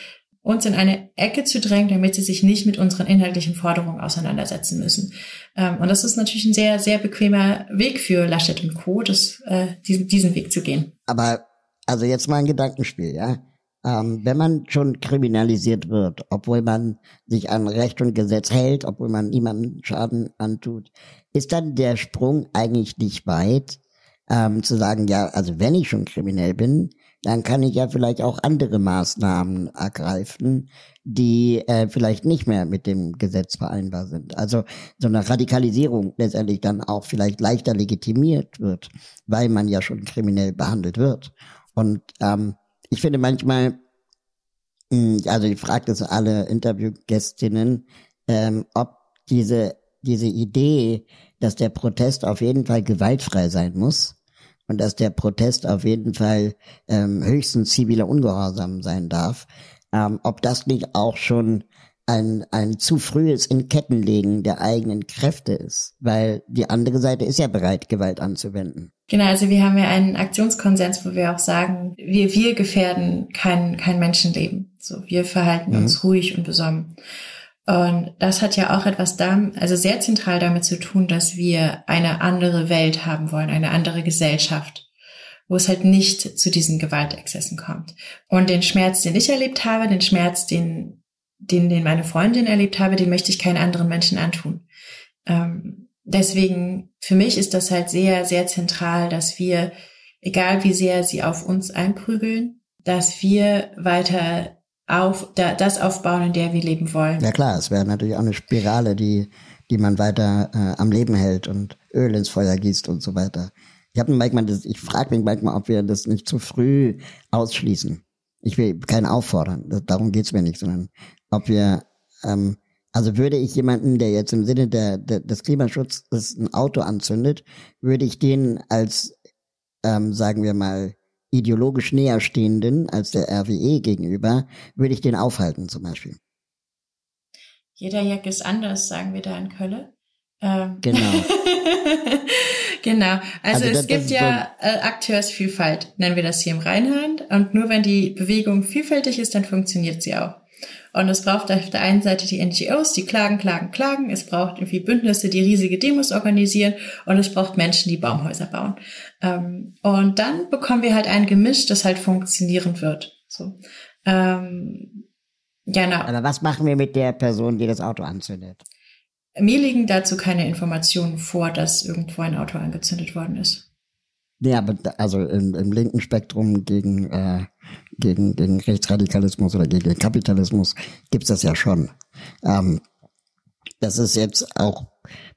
uns 0.43 0.65
in 0.65 0.75
eine 0.75 1.11
Ecke 1.17 1.45
zu 1.45 1.61
drängen, 1.61 1.89
damit 1.89 2.15
sie 2.15 2.23
sich 2.23 2.43
nicht 2.43 2.65
mit 2.65 2.79
unseren 2.79 3.07
inhaltlichen 3.07 3.55
Forderungen 3.55 4.01
auseinandersetzen 4.01 4.79
müssen. 4.79 5.13
Ähm, 5.57 5.77
und 5.79 5.89
das 5.89 6.05
ist 6.05 6.17
natürlich 6.17 6.47
ein 6.47 6.55
sehr, 6.55 6.79
sehr 6.79 6.99
bequemer 6.99 7.67
Weg 7.71 8.01
für 8.01 8.27
Laschet 8.27 8.63
und 8.63 8.75
Co., 8.75 9.03
das, 9.03 9.43
äh, 9.45 9.67
diesen, 9.87 10.09
diesen 10.09 10.35
Weg 10.35 10.51
zu 10.51 10.63
gehen. 10.63 10.93
Aber 11.07 11.45
also 11.87 12.05
jetzt 12.05 12.29
mal 12.29 12.37
ein 12.37 12.47
Gedankenspiel, 12.47 13.15
ja. 13.15 13.43
Ähm, 13.85 14.21
wenn 14.25 14.37
man 14.37 14.65
schon 14.69 15.01
kriminalisiert 15.01 15.89
wird, 15.89 16.23
obwohl 16.31 16.63
man 16.63 16.99
sich 17.27 17.51
an 17.51 17.69
Recht 17.69 18.01
und 18.01 18.15
Gesetz 18.15 18.51
hält, 18.51 18.85
obwohl 18.85 19.09
man 19.09 19.29
niemandem 19.29 19.81
Schaden 19.83 20.31
antut, 20.39 20.91
ist 21.33 21.53
dann 21.53 21.75
der 21.75 21.97
Sprung 21.97 22.49
eigentlich 22.53 22.99
nicht 22.99 23.27
weit, 23.27 23.79
ähm, 24.31 24.63
zu 24.63 24.77
sagen, 24.77 25.07
ja, 25.09 25.27
also 25.27 25.59
wenn 25.59 25.75
ich 25.75 25.89
schon 25.89 26.05
kriminell 26.05 26.55
bin, 26.55 26.91
dann 27.23 27.43
kann 27.43 27.63
ich 27.63 27.75
ja 27.75 27.89
vielleicht 27.89 28.23
auch 28.23 28.39
andere 28.43 28.79
Maßnahmen 28.79 29.69
ergreifen, 29.75 30.69
die 31.05 31.67
äh, 31.67 31.89
vielleicht 31.89 32.25
nicht 32.25 32.47
mehr 32.47 32.65
mit 32.65 32.87
dem 32.87 33.13
Gesetz 33.15 33.57
vereinbar 33.57 34.07
sind. 34.07 34.39
Also 34.39 34.65
so 34.99 35.09
eine 35.09 35.29
Radikalisierung 35.29 36.15
letztendlich 36.17 36.61
dann 36.61 36.81
auch 36.81 37.05
vielleicht 37.05 37.41
leichter 37.41 37.75
legitimiert 37.75 38.61
wird, 38.61 38.89
weil 39.27 39.49
man 39.49 39.67
ja 39.67 39.83
schon 39.83 40.05
kriminell 40.05 40.53
behandelt 40.53 40.99
wird. 40.99 41.33
Und 41.75 42.03
ähm, 42.21 42.55
ich 42.91 43.01
finde 43.01 43.19
manchmal, 43.19 43.81
mh, 44.91 45.19
hm, 45.19 45.21
also 45.27 45.47
ich 45.47 45.59
frage 45.59 45.87
das 45.87 46.03
alle 46.03 46.47
Interviewgästinnen, 46.47 47.89
ähm, 48.29 48.65
ob 48.75 48.97
diese 49.29 49.77
diese 50.03 50.27
Idee, 50.27 51.07
dass 51.41 51.57
der 51.57 51.69
Protest 51.69 52.25
auf 52.25 52.41
jeden 52.41 52.67
Fall 52.67 52.83
gewaltfrei 52.83 53.49
sein 53.49 53.77
muss, 53.77 54.17
und 54.69 54.79
dass 54.79 54.95
der 54.95 55.11
Protest 55.11 55.67
auf 55.67 55.85
jeden 55.85 56.15
Fall 56.15 56.55
ähm, 56.87 57.25
höchstens 57.25 57.71
ziviler 57.71 58.09
Ungehorsam 58.09 58.83
sein 58.83 59.09
darf. 59.09 59.47
Ähm, 59.93 60.21
ob 60.23 60.43
das 60.43 60.67
nicht 60.67 60.95
auch 60.95 61.17
schon 61.17 61.65
ein, 62.09 62.47
ein 62.51 62.79
zu 62.79 62.99
frühes 62.99 63.47
Inkettenlegen 63.47 64.43
der 64.43 64.61
eigenen 64.61 65.07
Kräfte 65.07 65.53
ist, 65.53 65.95
weil 66.01 66.43
die 66.49 66.71
andere 66.71 67.01
Seite 67.01 67.25
ist 67.25 67.39
ja 67.39 67.49
bereit, 67.49 67.89
Gewalt 67.89 68.21
anzuwenden. 68.21 68.93
Genau, 69.09 69.25
also 69.25 69.49
wir 69.49 69.63
haben 69.63 69.77
ja 69.77 69.89
einen 69.89 70.17
Aktionskonsens, 70.17 71.05
wo 71.05 71.15
wir 71.15 71.35
auch 71.35 71.39
sagen, 71.39 71.95
wir, 71.97 72.33
wir 72.33 72.55
gefährden 72.55 73.29
kein, 73.35 73.77
kein 73.77 73.99
Menschenleben. 73.99 74.75
So, 74.79 75.03
wir 75.07 75.25
verhalten 75.25 75.73
mhm. 75.73 75.79
uns 75.79 76.03
ruhig 76.03 76.37
und 76.37 76.45
besonnen. 76.45 76.97
Und 77.69 78.15
das 78.19 78.41
hat 78.41 78.57
ja 78.57 78.79
auch 78.79 78.87
etwas 78.87 79.19
da, 79.19 79.51
also 79.57 79.77
sehr 79.77 80.01
zentral 80.01 80.39
damit 80.41 80.65
zu 80.65 80.81
tun, 80.81 81.07
dass 81.07 81.37
wir 81.37 81.85
eine 81.87 82.23
andere 82.23 82.71
Welt 82.71 83.05
haben 83.05 83.31
wollen, 83.31 83.51
eine 83.51 83.73
andere 83.73 84.03
Gesellschaft, 84.03 84.89
wo 85.49 85.57
es 85.57 85.69
halt 85.69 85.85
nicht 85.85 86.39
zu 86.39 86.51
diesen 86.51 86.79
Gewaltexzessen 86.79 87.59
kommt. 87.59 87.95
Und 88.27 88.49
den 88.49 88.63
Schmerz, 88.63 89.03
den 89.03 89.15
ich 89.15 89.29
erlebt 89.29 89.67
habe, 89.67 89.87
den 89.87 90.01
Schmerz, 90.01 90.47
den, 90.47 91.03
den, 91.37 91.69
den 91.69 91.85
meine 91.85 92.05
Freundin 92.05 92.47
erlebt 92.47 92.79
habe, 92.79 92.97
den 92.97 93.11
möchte 93.11 93.31
ich 93.31 93.39
keinen 93.39 93.59
anderen 93.59 93.89
Menschen 93.89 94.17
antun. 94.17 94.67
Ähm, 95.27 95.91
deswegen, 96.05 96.89
für 97.01 97.17
mich 97.17 97.37
ist 97.37 97.53
das 97.53 97.71
halt 97.71 97.91
sehr, 97.91 98.25
sehr 98.25 98.47
zentral, 98.47 99.11
dass 99.11 99.39
wir, 99.39 99.73
egal 100.23 100.65
wie 100.65 100.73
sehr 100.73 101.05
sie 101.05 101.23
auf 101.23 101.45
uns 101.45 101.71
einprügeln, 101.71 102.63
dass 102.79 103.23
wir 103.23 103.73
weiter 103.77 104.58
auf 104.89 105.29
da, 105.35 105.55
das 105.55 105.81
aufbauen, 105.81 106.23
in 106.23 106.33
der 106.33 106.53
wir 106.53 106.63
leben 106.63 106.93
wollen. 106.95 107.21
Ja 107.21 107.31
klar, 107.31 107.59
es 107.59 107.71
wäre 107.71 107.85
natürlich 107.85 108.15
auch 108.15 108.21
eine 108.21 108.33
Spirale, 108.33 108.97
die, 108.97 109.31
die 109.71 109.79
man 109.79 109.99
weiter 109.99 110.51
äh, 110.55 110.81
am 110.81 110.91
Leben 110.91 111.15
hält 111.15 111.47
und 111.47 111.79
Öl 111.93 112.15
ins 112.15 112.31
Feuer 112.31 112.57
gießt 112.57 112.89
und 112.89 113.03
so 113.03 113.15
weiter. 113.15 113.51
Ich 113.93 114.01
habe 114.01 114.13
manchmal, 114.13 114.47
das, 114.47 114.65
ich 114.65 114.81
frage 114.81 115.15
mich 115.15 115.25
manchmal, 115.25 115.55
ob 115.55 115.69
wir 115.69 115.83
das 115.83 116.07
nicht 116.07 116.27
zu 116.29 116.39
früh 116.39 116.99
ausschließen. 117.31 118.03
Ich 118.41 118.57
will 118.57 118.79
keinen 118.81 119.07
auffordern, 119.07 119.65
das, 119.69 119.83
darum 119.85 120.11
geht's 120.11 120.33
mir 120.33 120.43
nicht, 120.43 120.59
sondern 120.59 120.89
ob 121.31 121.49
wir, 121.49 121.83
ähm, 122.25 122.57
also 122.93 123.19
würde 123.19 123.37
ich 123.37 123.55
jemanden, 123.55 123.99
der 123.99 124.11
jetzt 124.11 124.33
im 124.33 124.47
Sinne 124.47 124.69
der, 124.69 124.97
der, 124.97 125.21
des 125.21 125.43
Klimaschutzes 125.43 126.37
ein 126.39 126.53
Auto 126.55 126.81
anzündet, 126.81 127.45
würde 127.83 128.07
ich 128.07 128.19
den 128.19 128.61
als, 128.71 129.13
ähm, 129.85 130.15
sagen 130.15 130.43
wir 130.43 130.55
mal, 130.55 130.95
ideologisch 131.31 131.93
näher 131.93 132.21
stehenden 132.21 132.89
als 132.89 133.11
der 133.11 133.29
RWE 133.29 133.81
gegenüber, 133.81 134.47
würde 134.75 134.95
ich 134.95 135.01
den 135.01 135.15
aufhalten 135.15 135.69
zum 135.69 135.83
Beispiel. 135.83 136.17
Jeder 137.75 138.03
Jack 138.03 138.27
ist 138.27 138.45
anders, 138.45 138.89
sagen 138.89 139.15
wir 139.15 139.23
da 139.23 139.39
in 139.39 139.49
Köln. 139.51 139.89
Ähm. 140.41 140.79
Genau. 140.81 140.99
genau. 142.83 143.21
Also, 143.43 143.65
also 143.65 143.79
es 143.79 143.87
gibt 143.87 144.11
ja 144.11 144.51
so 144.61 144.67
äh, 144.67 144.81
Akteursvielfalt, 144.81 145.95
nennen 145.97 146.17
wir 146.17 146.23
das 146.23 146.41
hier 146.41 146.55
im 146.55 146.61
Rheinland. 146.61 147.23
Und 147.31 147.55
nur 147.55 147.69
wenn 147.69 147.83
die 147.83 148.11
Bewegung 148.11 148.63
vielfältig 148.63 149.19
ist, 149.19 149.35
dann 149.35 149.45
funktioniert 149.45 150.03
sie 150.03 150.17
auch. 150.17 150.35
Und 150.93 151.09
es 151.09 151.23
braucht 151.23 151.51
auf 151.51 151.71
der 151.71 151.81
einen 151.81 152.03
Seite 152.03 152.27
die 152.27 152.45
NGOs, 152.45 152.93
die 152.93 153.05
klagen, 153.05 153.39
klagen, 153.39 153.71
klagen. 153.71 154.11
Es 154.11 154.25
braucht 154.25 154.59
irgendwie 154.59 154.81
Bündnisse, 154.81 155.29
die 155.29 155.41
riesige 155.41 155.79
Demos 155.79 156.13
organisieren. 156.13 156.75
Und 157.07 157.19
es 157.19 157.33
braucht 157.33 157.57
Menschen, 157.57 157.91
die 157.91 157.97
Baumhäuser 157.97 158.47
bauen. 158.47 158.77
Ähm, 159.21 159.75
und 159.83 160.19
dann 160.19 160.51
bekommen 160.51 160.83
wir 160.83 160.95
halt 160.95 161.09
ein 161.09 161.27
Gemisch, 161.27 161.67
das 161.67 161.85
halt 161.85 161.99
funktionieren 161.99 162.81
wird. 162.81 163.17
So. 163.29 163.59
Ähm, 164.05 165.05
genau. 165.67 166.01
Aber 166.01 166.23
was 166.23 166.43
machen 166.43 166.67
wir 166.67 166.77
mit 166.77 166.97
der 166.97 167.13
Person, 167.13 167.59
die 167.59 167.67
das 167.67 167.81
Auto 167.81 168.03
anzündet? 168.03 168.63
Mir 169.39 169.59
liegen 169.59 169.87
dazu 169.87 170.17
keine 170.17 170.49
Informationen 170.49 171.19
vor, 171.19 171.51
dass 171.51 171.85
irgendwo 171.85 172.23
ein 172.23 172.37
Auto 172.37 172.59
angezündet 172.59 173.15
worden 173.15 173.37
ist. 173.37 173.69
Ja, 174.41 174.59
aber 174.59 174.77
also 174.99 175.25
im, 175.25 175.55
im 175.55 175.73
linken 175.73 176.01
Spektrum 176.01 176.65
gegen, 176.65 177.11
äh, 177.11 177.47
gegen, 177.99 178.35
gegen 178.37 178.61
Rechtsradikalismus 178.61 179.55
oder 179.55 179.67
gegen 179.67 179.89
den 179.89 179.99
Kapitalismus 179.99 180.75
gibt's 181.11 181.29
das 181.29 181.43
ja 181.43 181.55
schon. 181.55 181.91
Ähm, 182.45 182.81
das 183.81 183.99
ist 183.99 184.17
jetzt 184.17 184.57
auch 184.57 184.87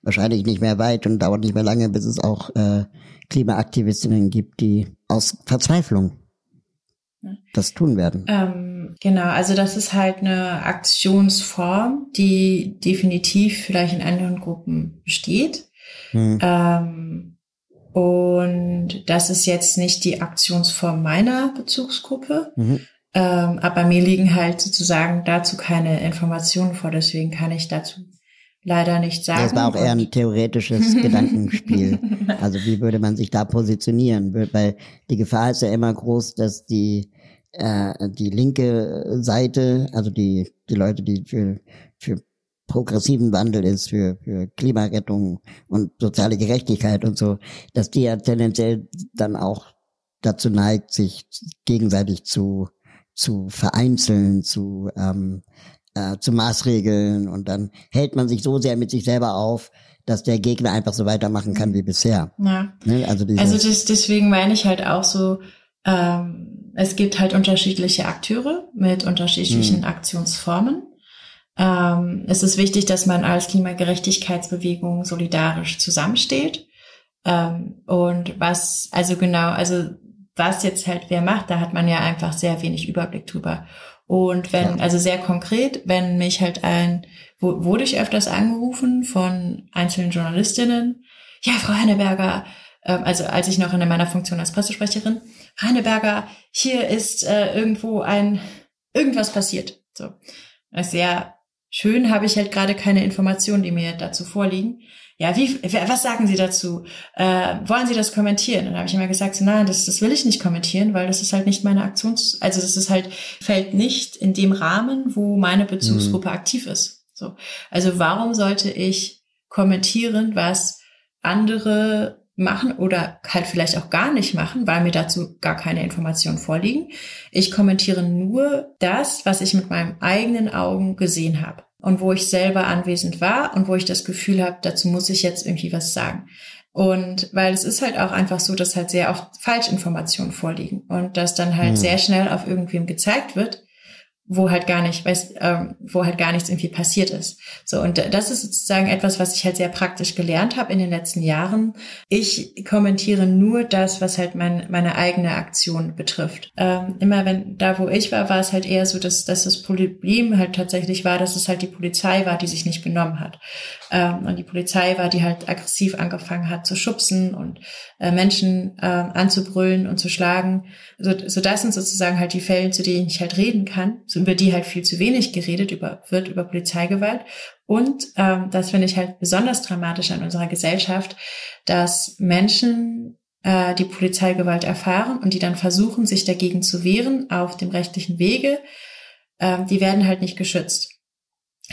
wahrscheinlich 0.02 0.46
nicht 0.46 0.62
mehr 0.62 0.80
weit 0.80 1.06
und 1.06 1.20
dauert 1.20 1.42
nicht 1.42 1.54
mehr 1.54 1.64
lange, 1.64 1.90
bis 1.90 2.06
es 2.06 2.20
auch 2.20 2.50
äh, 2.56 2.86
Klimaaktivistinnen 3.30 4.30
gibt, 4.30 4.60
die 4.60 4.88
aus 5.08 5.38
Verzweiflung 5.46 6.18
das 7.54 7.74
tun 7.74 7.98
werden. 7.98 8.26
Ähm, 8.28 8.96
genau, 9.00 9.26
also 9.26 9.56
das 9.56 9.78
ist 9.78 9.94
halt 9.94 10.18
eine 10.18 10.64
Aktionsform, 10.64 12.08
die 12.16 12.80
definitiv 12.80 13.64
vielleicht 13.64 13.94
in 13.94 14.02
anderen 14.02 14.40
Gruppen 14.40 15.02
besteht. 15.04 15.66
Hm. 16.12 16.40
Ähm, 16.42 17.31
und 17.94 19.04
das 19.08 19.30
ist 19.30 19.46
jetzt 19.46 19.78
nicht 19.78 20.04
die 20.04 20.22
Aktionsform 20.22 21.02
meiner 21.02 21.54
Bezugsgruppe. 21.56 22.54
Mhm. 22.56 22.80
Ähm, 23.14 23.60
aber 23.60 23.84
mir 23.84 24.02
liegen 24.02 24.36
halt 24.36 24.62
sozusagen 24.62 25.24
dazu 25.26 25.58
keine 25.58 26.02
Informationen 26.02 26.74
vor, 26.74 26.92
deswegen 26.92 27.32
kann 27.32 27.52
ich 27.52 27.68
dazu 27.68 28.02
leider 28.64 29.00
nicht 29.00 29.26
sagen. 29.26 29.44
Das 29.44 29.56
war 29.56 29.68
auch 29.68 29.76
eher 29.76 29.92
ein 29.92 30.12
theoretisches 30.12 30.96
Gedankenspiel. 31.02 32.00
Also 32.40 32.60
wie 32.60 32.80
würde 32.80 33.00
man 33.00 33.18
sich 33.18 33.30
da 33.30 33.44
positionieren? 33.44 34.34
Weil 34.54 34.78
die 35.10 35.18
Gefahr 35.18 35.52
ist 35.52 35.62
ja 35.62 35.72
immer 35.72 35.94
groß, 35.94 36.36
dass 36.36 36.66
die 36.66 37.12
äh, 37.54 37.94
die 38.10 38.30
linke 38.30 39.18
Seite, 39.22 39.88
also 39.92 40.10
die 40.10 40.50
die 40.70 40.76
Leute, 40.76 41.04
die 41.04 41.26
für 41.26 41.60
für 41.98 42.22
progressiven 42.72 43.34
Wandel 43.34 43.66
ist, 43.66 43.90
für 43.90 44.18
für 44.24 44.48
Klimarettung 44.48 45.42
und 45.68 45.92
soziale 46.00 46.38
Gerechtigkeit 46.38 47.04
und 47.04 47.18
so, 47.18 47.38
dass 47.74 47.92
die 47.92 48.04
ja 48.04 48.16
tendenziell 48.16 48.88
dann 49.14 49.36
auch 49.36 49.66
dazu 50.22 50.50
neigt, 50.50 50.94
sich 50.94 51.28
gegenseitig 51.66 52.24
zu 52.24 52.70
zu 53.14 53.50
vereinzeln, 53.50 54.42
zu 54.44 54.90
ähm, 54.96 55.42
äh, 55.96 56.18
zu 56.20 56.32
Maßregeln 56.32 57.28
und 57.28 57.50
dann 57.50 57.72
hält 57.92 58.16
man 58.16 58.30
sich 58.30 58.42
so 58.42 58.58
sehr 58.60 58.78
mit 58.78 58.90
sich 58.90 59.04
selber 59.04 59.36
auf, 59.36 59.72
dass 60.06 60.24
der 60.24 60.40
Gegner 60.40 60.72
einfach 60.72 60.94
so 60.94 61.06
weitermachen 61.06 61.54
kann 61.54 61.74
wie 61.74 61.84
bisher. 61.84 62.32
Ja. 62.38 62.74
Ne? 62.86 63.06
Also, 63.08 63.26
also 63.38 63.68
das, 63.68 63.86
deswegen 63.86 64.30
meine 64.30 64.54
ich 64.54 64.66
halt 64.66 64.86
auch 64.86 65.04
so, 65.04 65.40
ähm, 65.86 66.72
es 66.76 66.96
gibt 66.96 67.20
halt 67.20 67.34
unterschiedliche 67.34 68.06
Akteure 68.06 68.70
mit 68.74 69.04
unterschiedlichen 69.04 69.78
hm. 69.78 69.84
Aktionsformen. 69.84 70.84
Ähm, 71.62 72.26
es 72.28 72.42
ist 72.42 72.58
wichtig, 72.58 72.86
dass 72.86 73.06
man 73.06 73.24
als 73.24 73.48
Klimagerechtigkeitsbewegung 73.48 75.06
solidarisch 75.06 75.78
zusammensteht. 75.78 76.68
Ähm, 77.24 77.84
und 77.86 78.40
was, 78.40 78.90
also 78.92 79.16
genau, 79.16 79.52
also 79.52 79.92
was 80.36 80.64
jetzt 80.64 80.88
halt 80.88 81.06
wer 81.10 81.22
macht, 81.22 81.52
da 81.52 81.60
hat 81.60 81.72
man 81.72 81.88
ja 81.88 82.00
einfach 82.00 82.34
sehr 82.34 82.64
wenig 82.64 82.90
Überblick 82.90 83.28
drüber. 83.28 83.68
Und 84.08 84.52
wenn, 84.54 84.78
ja. 84.78 84.84
also 84.84 84.98
sehr 84.98 85.20
konkret, 85.20 85.84
wenn 85.86 86.18
mich 86.18 86.42
halt 86.42 86.64
ein, 86.64 87.06
wo, 87.40 87.64
wurde 87.64 87.84
ich 87.84 88.00
öfters 88.00 88.28
angerufen 88.28 89.04
von 89.04 89.70
einzelnen 89.72 90.10
Journalistinnen, 90.10 91.06
ja, 91.44 91.54
Frau 91.54 91.74
Henneberger, 91.74 92.44
äh, 92.82 92.94
also 92.94 93.26
als 93.26 93.48
ich 93.48 93.60
noch 93.60 93.72
in 93.72 93.88
meiner 93.88 94.08
Funktion 94.08 94.40
als 94.40 94.52
Pressesprecherin, 94.52 95.22
Heineberger, 95.62 96.28
hier 96.52 96.88
ist 96.88 97.24
äh, 97.24 97.54
irgendwo 97.54 98.02
ein, 98.02 98.42
irgendwas 98.94 99.32
passiert. 99.32 99.80
So. 99.94 100.10
Sehr 100.82 101.36
schön 101.72 102.12
habe 102.12 102.28
ich 102.28 102.38
halt 102.38 102.52
gerade 102.52 102.76
keine 102.76 103.04
Informationen, 103.04 103.64
die 103.64 103.72
mir 103.72 103.94
dazu 103.94 104.24
vorliegen 104.24 104.82
ja, 105.22 105.38
wie, 105.38 105.62
was 105.62 106.02
sagen 106.02 106.26
Sie 106.26 106.36
dazu? 106.36 106.84
Äh, 107.14 107.58
wollen 107.66 107.86
Sie 107.86 107.94
das 107.94 108.12
kommentieren? 108.12 108.66
Und 108.66 108.72
dann 108.72 108.80
habe 108.80 108.88
ich 108.88 108.96
immer 108.96 109.08
gesagt, 109.08 109.36
so, 109.36 109.46
nein, 109.46 109.68
das, 109.68 109.86
das 109.86 110.02
will 110.02 110.12
ich 110.12 110.26
nicht 110.26 110.42
kommentieren, 110.42 110.96
weil 110.96 111.06
das 111.06 111.22
ist 111.22 111.32
halt 111.32 111.46
nicht 111.46 111.64
meine 111.64 111.84
Aktions, 111.84 112.42
also 112.42 112.60
das 112.60 112.76
ist 112.76 112.90
halt, 112.90 113.08
fällt 113.40 113.76
nicht 113.76 114.16
in 114.16 114.34
dem 114.34 114.52
Rahmen, 114.52 115.16
wo 115.16 115.38
meine 115.38 115.66
Bezugsgruppe 115.66 116.30
mhm. 116.30 116.34
aktiv 116.34 116.66
ist. 116.66 117.06
So. 117.14 117.36
Also 117.70 118.00
warum 118.00 118.34
sollte 118.34 118.72
ich 118.72 119.22
kommentieren, 119.48 120.32
was 120.34 120.82
andere 121.22 122.21
machen 122.36 122.74
oder 122.78 123.20
halt 123.28 123.46
vielleicht 123.46 123.78
auch 123.78 123.90
gar 123.90 124.14
nicht 124.14 124.34
machen, 124.34 124.66
weil 124.66 124.82
mir 124.82 124.92
dazu 124.92 125.38
gar 125.40 125.56
keine 125.56 125.84
Informationen 125.84 126.38
vorliegen. 126.38 126.90
Ich 127.32 127.52
kommentiere 127.52 128.04
nur 128.04 128.76
das, 128.80 129.26
was 129.26 129.42
ich 129.42 129.54
mit 129.54 129.70
meinen 129.70 130.02
eigenen 130.02 130.50
Augen 130.50 130.96
gesehen 130.96 131.46
habe 131.46 131.64
und 131.80 132.00
wo 132.00 132.14
ich 132.14 132.28
selber 132.28 132.68
anwesend 132.68 133.22
war 133.22 133.56
und 133.56 133.68
wo 133.68 133.76
ich 133.76 133.86
das 133.86 134.06
Gefühl 134.06 134.44
habe, 134.44 134.58
dazu 134.62 134.88
muss 134.88 135.10
ich 135.10 135.24
jetzt 135.24 135.46
irgendwie 135.46 135.74
was 135.74 135.94
sagen. 135.94 136.28
Und 136.74 137.30
weil 137.34 137.54
es 137.54 137.66
ist 137.66 137.82
halt 137.82 138.00
auch 138.00 138.12
einfach 138.12 138.40
so, 138.40 138.56
dass 138.56 138.78
halt 138.78 138.90
sehr 138.90 139.10
oft 139.10 139.42
Falschinformationen 139.42 140.32
vorliegen 140.32 140.84
und 140.88 141.18
dass 141.18 141.36
dann 141.36 141.58
halt 141.58 141.72
mhm. 141.72 141.78
sehr 141.78 141.98
schnell 141.98 142.30
auf 142.30 142.48
irgendwem 142.48 142.86
gezeigt 142.86 143.36
wird, 143.36 143.64
wo 144.34 144.50
halt 144.50 144.66
gar 144.66 144.82
nicht, 144.82 145.04
weiß, 145.04 145.34
ähm, 145.42 145.76
wo 145.82 146.06
halt 146.06 146.18
gar 146.18 146.32
nichts 146.32 146.48
irgendwie 146.48 146.70
passiert 146.70 147.10
ist. 147.10 147.38
So 147.66 147.82
und 147.82 147.98
das 147.98 148.32
ist 148.32 148.44
sozusagen 148.44 148.88
etwas, 148.88 149.20
was 149.20 149.36
ich 149.36 149.44
halt 149.44 149.58
sehr 149.58 149.68
praktisch 149.68 150.16
gelernt 150.16 150.56
habe 150.56 150.72
in 150.72 150.80
den 150.80 150.90
letzten 150.90 151.22
Jahren. 151.22 151.74
Ich 152.08 152.64
kommentiere 152.64 153.28
nur 153.28 153.66
das, 153.66 154.00
was 154.00 154.18
halt 154.18 154.34
mein, 154.34 154.68
meine 154.70 154.96
eigene 154.96 155.32
Aktion 155.32 155.98
betrifft. 155.98 156.50
Ähm, 156.56 156.96
immer 157.00 157.26
wenn 157.26 157.58
da, 157.58 157.78
wo 157.78 157.90
ich 157.90 158.14
war, 158.14 158.30
war 158.30 158.40
es 158.40 158.54
halt 158.54 158.66
eher 158.66 158.86
so, 158.86 159.00
dass, 159.00 159.26
dass 159.26 159.44
das 159.44 159.64
Problem 159.64 160.38
halt 160.38 160.56
tatsächlich 160.56 161.04
war, 161.04 161.18
dass 161.18 161.36
es 161.36 161.50
halt 161.50 161.62
die 161.62 161.68
Polizei 161.68 162.26
war, 162.26 162.38
die 162.38 162.48
sich 162.48 162.66
nicht 162.66 162.86
benommen 162.86 163.20
hat. 163.20 163.38
Ähm, 163.92 164.26
und 164.26 164.40
die 164.40 164.44
Polizei 164.44 164.98
war, 164.98 165.10
die 165.10 165.24
halt 165.24 165.50
aggressiv 165.50 165.96
angefangen 165.96 166.50
hat 166.50 166.66
zu 166.66 166.78
schubsen 166.78 167.36
und 167.36 167.60
äh, 168.00 168.14
Menschen 168.14 168.78
äh, 168.82 168.86
anzubrüllen 168.86 169.88
und 169.88 169.98
zu 169.98 170.08
schlagen. 170.08 170.68
So, 170.98 171.12
so 171.28 171.42
das 171.42 171.64
sind 171.64 171.74
sozusagen 171.74 172.18
halt 172.18 172.32
die 172.32 172.40
Fälle, 172.40 172.70
zu 172.70 172.82
denen 172.82 173.08
ich 173.08 173.20
halt 173.20 173.36
reden 173.36 173.66
kann. 173.66 174.04
So 174.08 174.21
über 174.22 174.36
die 174.36 174.54
halt 174.54 174.66
viel 174.66 174.84
zu 174.84 175.00
wenig 175.00 175.34
geredet 175.34 175.72
über, 175.72 176.04
wird, 176.10 176.28
über 176.28 176.44
Polizeigewalt. 176.44 177.22
Und 177.66 178.08
ähm, 178.16 178.50
das 178.52 178.72
finde 178.72 178.86
ich 178.86 178.98
halt 178.98 179.20
besonders 179.20 179.62
dramatisch 179.62 180.12
an 180.12 180.24
unserer 180.24 180.48
Gesellschaft, 180.48 181.16
dass 181.66 182.16
Menschen 182.20 183.18
äh, 183.44 183.76
die 183.76 183.86
Polizeigewalt 183.86 184.64
erfahren 184.64 185.20
und 185.20 185.34
die 185.34 185.40
dann 185.40 185.56
versuchen, 185.56 186.06
sich 186.06 186.26
dagegen 186.26 186.62
zu 186.62 186.84
wehren 186.84 187.30
auf 187.32 187.58
dem 187.58 187.70
rechtlichen 187.70 188.20
Wege, 188.20 188.60
äh, 189.40 189.66
die 189.66 189.82
werden 189.82 190.08
halt 190.08 190.22
nicht 190.22 190.38
geschützt. 190.38 191.00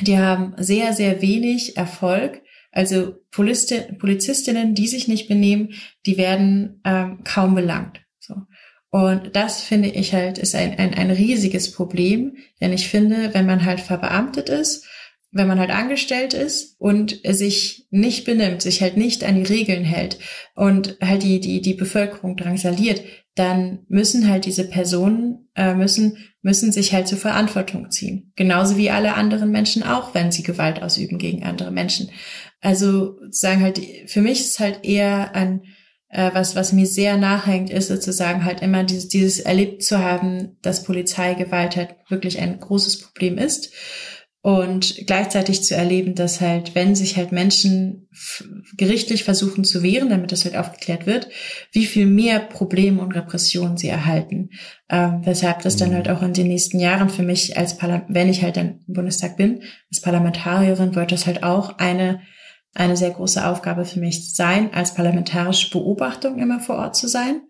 Die 0.00 0.18
haben 0.18 0.54
sehr, 0.56 0.92
sehr 0.92 1.22
wenig 1.22 1.76
Erfolg. 1.76 2.42
Also 2.70 3.16
Polizistinnen, 3.30 4.74
die 4.74 4.86
sich 4.86 5.08
nicht 5.08 5.26
benehmen, 5.26 5.74
die 6.06 6.16
werden 6.16 6.80
ähm, 6.84 7.24
kaum 7.24 7.54
belangt. 7.54 8.00
Und 8.90 9.36
das 9.36 9.62
finde 9.62 9.90
ich 9.90 10.14
halt 10.14 10.38
ist 10.38 10.54
ein, 10.54 10.78
ein, 10.78 10.94
ein 10.94 11.10
riesiges 11.10 11.72
Problem, 11.72 12.36
denn 12.60 12.72
ich 12.72 12.88
finde, 12.88 13.34
wenn 13.34 13.46
man 13.46 13.64
halt 13.64 13.80
verbeamtet 13.80 14.48
ist, 14.48 14.86
wenn 15.30 15.46
man 15.46 15.58
halt 15.58 15.70
angestellt 15.70 16.32
ist 16.32 16.76
und 16.78 17.20
sich 17.22 17.86
nicht 17.90 18.24
benimmt, 18.24 18.62
sich 18.62 18.80
halt 18.80 18.96
nicht 18.96 19.24
an 19.24 19.34
die 19.34 19.42
Regeln 19.42 19.84
hält 19.84 20.18
und 20.54 20.96
halt 21.02 21.22
die, 21.22 21.38
die, 21.38 21.60
die 21.60 21.74
Bevölkerung 21.74 22.36
drangsaliert, 22.36 23.02
dann 23.34 23.80
müssen 23.88 24.28
halt 24.28 24.46
diese 24.46 24.68
Personen, 24.68 25.48
äh, 25.54 25.74
müssen, 25.74 26.16
müssen 26.40 26.72
sich 26.72 26.94
halt 26.94 27.08
zur 27.08 27.18
Verantwortung 27.18 27.90
ziehen. 27.90 28.32
Genauso 28.36 28.78
wie 28.78 28.90
alle 28.90 29.14
anderen 29.14 29.50
Menschen 29.50 29.82
auch, 29.82 30.14
wenn 30.14 30.32
sie 30.32 30.42
Gewalt 30.42 30.82
ausüben 30.82 31.18
gegen 31.18 31.44
andere 31.44 31.70
Menschen. 31.70 32.10
Also 32.60 33.18
sagen 33.30 33.60
halt, 33.60 33.80
für 34.06 34.22
mich 34.22 34.40
ist 34.40 34.58
halt 34.58 34.84
eher 34.84 35.34
ein, 35.34 35.62
äh, 36.08 36.30
was, 36.32 36.56
was 36.56 36.72
mir 36.72 36.86
sehr 36.86 37.16
nachhängt, 37.16 37.70
ist 37.70 37.88
sozusagen 37.88 38.44
halt 38.44 38.62
immer 38.62 38.84
dieses, 38.84 39.08
dieses 39.08 39.40
erlebt 39.40 39.82
zu 39.82 39.98
haben, 39.98 40.56
dass 40.62 40.84
Polizeigewalt 40.84 41.76
halt 41.76 41.96
wirklich 42.08 42.38
ein 42.38 42.58
großes 42.58 43.00
Problem 43.00 43.38
ist. 43.38 43.72
Und 44.40 45.06
gleichzeitig 45.06 45.64
zu 45.64 45.74
erleben, 45.74 46.14
dass 46.14 46.40
halt, 46.40 46.74
wenn 46.76 46.94
sich 46.94 47.16
halt 47.16 47.32
Menschen 47.32 48.08
gerichtlich 48.76 49.24
versuchen 49.24 49.64
zu 49.64 49.82
wehren, 49.82 50.10
damit 50.10 50.30
das 50.30 50.44
halt 50.44 50.56
aufgeklärt 50.56 51.06
wird, 51.06 51.28
wie 51.72 51.84
viel 51.84 52.06
mehr 52.06 52.38
Probleme 52.38 53.02
und 53.02 53.12
Repressionen 53.12 53.76
sie 53.76 53.88
erhalten. 53.88 54.50
Ähm, 54.88 55.22
weshalb 55.24 55.62
das 55.62 55.76
dann 55.76 55.90
mhm. 55.90 55.94
halt 55.96 56.08
auch 56.08 56.22
in 56.22 56.32
den 56.32 56.46
nächsten 56.46 56.78
Jahren 56.78 57.10
für 57.10 57.24
mich 57.24 57.58
als 57.58 57.76
Parlament, 57.76 58.06
wenn 58.08 58.28
ich 58.28 58.42
halt 58.42 58.56
dann 58.56 58.80
im 58.86 58.94
Bundestag 58.94 59.36
bin, 59.36 59.64
als 59.90 60.00
Parlamentarierin, 60.00 60.94
wird 60.94 61.10
das 61.10 61.26
halt 61.26 61.42
auch 61.42 61.78
eine 61.78 62.20
eine 62.78 62.96
sehr 62.96 63.10
große 63.10 63.44
Aufgabe 63.44 63.84
für 63.84 63.98
mich 63.98 64.34
sein, 64.34 64.72
als 64.72 64.94
parlamentarische 64.94 65.70
Beobachtung 65.70 66.38
immer 66.38 66.60
vor 66.60 66.76
Ort 66.76 66.96
zu 66.96 67.08
sein. 67.08 67.42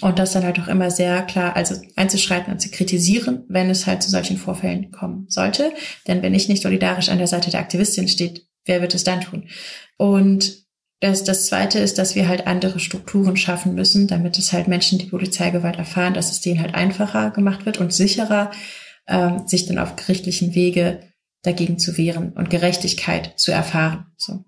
Und 0.00 0.18
das 0.18 0.32
dann 0.32 0.44
halt 0.44 0.58
auch 0.60 0.68
immer 0.68 0.90
sehr 0.90 1.22
klar, 1.22 1.56
also 1.56 1.74
einzuschreiten 1.96 2.52
und 2.52 2.60
zu 2.60 2.70
kritisieren, 2.70 3.44
wenn 3.48 3.70
es 3.70 3.86
halt 3.86 4.02
zu 4.02 4.10
solchen 4.10 4.36
Vorfällen 4.36 4.90
kommen 4.92 5.26
sollte. 5.28 5.72
Denn 6.06 6.22
wenn 6.22 6.34
ich 6.34 6.48
nicht 6.48 6.62
solidarisch 6.62 7.08
an 7.08 7.18
der 7.18 7.26
Seite 7.26 7.50
der 7.50 7.60
Aktivistin 7.60 8.08
steht, 8.08 8.46
wer 8.64 8.80
wird 8.80 8.94
es 8.94 9.04
dann 9.04 9.20
tun? 9.20 9.48
Und 9.98 10.64
das, 11.00 11.24
das 11.24 11.46
Zweite 11.46 11.78
ist, 11.78 11.98
dass 11.98 12.14
wir 12.14 12.28
halt 12.28 12.46
andere 12.46 12.78
Strukturen 12.78 13.36
schaffen 13.36 13.74
müssen, 13.74 14.06
damit 14.06 14.38
es 14.38 14.52
halt 14.52 14.68
Menschen, 14.68 14.98
die 14.98 15.06
Polizeigewalt 15.06 15.76
erfahren, 15.76 16.14
dass 16.14 16.30
es 16.30 16.40
denen 16.40 16.60
halt 16.60 16.74
einfacher 16.74 17.30
gemacht 17.30 17.66
wird 17.66 17.78
und 17.78 17.92
sicherer, 17.92 18.50
ähm, 19.06 19.46
sich 19.46 19.66
dann 19.66 19.78
auf 19.78 19.96
gerichtlichen 19.96 20.54
Wege 20.54 21.00
dagegen 21.42 21.78
zu 21.78 21.96
wehren 21.96 22.32
und 22.32 22.50
Gerechtigkeit 22.50 23.32
zu 23.36 23.50
erfahren. 23.52 24.06
So. 24.16 24.44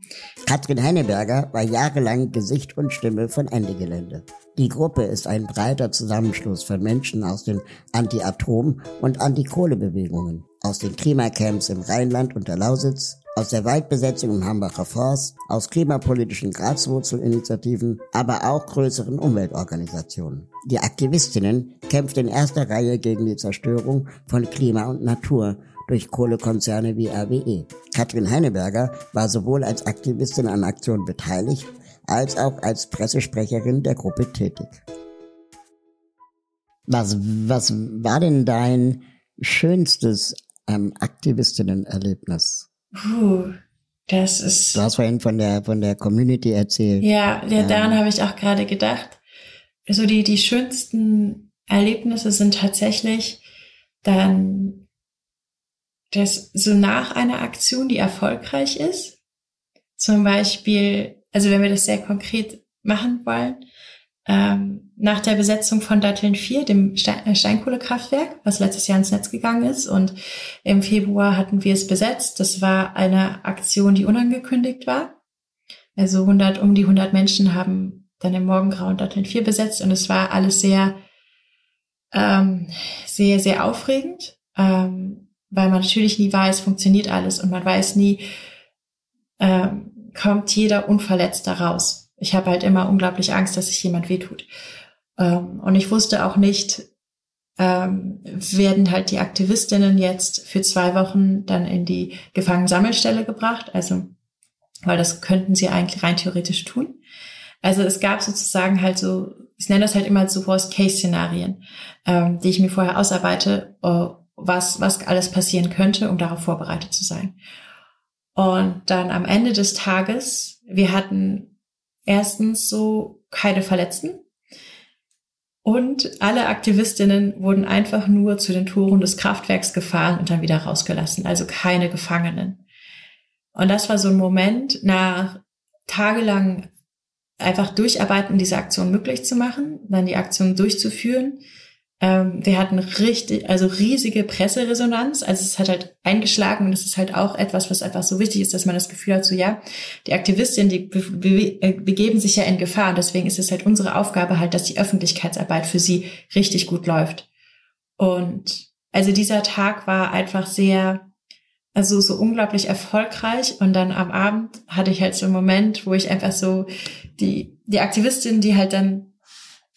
Katrin 0.46 0.82
Heineberger 0.82 1.48
war 1.52 1.62
jahrelang 1.62 2.32
Gesicht 2.32 2.76
und 2.76 2.92
Stimme 2.92 3.28
von 3.28 3.48
Ende 3.48 3.74
Gelände. 3.74 4.24
Die 4.58 4.68
Gruppe 4.68 5.04
ist 5.04 5.26
ein 5.26 5.46
breiter 5.46 5.90
Zusammenschluss 5.90 6.62
von 6.62 6.82
Menschen 6.82 7.24
aus 7.24 7.44
den 7.44 7.62
Anti-Atom- 7.92 8.82
und 9.00 9.20
Anti-Kohle-Bewegungen, 9.20 10.44
aus 10.60 10.78
den 10.78 10.94
Klimacamps 10.94 11.70
im 11.70 11.80
Rheinland 11.80 12.36
und 12.36 12.48
der 12.48 12.58
Lausitz, 12.58 13.18
aus 13.34 13.48
der 13.48 13.64
Waldbesetzung 13.64 14.30
im 14.30 14.44
Hambacher 14.44 14.84
Forst, 14.84 15.36
aus 15.48 15.70
klimapolitischen 15.70 16.50
Graswurzelinitiativen, 16.50 17.98
aber 18.12 18.50
auch 18.50 18.66
größeren 18.66 19.18
Umweltorganisationen. 19.18 20.48
Die 20.66 20.78
Aktivistinnen 20.78 21.76
kämpft 21.88 22.18
in 22.18 22.28
erster 22.28 22.68
Reihe 22.68 22.98
gegen 22.98 23.24
die 23.24 23.36
Zerstörung 23.36 24.08
von 24.26 24.48
Klima 24.50 24.84
und 24.84 25.02
Natur 25.02 25.56
durch 25.88 26.08
Kohlekonzerne 26.10 26.96
wie 26.96 27.08
RWE. 27.08 27.66
Katrin 27.94 28.30
Heineberger 28.30 28.92
war 29.12 29.28
sowohl 29.28 29.64
als 29.64 29.86
Aktivistin 29.86 30.46
an 30.46 30.64
Aktionen 30.64 31.04
beteiligt, 31.04 31.66
als 32.06 32.36
auch 32.36 32.62
als 32.62 32.90
Pressesprecherin 32.90 33.82
der 33.82 33.94
Gruppe 33.94 34.32
tätig. 34.32 34.68
Was, 36.86 37.16
was 37.20 37.72
war 37.72 38.20
denn 38.20 38.44
dein 38.44 39.02
schönstes 39.40 40.34
ähm, 40.68 40.92
Aktivistinnenerlebnis? 40.98 42.70
Puh, 42.94 43.52
das 44.08 44.40
ist. 44.40 44.76
Du 44.76 44.80
hast 44.80 44.96
vorhin 44.96 45.20
von 45.20 45.38
der 45.38 45.64
von 45.64 45.80
der 45.80 45.94
Community 45.94 46.50
erzählt. 46.52 47.02
Ja, 47.02 47.44
ja 47.46 47.62
daran 47.66 47.92
ähm. 47.92 47.98
habe 47.98 48.08
ich 48.08 48.22
auch 48.22 48.36
gerade 48.36 48.66
gedacht. 48.66 49.20
So 49.88 50.06
die 50.06 50.22
die 50.22 50.38
schönsten 50.38 51.52
Erlebnisse 51.66 52.30
sind 52.30 52.54
tatsächlich 52.54 53.42
dann 54.02 54.81
das 56.12 56.50
so 56.52 56.74
nach 56.74 57.16
einer 57.16 57.42
Aktion, 57.42 57.88
die 57.88 57.96
erfolgreich 57.96 58.76
ist. 58.76 59.18
Zum 59.96 60.24
Beispiel, 60.24 61.22
also 61.32 61.50
wenn 61.50 61.62
wir 61.62 61.70
das 61.70 61.84
sehr 61.84 61.98
konkret 61.98 62.62
machen 62.82 63.22
wollen, 63.24 63.64
ähm, 64.26 64.92
nach 64.96 65.20
der 65.20 65.34
Besetzung 65.34 65.80
von 65.80 66.00
Datteln 66.00 66.36
4, 66.36 66.64
dem 66.64 66.94
äh, 66.94 67.34
Steinkohlekraftwerk, 67.34 68.40
was 68.44 68.60
letztes 68.60 68.86
Jahr 68.86 68.98
ins 68.98 69.10
Netz 69.10 69.30
gegangen 69.30 69.64
ist. 69.64 69.88
Und 69.88 70.14
im 70.62 70.82
Februar 70.82 71.36
hatten 71.36 71.64
wir 71.64 71.74
es 71.74 71.88
besetzt. 71.88 72.38
Das 72.38 72.60
war 72.60 72.94
eine 72.94 73.44
Aktion, 73.44 73.94
die 73.94 74.04
unangekündigt 74.04 74.86
war. 74.86 75.20
Also 75.96 76.20
100, 76.20 76.58
um 76.60 76.74
die 76.74 76.82
100 76.82 77.12
Menschen 77.12 77.54
haben 77.54 78.10
dann 78.20 78.34
im 78.34 78.46
Morgengrauen 78.46 78.96
Datteln 78.96 79.26
4 79.26 79.42
besetzt 79.42 79.82
und 79.82 79.90
es 79.90 80.08
war 80.08 80.30
alles 80.30 80.60
sehr, 80.60 80.94
ähm, 82.12 82.68
sehr, 83.04 83.40
sehr 83.40 83.64
aufregend, 83.64 84.38
ähm, 84.56 85.21
weil 85.52 85.68
man 85.68 85.80
natürlich 85.82 86.18
nie 86.18 86.32
weiß, 86.32 86.60
funktioniert 86.60 87.08
alles 87.08 87.38
und 87.38 87.50
man 87.50 87.64
weiß 87.64 87.94
nie, 87.94 88.18
ähm, 89.38 90.10
kommt 90.20 90.54
jeder 90.54 90.88
unverletzt 90.88 91.46
da 91.46 91.54
raus 91.54 92.02
ich 92.22 92.36
habe 92.36 92.50
halt 92.50 92.62
immer 92.62 92.88
unglaublich 92.88 93.34
Angst, 93.34 93.56
dass 93.56 93.66
sich 93.66 93.82
jemand 93.82 94.08
wehtut. 94.08 94.46
Ähm, 95.18 95.58
und 95.60 95.74
ich 95.74 95.90
wusste 95.90 96.24
auch 96.24 96.36
nicht, 96.36 96.82
ähm, 97.58 98.20
werden 98.24 98.92
halt 98.92 99.10
die 99.10 99.18
Aktivistinnen 99.18 99.98
jetzt 99.98 100.46
für 100.46 100.62
zwei 100.62 100.94
Wochen 100.94 101.44
dann 101.46 101.66
in 101.66 101.84
die 101.84 102.16
Gefangensammelstelle 102.32 103.24
gebracht. 103.24 103.74
Also, 103.74 104.04
weil 104.84 104.96
das 104.96 105.20
könnten 105.20 105.56
sie 105.56 105.68
eigentlich 105.68 106.04
rein 106.04 106.16
theoretisch 106.16 106.64
tun. 106.64 106.94
Also 107.60 107.82
es 107.82 107.98
gab 107.98 108.22
sozusagen 108.22 108.80
halt 108.82 108.98
so, 108.98 109.34
ich 109.56 109.68
nenne 109.68 109.82
das 109.82 109.96
halt 109.96 110.06
immer 110.06 110.28
so 110.28 110.46
Worst-Case-Szenarien, 110.46 111.64
ähm, 112.06 112.38
die 112.38 112.50
ich 112.50 112.60
mir 112.60 112.70
vorher 112.70 112.98
ausarbeite, 112.98 113.76
uh, 113.82 114.21
was, 114.46 114.80
was 114.80 115.06
alles 115.06 115.30
passieren 115.30 115.70
könnte, 115.70 116.10
um 116.10 116.18
darauf 116.18 116.42
vorbereitet 116.42 116.92
zu 116.92 117.04
sein. 117.04 117.34
Und 118.34 118.82
dann 118.86 119.10
am 119.10 119.24
Ende 119.24 119.52
des 119.52 119.74
Tages, 119.74 120.62
wir 120.66 120.92
hatten 120.92 121.58
erstens 122.04 122.68
so 122.68 123.24
keine 123.30 123.62
Verletzten. 123.62 124.20
Und 125.62 126.10
alle 126.20 126.46
Aktivistinnen 126.46 127.40
wurden 127.40 127.64
einfach 127.64 128.08
nur 128.08 128.38
zu 128.38 128.52
den 128.52 128.66
Toren 128.66 129.00
des 129.00 129.16
Kraftwerks 129.16 129.72
gefahren 129.72 130.18
und 130.18 130.28
dann 130.28 130.42
wieder 130.42 130.58
rausgelassen. 130.58 131.24
Also 131.24 131.46
keine 131.46 131.88
Gefangenen. 131.88 132.66
Und 133.52 133.68
das 133.68 133.88
war 133.88 133.98
so 133.98 134.08
ein 134.08 134.16
Moment, 134.16 134.82
nach 134.82 135.40
tagelang 135.86 136.68
einfach 137.38 137.74
durcharbeiten, 137.74 138.38
diese 138.38 138.56
Aktion 138.56 138.90
möglich 138.90 139.24
zu 139.24 139.36
machen, 139.36 139.80
dann 139.88 140.06
die 140.06 140.16
Aktion 140.16 140.56
durchzuführen, 140.56 141.40
ähm, 142.02 142.44
wir 142.44 142.58
hatten 142.58 142.80
richtig, 142.80 143.48
also 143.48 143.68
riesige 143.68 144.24
Presseresonanz. 144.24 145.22
Also 145.22 145.44
es 145.44 145.60
hat 145.60 145.68
halt 145.68 145.96
eingeschlagen 146.02 146.66
und 146.66 146.72
es 146.72 146.84
ist 146.84 146.96
halt 146.96 147.14
auch 147.14 147.36
etwas, 147.36 147.70
was 147.70 147.80
einfach 147.80 148.02
so 148.02 148.18
wichtig 148.18 148.40
ist, 148.40 148.52
dass 148.52 148.66
man 148.66 148.74
das 148.74 148.88
Gefühl 148.88 149.14
hat, 149.14 149.24
so 149.24 149.36
ja, 149.36 149.62
die 150.08 150.12
Aktivistinnen, 150.12 150.68
die 150.68 150.80
be 150.80 150.98
be 150.98 151.62
äh, 151.62 151.72
begeben 151.72 152.18
sich 152.18 152.34
ja 152.34 152.42
in 152.42 152.58
Gefahr. 152.58 152.90
Und 152.90 152.98
deswegen 152.98 153.28
ist 153.28 153.38
es 153.38 153.52
halt 153.52 153.64
unsere 153.66 153.94
Aufgabe 153.94 154.40
halt, 154.40 154.52
dass 154.52 154.64
die 154.64 154.78
Öffentlichkeitsarbeit 154.78 155.64
für 155.64 155.78
sie 155.78 156.10
richtig 156.34 156.66
gut 156.66 156.88
läuft. 156.88 157.30
Und 157.96 158.72
also 158.90 159.12
dieser 159.12 159.44
Tag 159.44 159.86
war 159.86 160.10
einfach 160.12 160.48
sehr, 160.48 161.08
also 161.72 162.00
so 162.00 162.16
unglaublich 162.16 162.68
erfolgreich. 162.68 163.60
Und 163.60 163.74
dann 163.74 163.92
am 163.92 164.10
Abend 164.10 164.58
hatte 164.66 164.90
ich 164.90 165.02
halt 165.02 165.14
so 165.14 165.26
einen 165.26 165.34
Moment, 165.34 165.86
wo 165.86 165.94
ich 165.94 166.10
einfach 166.10 166.32
so 166.32 166.66
die, 167.20 167.60
die 167.66 167.78
Aktivistinnen, 167.78 168.40
die 168.40 168.56
halt 168.56 168.72
dann 168.72 169.12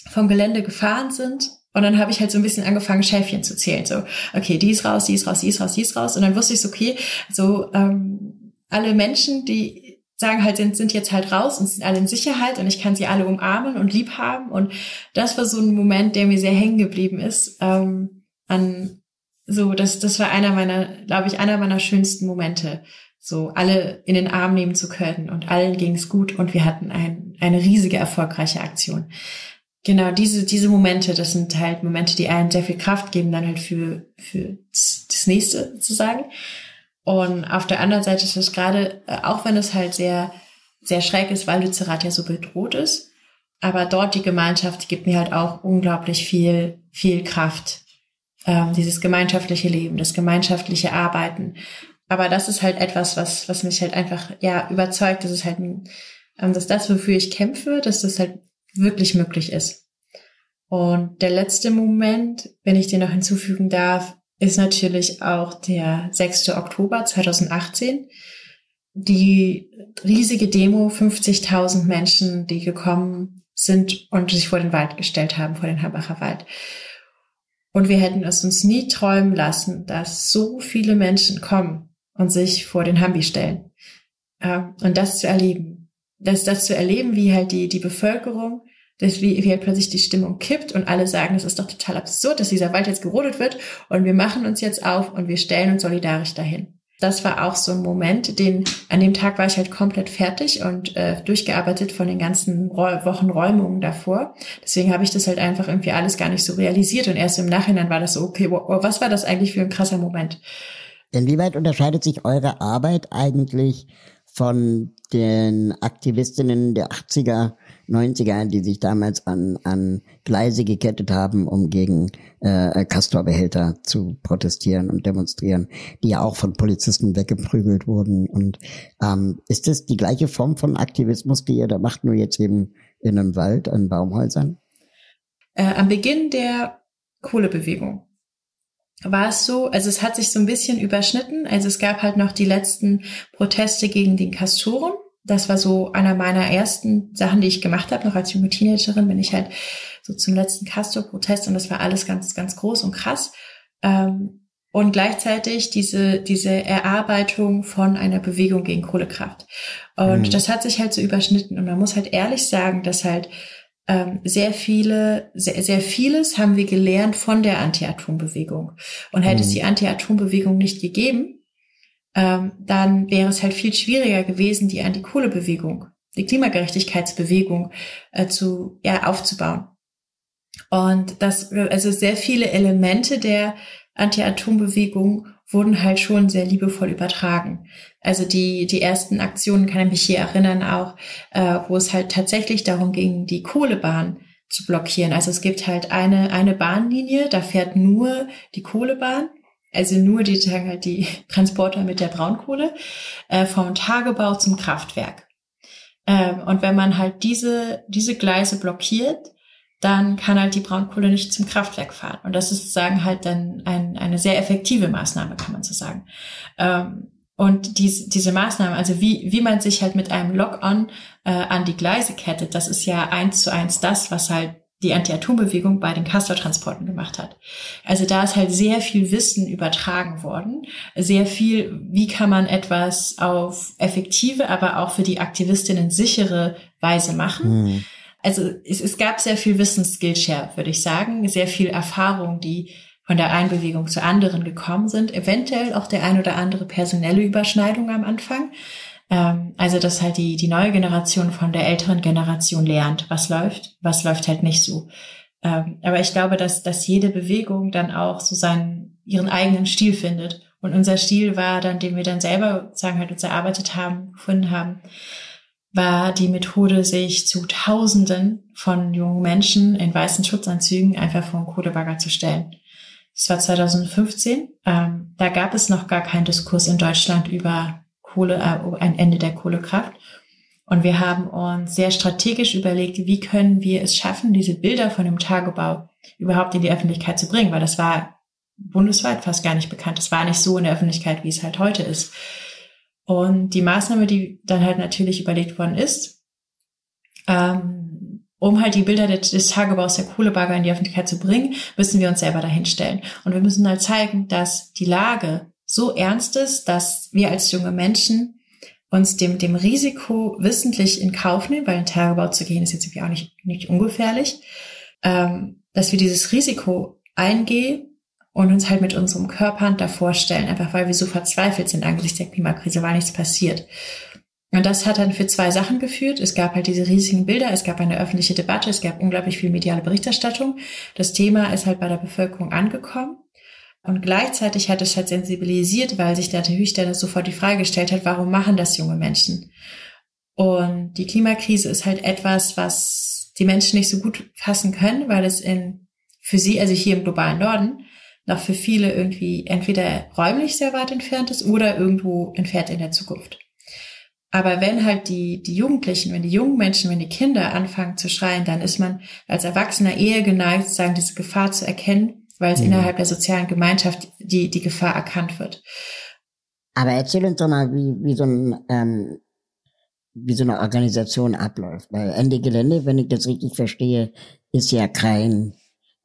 vom 0.09 0.27
Gelände 0.27 0.63
gefahren 0.63 1.11
sind, 1.11 1.51
und 1.75 1.83
dann 1.83 1.99
habe 1.99 2.09
ich 2.09 2.21
halt 2.21 2.31
so 2.31 2.39
ein 2.39 2.41
bisschen 2.41 2.63
angefangen, 2.63 3.03
Schäfchen 3.03 3.43
zu 3.43 3.55
zählen. 3.57 3.85
So, 3.85 4.03
okay, 4.33 4.57
die 4.57 4.71
ist 4.71 4.85
raus, 4.85 5.05
die 5.05 5.13
ist 5.13 5.27
raus, 5.27 5.41
die 5.41 5.49
ist 5.49 5.59
raus, 5.59 5.73
die 5.73 5.81
ist 5.81 5.97
raus. 5.97 6.15
Und 6.15 6.21
dann 6.21 6.35
wusste 6.35 6.53
ich 6.53 6.61
so, 6.61 6.69
okay, 6.69 6.95
so 7.29 7.69
ähm, 7.73 8.53
alle 8.69 8.95
Menschen, 8.95 9.43
die 9.43 9.99
sagen 10.15 10.45
halt, 10.45 10.55
sind, 10.55 10.77
sind 10.77 10.93
jetzt 10.93 11.11
halt 11.11 11.33
raus 11.33 11.59
und 11.59 11.67
sind 11.67 11.83
alle 11.83 11.97
in 11.97 12.07
Sicherheit 12.07 12.59
und 12.59 12.67
ich 12.67 12.81
kann 12.81 12.95
sie 12.95 13.07
alle 13.07 13.25
umarmen 13.25 13.75
und 13.75 13.91
lieb 13.91 14.11
haben. 14.11 14.51
Und 14.51 14.71
das 15.13 15.37
war 15.37 15.43
so 15.43 15.59
ein 15.59 15.75
Moment, 15.75 16.15
der 16.15 16.27
mir 16.27 16.39
sehr 16.39 16.53
hängen 16.53 16.77
geblieben 16.77 17.19
ist. 17.19 17.57
Ähm, 17.59 18.23
an 18.47 19.01
so, 19.45 19.73
das, 19.73 19.99
das 19.99 20.17
war 20.19 20.31
einer 20.31 20.53
meiner, 20.53 20.85
glaube 21.07 21.27
ich, 21.27 21.41
einer 21.41 21.57
meiner 21.57 21.81
schönsten 21.81 22.25
Momente. 22.25 22.83
So 23.19 23.49
alle 23.49 24.01
in 24.05 24.15
den 24.15 24.29
Arm 24.29 24.53
nehmen 24.53 24.75
zu 24.75 24.87
können 24.87 25.29
und 25.29 25.49
allen 25.49 25.75
ging 25.75 25.95
es 25.95 26.07
gut 26.07 26.39
und 26.39 26.53
wir 26.53 26.63
hatten 26.63 26.91
ein, 26.91 27.35
eine 27.41 27.59
riesige 27.59 27.97
erfolgreiche 27.97 28.61
Aktion. 28.61 29.11
Genau, 29.85 30.09
diese, 30.11 30.45
diese 30.45 30.67
Momente, 30.67 31.13
das 31.13 31.33
sind 31.33 31.59
halt 31.59 31.83
Momente, 31.83 32.15
die 32.15 32.27
einen 32.27 32.49
sehr 32.49 32.63
viel 32.63 32.77
Kraft 32.77 33.11
geben, 33.11 33.31
dann 33.31 33.45
halt 33.45 33.59
für, 33.59 34.03
für 34.17 34.57
das 34.71 35.27
nächste 35.27 35.77
zu 35.77 35.93
sagen. 35.93 36.25
Und 37.03 37.45
auf 37.45 37.67
der 37.67 37.79
anderen 37.79 38.03
Seite 38.03 38.25
ist 38.25 38.35
es 38.35 38.51
gerade, 38.51 39.03
äh, 39.05 39.17
auch 39.21 39.45
wenn 39.45 39.55
es 39.55 39.75
halt 39.75 39.93
sehr, 39.93 40.33
sehr 40.81 41.01
schräg 41.01 41.29
ist, 41.29 41.45
weil 41.45 41.61
Lützerath 41.61 42.03
ja 42.03 42.09
so 42.09 42.25
bedroht 42.25 42.73
ist, 42.73 43.11
aber 43.61 43.85
dort 43.85 44.15
die 44.15 44.23
Gemeinschaft 44.23 44.83
die 44.83 44.87
gibt 44.87 45.05
mir 45.05 45.19
halt 45.19 45.31
auch 45.31 45.63
unglaublich 45.63 46.27
viel, 46.27 46.79
viel 46.91 47.23
Kraft. 47.23 47.81
Ähm, 48.47 48.73
dieses 48.73 49.01
gemeinschaftliche 49.01 49.69
Leben, 49.69 49.97
das 49.97 50.15
gemeinschaftliche 50.15 50.93
Arbeiten. 50.93 51.55
Aber 52.07 52.27
das 52.27 52.49
ist 52.49 52.63
halt 52.63 52.77
etwas, 52.77 53.17
was, 53.17 53.47
was 53.49 53.63
mich 53.63 53.81
halt 53.81 53.93
einfach, 53.93 54.31
ja, 54.39 54.67
überzeugt, 54.71 55.23
dass 55.23 55.31
es 55.31 55.45
halt, 55.45 55.59
ähm, 55.59 56.53
dass 56.53 56.65
das, 56.65 56.89
wofür 56.89 57.15
ich 57.15 57.29
kämpfe, 57.29 57.81
dass 57.83 58.01
das 58.01 58.17
halt 58.17 58.39
wirklich 58.75 59.15
möglich 59.15 59.51
ist. 59.51 59.85
Und 60.67 61.21
der 61.21 61.29
letzte 61.29 61.71
Moment, 61.71 62.49
wenn 62.63 62.75
ich 62.75 62.87
den 62.87 62.99
noch 62.99 63.11
hinzufügen 63.11 63.69
darf, 63.69 64.17
ist 64.39 64.57
natürlich 64.57 65.21
auch 65.21 65.53
der 65.61 66.09
6. 66.11 66.49
Oktober 66.49 67.05
2018. 67.05 68.09
Die 68.93 69.69
riesige 70.03 70.47
Demo, 70.47 70.87
50.000 70.87 71.83
Menschen, 71.83 72.47
die 72.47 72.61
gekommen 72.61 73.43
sind 73.53 74.07
und 74.11 74.31
sich 74.31 74.49
vor 74.49 74.59
den 74.59 74.73
Wald 74.73 74.97
gestellt 74.97 75.37
haben, 75.37 75.55
vor 75.55 75.67
den 75.67 75.81
Hambacher 75.81 76.19
Wald. 76.19 76.45
Und 77.71 77.89
wir 77.89 77.97
hätten 77.97 78.23
es 78.23 78.43
uns 78.43 78.63
nie 78.63 78.87
träumen 78.87 79.35
lassen, 79.35 79.85
dass 79.85 80.31
so 80.31 80.59
viele 80.59 80.95
Menschen 80.95 81.41
kommen 81.41 81.89
und 82.13 82.29
sich 82.29 82.65
vor 82.65 82.83
den 82.83 82.99
Hambi 82.99 83.21
stellen. 83.21 83.71
Und 84.41 84.97
das 84.97 85.19
zu 85.19 85.27
erleben. 85.27 85.89
Das, 86.17 86.43
das 86.43 86.65
zu 86.65 86.75
erleben, 86.75 87.15
wie 87.15 87.33
halt 87.33 87.51
die, 87.51 87.67
die 87.67 87.79
Bevölkerung 87.79 88.64
dass 88.99 89.21
wie, 89.21 89.43
wie 89.43 89.49
halt 89.49 89.61
plötzlich 89.61 89.89
die 89.89 89.99
Stimmung 89.99 90.39
kippt 90.39 90.71
und 90.71 90.87
alle 90.87 91.07
sagen, 91.07 91.35
es 91.35 91.43
ist 91.43 91.59
doch 91.59 91.67
total 91.67 91.97
absurd, 91.97 92.39
dass 92.39 92.49
dieser 92.49 92.73
Wald 92.73 92.87
jetzt 92.87 93.01
gerodet 93.01 93.39
wird 93.39 93.57
und 93.89 94.05
wir 94.05 94.13
machen 94.13 94.45
uns 94.45 94.61
jetzt 94.61 94.85
auf 94.85 95.13
und 95.13 95.27
wir 95.27 95.37
stellen 95.37 95.73
uns 95.73 95.81
solidarisch 95.81 96.33
dahin. 96.33 96.79
das 97.01 97.25
war 97.25 97.45
auch 97.45 97.55
so 97.55 97.73
ein 97.73 97.81
Moment, 97.81 98.39
den 98.39 98.63
an 98.87 99.01
dem 99.01 99.13
Tag 99.13 99.37
war 99.37 99.45
ich 99.45 99.57
halt 99.57 99.69
komplett 99.69 100.09
fertig 100.09 100.63
und 100.63 100.95
äh, 100.95 101.21
durchgearbeitet 101.23 101.91
von 101.91 102.07
den 102.07 102.19
ganzen 102.19 102.69
Wochen 102.69 103.29
Räumungen 103.29 103.81
davor. 103.81 104.33
Deswegen 104.63 104.93
habe 104.93 105.03
ich 105.03 105.11
das 105.11 105.27
halt 105.27 105.39
einfach 105.39 105.67
irgendwie 105.67 105.91
alles 105.91 106.15
gar 106.15 106.29
nicht 106.29 106.45
so 106.45 106.53
realisiert 106.53 107.09
und 107.09 107.17
erst 107.17 107.37
im 107.37 107.47
Nachhinein 107.47 107.89
war 107.89 107.99
das 107.99 108.13
so, 108.13 108.21
okay, 108.21 108.49
wow, 108.49 108.81
was 108.81 109.01
war 109.01 109.09
das 109.09 109.25
eigentlich 109.25 109.53
für 109.53 109.61
ein 109.61 109.69
krasser 109.69 109.97
Moment? 109.97 110.39
Inwieweit 111.11 111.55
unterscheidet 111.55 112.03
sich 112.03 112.23
eure 112.25 112.61
Arbeit 112.61 113.07
eigentlich 113.11 113.87
von 114.25 114.93
den 115.13 115.73
Aktivistinnen 115.81 116.75
der 116.75 116.89
80er 116.89 117.53
90er, 117.87 118.45
die 118.45 118.63
sich 118.63 118.79
damals 118.79 119.25
an, 119.27 119.57
an 119.63 120.01
Gleise 120.23 120.63
gekettet 120.63 121.11
haben, 121.11 121.47
um 121.47 121.69
gegen 121.69 122.11
äh, 122.39 122.85
Castor-Behälter 122.85 123.75
zu 123.83 124.17
protestieren 124.23 124.89
und 124.89 125.05
demonstrieren, 125.05 125.67
die 126.03 126.09
ja 126.09 126.21
auch 126.21 126.35
von 126.35 126.53
Polizisten 126.53 127.15
weggeprügelt 127.15 127.87
wurden. 127.87 128.27
Und 128.27 128.59
ähm, 129.01 129.41
ist 129.47 129.67
das 129.67 129.85
die 129.85 129.97
gleiche 129.97 130.27
Form 130.27 130.57
von 130.57 130.77
Aktivismus, 130.77 131.45
die 131.45 131.57
ihr 131.57 131.67
da 131.67 131.77
macht, 131.77 132.03
nur 132.03 132.15
jetzt 132.15 132.39
eben 132.39 132.73
in 132.99 133.19
einem 133.19 133.35
Wald, 133.35 133.69
an 133.69 133.89
Baumhäusern? 133.89 134.57
Äh, 135.53 135.73
am 135.75 135.87
Beginn 135.87 136.29
der 136.29 136.81
Kohlebewegung 137.21 138.05
war 139.03 139.29
es 139.29 139.45
so, 139.45 139.67
also 139.67 139.89
es 139.89 140.01
hat 140.01 140.15
sich 140.15 140.31
so 140.31 140.39
ein 140.39 140.45
bisschen 140.45 140.79
überschnitten. 140.79 141.45
Also 141.47 141.67
es 141.67 141.79
gab 141.79 142.01
halt 142.01 142.17
noch 142.17 142.31
die 142.31 142.45
letzten 142.45 143.03
Proteste 143.33 143.89
gegen 143.89 144.17
den 144.17 144.31
Castoren 144.31 144.93
das 145.25 145.49
war 145.49 145.57
so 145.57 145.91
einer 145.91 146.15
meiner 146.15 146.45
ersten 146.45 147.13
Sachen, 147.15 147.41
die 147.41 147.47
ich 147.47 147.61
gemacht 147.61 147.91
habe, 147.91 148.07
noch 148.07 148.15
als 148.15 148.33
junge 148.33 148.49
Teenagerin, 148.49 149.07
bin 149.07 149.19
ich 149.19 149.33
halt 149.33 149.49
so 150.03 150.13
zum 150.13 150.35
letzten 150.35 150.65
Castor-Protest 150.65 151.47
und 151.47 151.55
das 151.55 151.69
war 151.71 151.79
alles 151.79 152.05
ganz, 152.05 152.35
ganz 152.35 152.55
groß 152.55 152.83
und 152.83 152.91
krass. 152.91 153.33
Ähm, 153.81 154.41
und 154.71 154.91
gleichzeitig 154.91 155.69
diese, 155.69 156.19
diese 156.19 156.49
Erarbeitung 156.49 157.63
von 157.63 157.95
einer 157.95 158.19
Bewegung 158.19 158.65
gegen 158.65 158.81
Kohlekraft. 158.81 159.47
Und 159.95 160.23
mhm. 160.23 160.29
das 160.29 160.49
hat 160.49 160.63
sich 160.63 160.81
halt 160.81 160.93
so 160.93 160.99
überschnitten. 160.99 161.57
Und 161.57 161.63
man 161.63 161.79
muss 161.79 161.95
halt 161.95 162.11
ehrlich 162.11 162.49
sagen, 162.49 162.83
dass 162.83 163.05
halt 163.05 163.29
ähm, 163.87 164.19
sehr 164.25 164.51
viele, 164.51 165.31
sehr, 165.33 165.63
sehr 165.63 165.79
vieles 165.79 166.37
haben 166.37 166.57
wir 166.57 166.65
gelernt 166.65 167.15
von 167.15 167.41
der 167.41 167.59
Anti-Atom-Bewegung. 167.59 168.73
Und 169.13 169.21
hätte 169.23 169.37
mhm. 169.37 169.41
es 169.43 169.49
die 169.49 169.63
Anti-Atom-Bewegung 169.63 170.57
nicht 170.57 170.81
gegeben, 170.81 171.34
ähm, 172.15 172.53
dann 172.59 173.09
wäre 173.11 173.29
es 173.29 173.43
halt 173.43 173.53
viel 173.53 173.73
schwieriger 173.73 174.23
gewesen, 174.23 174.69
die 174.69 174.81
Anti-Kohle-Bewegung, 174.81 175.87
die 176.15 176.25
Klimagerechtigkeitsbewegung 176.25 177.71
äh, 178.11 178.27
zu 178.27 178.79
ja, 178.83 179.03
aufzubauen. 179.03 179.67
Und 180.69 181.21
das, 181.21 181.51
also 181.51 181.91
sehr 181.91 182.15
viele 182.15 182.49
Elemente 182.49 183.19
der 183.19 183.55
Anti-Atom-Bewegung 183.93 185.27
wurden 185.49 185.83
halt 185.83 185.99
schon 185.99 186.29
sehr 186.29 186.45
liebevoll 186.45 186.89
übertragen. 186.89 187.67
Also 188.01 188.25
die, 188.25 188.65
die 188.65 188.81
ersten 188.81 189.19
Aktionen 189.19 189.67
kann 189.67 189.81
ich 189.81 189.91
mich 189.91 190.01
hier 190.01 190.19
erinnern 190.19 190.63
auch, 190.63 190.95
äh, 191.31 191.59
wo 191.67 191.75
es 191.75 191.93
halt 191.93 192.11
tatsächlich 192.11 192.63
darum 192.63 192.93
ging, 192.93 193.25
die 193.25 193.43
Kohlebahn 193.43 194.17
zu 194.49 194.65
blockieren. 194.65 195.13
Also 195.13 195.31
es 195.31 195.41
gibt 195.41 195.67
halt 195.67 195.91
eine, 195.91 196.31
eine 196.31 196.55
Bahnlinie, 196.55 197.29
da 197.29 197.41
fährt 197.41 197.75
nur 197.75 198.27
die 198.55 198.63
Kohlebahn 198.63 199.29
also 199.75 199.97
nur 199.97 200.23
die, 200.23 200.39
die 200.83 201.07
Transporter 201.27 201.83
mit 201.83 201.99
der 201.99 202.07
Braunkohle, 202.07 202.73
äh, 203.27 203.45
vom 203.45 203.75
Tagebau 203.75 204.35
zum 204.35 204.55
Kraftwerk. 204.55 205.27
Ähm, 206.07 206.41
und 206.45 206.61
wenn 206.61 206.75
man 206.75 206.97
halt 206.97 207.23
diese, 207.23 207.83
diese 207.87 208.15
Gleise 208.15 208.59
blockiert, 208.59 209.31
dann 209.81 210.15
kann 210.15 210.39
halt 210.39 210.55
die 210.55 210.61
Braunkohle 210.61 211.09
nicht 211.09 211.33
zum 211.33 211.45
Kraftwerk 211.45 211.93
fahren. 211.93 212.19
Und 212.23 212.33
das 212.33 212.51
ist 212.51 212.59
sozusagen 212.59 213.03
halt 213.03 213.25
dann 213.25 213.63
ein, 213.65 213.97
eine 213.97 214.17
sehr 214.17 214.37
effektive 214.37 214.87
Maßnahme, 214.87 215.35
kann 215.35 215.51
man 215.51 215.63
so 215.63 215.73
sagen. 215.73 216.05
Ähm, 216.57 217.11
und 217.35 217.79
diese, 217.79 218.09
diese 218.09 218.31
Maßnahme, 218.31 218.75
also 218.75 219.01
wie, 219.01 219.31
wie 219.31 219.41
man 219.41 219.59
sich 219.59 219.81
halt 219.81 219.95
mit 219.95 220.09
einem 220.09 220.33
Lock-on 220.35 220.89
äh, 221.25 221.31
an 221.31 221.65
die 221.65 221.75
Gleise 221.75 222.13
kettet, 222.13 222.55
das 222.55 222.69
ist 222.69 222.85
ja 222.85 223.09
eins 223.09 223.43
zu 223.43 223.51
eins 223.51 223.81
das, 223.81 224.09
was 224.09 224.29
halt 224.29 224.55
die 224.83 224.93
Anti-Atom-Bewegung 224.93 225.79
bei 225.79 225.93
den 225.93 226.03
Castor-Transporten 226.03 226.85
gemacht 226.85 227.17
hat. 227.17 227.37
Also 227.85 228.05
da 228.05 228.23
ist 228.23 228.35
halt 228.35 228.51
sehr 228.51 228.81
viel 228.81 229.11
Wissen 229.11 229.47
übertragen 229.47 230.21
worden, 230.21 230.63
sehr 230.95 231.25
viel, 231.25 231.79
wie 231.89 232.07
kann 232.07 232.29
man 232.29 232.45
etwas 232.45 233.17
auf 233.17 233.73
effektive, 233.77 234.49
aber 234.49 234.79
auch 234.79 234.91
für 234.91 235.03
die 235.03 235.19
Aktivistinnen 235.19 235.91
sichere 235.91 236.57
Weise 236.81 237.13
machen. 237.13 237.63
Mhm. 237.63 237.85
Also 238.21 238.51
es, 238.67 238.81
es 238.81 238.97
gab 238.97 239.19
sehr 239.19 239.37
viel 239.37 239.57
Wissens-Skillshare, 239.57 240.49
würde 240.55 240.71
ich 240.71 240.81
sagen, 240.81 241.27
sehr 241.29 241.47
viel 241.47 241.67
Erfahrung, 241.67 242.39
die 242.39 242.71
von 243.05 243.17
der 243.17 243.31
einen 243.31 243.49
Bewegung 243.49 243.87
zur 243.87 244.03
anderen 244.03 244.43
gekommen 244.43 244.89
sind, 244.89 245.13
eventuell 245.13 245.73
auch 245.73 245.87
der 245.87 246.03
ein 246.03 246.19
oder 246.19 246.35
andere 246.35 246.65
personelle 246.65 247.21
Überschneidung 247.21 247.91
am 247.91 248.03
Anfang. 248.03 248.51
Ähm, 249.09 249.53
also, 249.57 249.79
dass 249.79 250.01
halt 250.01 250.17
die, 250.17 250.35
die 250.35 250.47
neue 250.47 250.71
Generation 250.71 251.31
von 251.31 251.51
der 251.51 251.67
älteren 251.67 252.01
Generation 252.01 252.65
lernt, 252.65 253.09
was 253.09 253.29
läuft, 253.29 253.77
was 253.81 254.03
läuft 254.03 254.27
halt 254.27 254.43
nicht 254.43 254.63
so. 254.63 254.87
Ähm, 255.43 255.79
aber 255.83 255.99
ich 255.99 256.11
glaube, 256.11 256.37
dass, 256.37 256.63
dass 256.63 256.87
jede 256.87 257.09
Bewegung 257.09 257.71
dann 257.71 257.91
auch 257.91 258.19
so 258.19 258.35
seinen, 258.35 258.99
ihren 259.05 259.29
eigenen 259.29 259.67
Stil 259.67 259.93
findet. 259.93 260.41
Und 260.59 260.73
unser 260.73 260.97
Stil 260.97 261.37
war 261.37 261.61
dann, 261.61 261.77
den 261.77 261.95
wir 261.95 262.03
dann 262.03 262.19
selber, 262.19 262.71
sagen 262.73 262.97
halt, 262.97 263.11
uns 263.11 263.23
erarbeitet 263.23 263.75
haben, 263.75 264.13
gefunden 264.13 264.49
haben, 264.49 264.81
war 265.71 266.13
die 266.13 266.29
Methode, 266.29 266.83
sich 266.83 267.27
zu 267.27 267.45
Tausenden 267.45 268.49
von 268.55 268.93
jungen 268.93 269.21
Menschen 269.21 269.75
in 269.75 269.93
weißen 269.93 270.23
Schutzanzügen 270.23 270.97
einfach 270.97 271.23
vor 271.23 271.41
einen 271.41 271.47
Kohlebagger 271.47 271.97
zu 271.99 272.09
stellen. 272.09 272.55
Das 273.13 273.29
war 273.29 273.39
2015. 273.39 274.49
Ähm, 274.65 275.13
da 275.17 275.29
gab 275.29 275.53
es 275.53 275.69
noch 275.69 275.87
gar 275.87 276.01
keinen 276.01 276.25
Diskurs 276.25 276.67
in 276.67 276.77
Deutschland 276.77 277.27
über 277.27 277.84
Kohle, 278.15 278.35
äh, 278.35 278.81
ein 278.81 278.97
Ende 278.97 279.19
der 279.19 279.35
Kohlekraft. 279.35 279.93
Und 280.65 280.83
wir 280.83 280.99
haben 280.99 281.27
uns 281.27 281.75
sehr 281.75 281.91
strategisch 281.91 282.55
überlegt, 282.55 282.97
wie 282.97 283.19
können 283.19 283.61
wir 283.61 283.83
es 283.83 283.95
schaffen, 283.95 284.33
diese 284.33 284.55
Bilder 284.55 284.89
von 284.89 285.05
dem 285.05 285.19
Tagebau 285.19 285.87
überhaupt 286.17 286.55
in 286.55 286.61
die 286.61 286.71
Öffentlichkeit 286.71 287.19
zu 287.19 287.27
bringen, 287.27 287.51
weil 287.51 287.59
das 287.59 287.77
war 287.77 288.19
bundesweit 288.57 289.23
fast 289.23 289.43
gar 289.43 289.53
nicht 289.53 289.69
bekannt. 289.69 289.97
Das 289.97 290.11
war 290.11 290.25
nicht 290.25 290.39
so 290.39 290.57
in 290.57 290.63
der 290.63 290.73
Öffentlichkeit, 290.73 291.23
wie 291.23 291.29
es 291.29 291.43
halt 291.43 291.59
heute 291.59 291.83
ist. 291.83 292.13
Und 293.03 293.51
die 293.51 293.61
Maßnahme, 293.61 294.07
die 294.07 294.39
dann 294.43 294.65
halt 294.65 294.79
natürlich 294.79 295.21
überlegt 295.21 295.59
worden 295.59 295.75
ist, 295.75 296.23
ähm, 297.27 298.25
um 298.39 298.61
halt 298.61 298.75
die 298.75 298.83
Bilder 298.83 299.07
des, 299.07 299.47
Tagebaus 299.47 299.95
der 299.95 300.05
Kohlebagger 300.05 300.55
in 300.55 300.63
die 300.63 300.71
Öffentlichkeit 300.71 301.07
zu 301.07 301.19
bringen, 301.19 301.55
müssen 301.77 301.99
wir 301.99 302.09
uns 302.09 302.19
selber 302.21 302.41
dahinstellen. 302.41 303.01
Und 303.23 303.33
wir 303.33 303.41
müssen 303.41 303.67
halt 303.67 303.81
zeigen, 303.81 304.27
dass 304.27 304.73
die 304.73 304.85
Lage 304.85 305.51
so 305.75 305.93
ernst 305.93 306.37
ist, 306.37 306.69
dass 306.69 307.09
wir 307.11 307.29
als 307.29 307.51
junge 307.51 307.71
Menschen 307.71 308.39
uns 308.89 309.17
dem, 309.17 309.37
dem 309.37 309.55
Risiko 309.55 310.37
wissentlich 310.39 311.01
in 311.01 311.11
Kauf 311.11 311.49
nehmen, 311.49 311.67
weil 311.67 311.79
in 311.79 311.85
Tagebau 311.85 312.29
zu 312.29 312.45
gehen 312.45 312.63
ist 312.63 312.71
jetzt 312.71 312.85
irgendwie 312.85 313.01
auch 313.01 313.09
nicht, 313.09 313.35
nicht 313.43 313.69
ungefährlich, 313.69 314.41
ähm, 315.03 315.63
dass 315.73 315.91
wir 315.91 315.99
dieses 315.99 316.31
Risiko 316.31 317.01
eingehen 317.15 317.99
und 318.31 318.53
uns 318.53 318.69
halt 318.69 318.81
mit 318.81 318.93
unserem 318.93 319.27
Körper 319.27 319.69
davor 319.71 320.13
stellen, 320.13 320.47
einfach 320.47 320.73
weil 320.73 320.87
wir 320.87 320.93
so 320.93 321.05
verzweifelt 321.05 321.67
sind 321.67 321.85
angesichts 321.85 322.19
der 322.19 322.27
Klimakrise, 322.27 322.81
weil 322.81 322.95
nichts 322.95 323.11
passiert. 323.11 323.67
Und 324.51 324.65
das 324.65 324.85
hat 324.85 324.97
dann 324.97 325.11
für 325.11 325.27
zwei 325.27 325.51
Sachen 325.51 325.79
geführt. 325.79 326.21
Es 326.21 326.33
gab 326.33 326.55
halt 326.55 326.67
diese 326.67 326.87
riesigen 326.87 327.25
Bilder, 327.25 327.51
es 327.51 327.65
gab 327.65 327.81
eine 327.81 327.99
öffentliche 327.99 328.33
Debatte, 328.33 328.69
es 328.69 328.79
gab 328.79 329.01
unglaublich 329.01 329.37
viel 329.37 329.49
mediale 329.49 329.81
Berichterstattung. 329.81 330.59
Das 330.95 331.11
Thema 331.11 331.51
ist 331.51 331.65
halt 331.65 331.81
bei 331.81 331.89
der 331.89 331.97
Bevölkerung 331.97 332.53
angekommen. 332.53 333.17
Und 333.85 334.01
gleichzeitig 334.01 334.69
hat 334.69 334.81
es 334.81 334.97
halt 334.97 335.09
sensibilisiert, 335.09 335.97
weil 335.99 336.15
sich 336.15 336.33
natürlich 336.33 336.73
dann 336.73 336.93
sofort 336.95 337.27
die 337.27 337.31
Frage 337.31 337.59
gestellt 337.59 337.91
hat, 337.91 338.03
warum 338.03 338.31
machen 338.31 338.57
das 338.57 338.77
junge 338.77 338.95
Menschen? 338.95 339.51
Und 340.33 340.93
die 340.93 341.05
Klimakrise 341.05 341.69
ist 341.69 341.85
halt 341.85 342.03
etwas, 342.03 342.57
was 342.57 343.31
die 343.37 343.45
Menschen 343.45 343.77
nicht 343.77 343.89
so 343.89 343.99
gut 343.99 344.31
fassen 344.35 344.71
können, 344.71 345.07
weil 345.07 345.23
es 345.23 345.39
in, 345.39 345.87
für 346.19 346.39
sie, 346.39 346.59
also 346.59 346.73
hier 346.73 346.97
im 346.97 347.03
globalen 347.03 347.37
Norden, 347.37 347.85
noch 348.25 348.39
für 348.39 348.55
viele 348.55 348.91
irgendwie 348.91 349.45
entweder 349.45 350.07
räumlich 350.17 350.57
sehr 350.57 350.73
weit 350.73 350.91
entfernt 350.91 351.29
ist 351.29 351.45
oder 351.45 351.77
irgendwo 351.77 352.33
entfernt 352.35 352.71
in 352.71 352.79
der 352.79 352.91
Zukunft. 352.91 353.37
Aber 354.31 354.61
wenn 354.61 354.83
halt 354.83 355.09
die, 355.09 355.43
die 355.43 355.55
Jugendlichen, 355.55 356.11
wenn 356.11 356.23
die 356.23 356.29
jungen 356.29 356.57
Menschen, 356.57 356.89
wenn 356.89 356.99
die 356.99 357.07
Kinder 357.07 357.53
anfangen 357.53 357.97
zu 357.97 358.09
schreien, 358.09 358.45
dann 358.45 358.61
ist 358.61 358.79
man 358.79 359.01
als 359.27 359.43
Erwachsener 359.43 359.95
eher 359.95 360.23
geneigt, 360.23 360.69
sagen, 360.69 360.95
diese 360.95 361.13
Gefahr 361.13 361.51
zu 361.51 361.67
erkennen 361.67 362.24
weil 362.39 362.53
es 362.53 362.59
mhm. 362.59 362.67
innerhalb 362.67 362.97
der 362.97 363.05
sozialen 363.05 363.47
Gemeinschaft 363.47 364.07
die, 364.19 364.49
die 364.49 364.61
Gefahr 364.61 364.95
erkannt 364.95 365.39
wird. 365.39 365.61
Aber 366.73 366.91
erzähl 366.91 367.25
uns 367.25 367.37
doch 367.37 367.47
mal, 367.47 367.71
wie, 367.71 368.03
wie 368.03 368.15
so 368.15 368.23
ein, 368.25 368.59
ähm, 368.69 369.19
wie 370.13 370.33
so 370.33 370.43
eine 370.43 370.59
Organisation 370.59 371.35
abläuft. 371.35 371.91
Weil 371.91 372.11
Ende 372.11 372.39
Gelände, 372.39 372.85
wenn 372.85 372.97
ich 372.97 373.07
das 373.07 373.27
richtig 373.27 373.55
verstehe, 373.55 374.11
ist 374.51 374.71
ja 374.71 374.87
kein, 374.87 375.53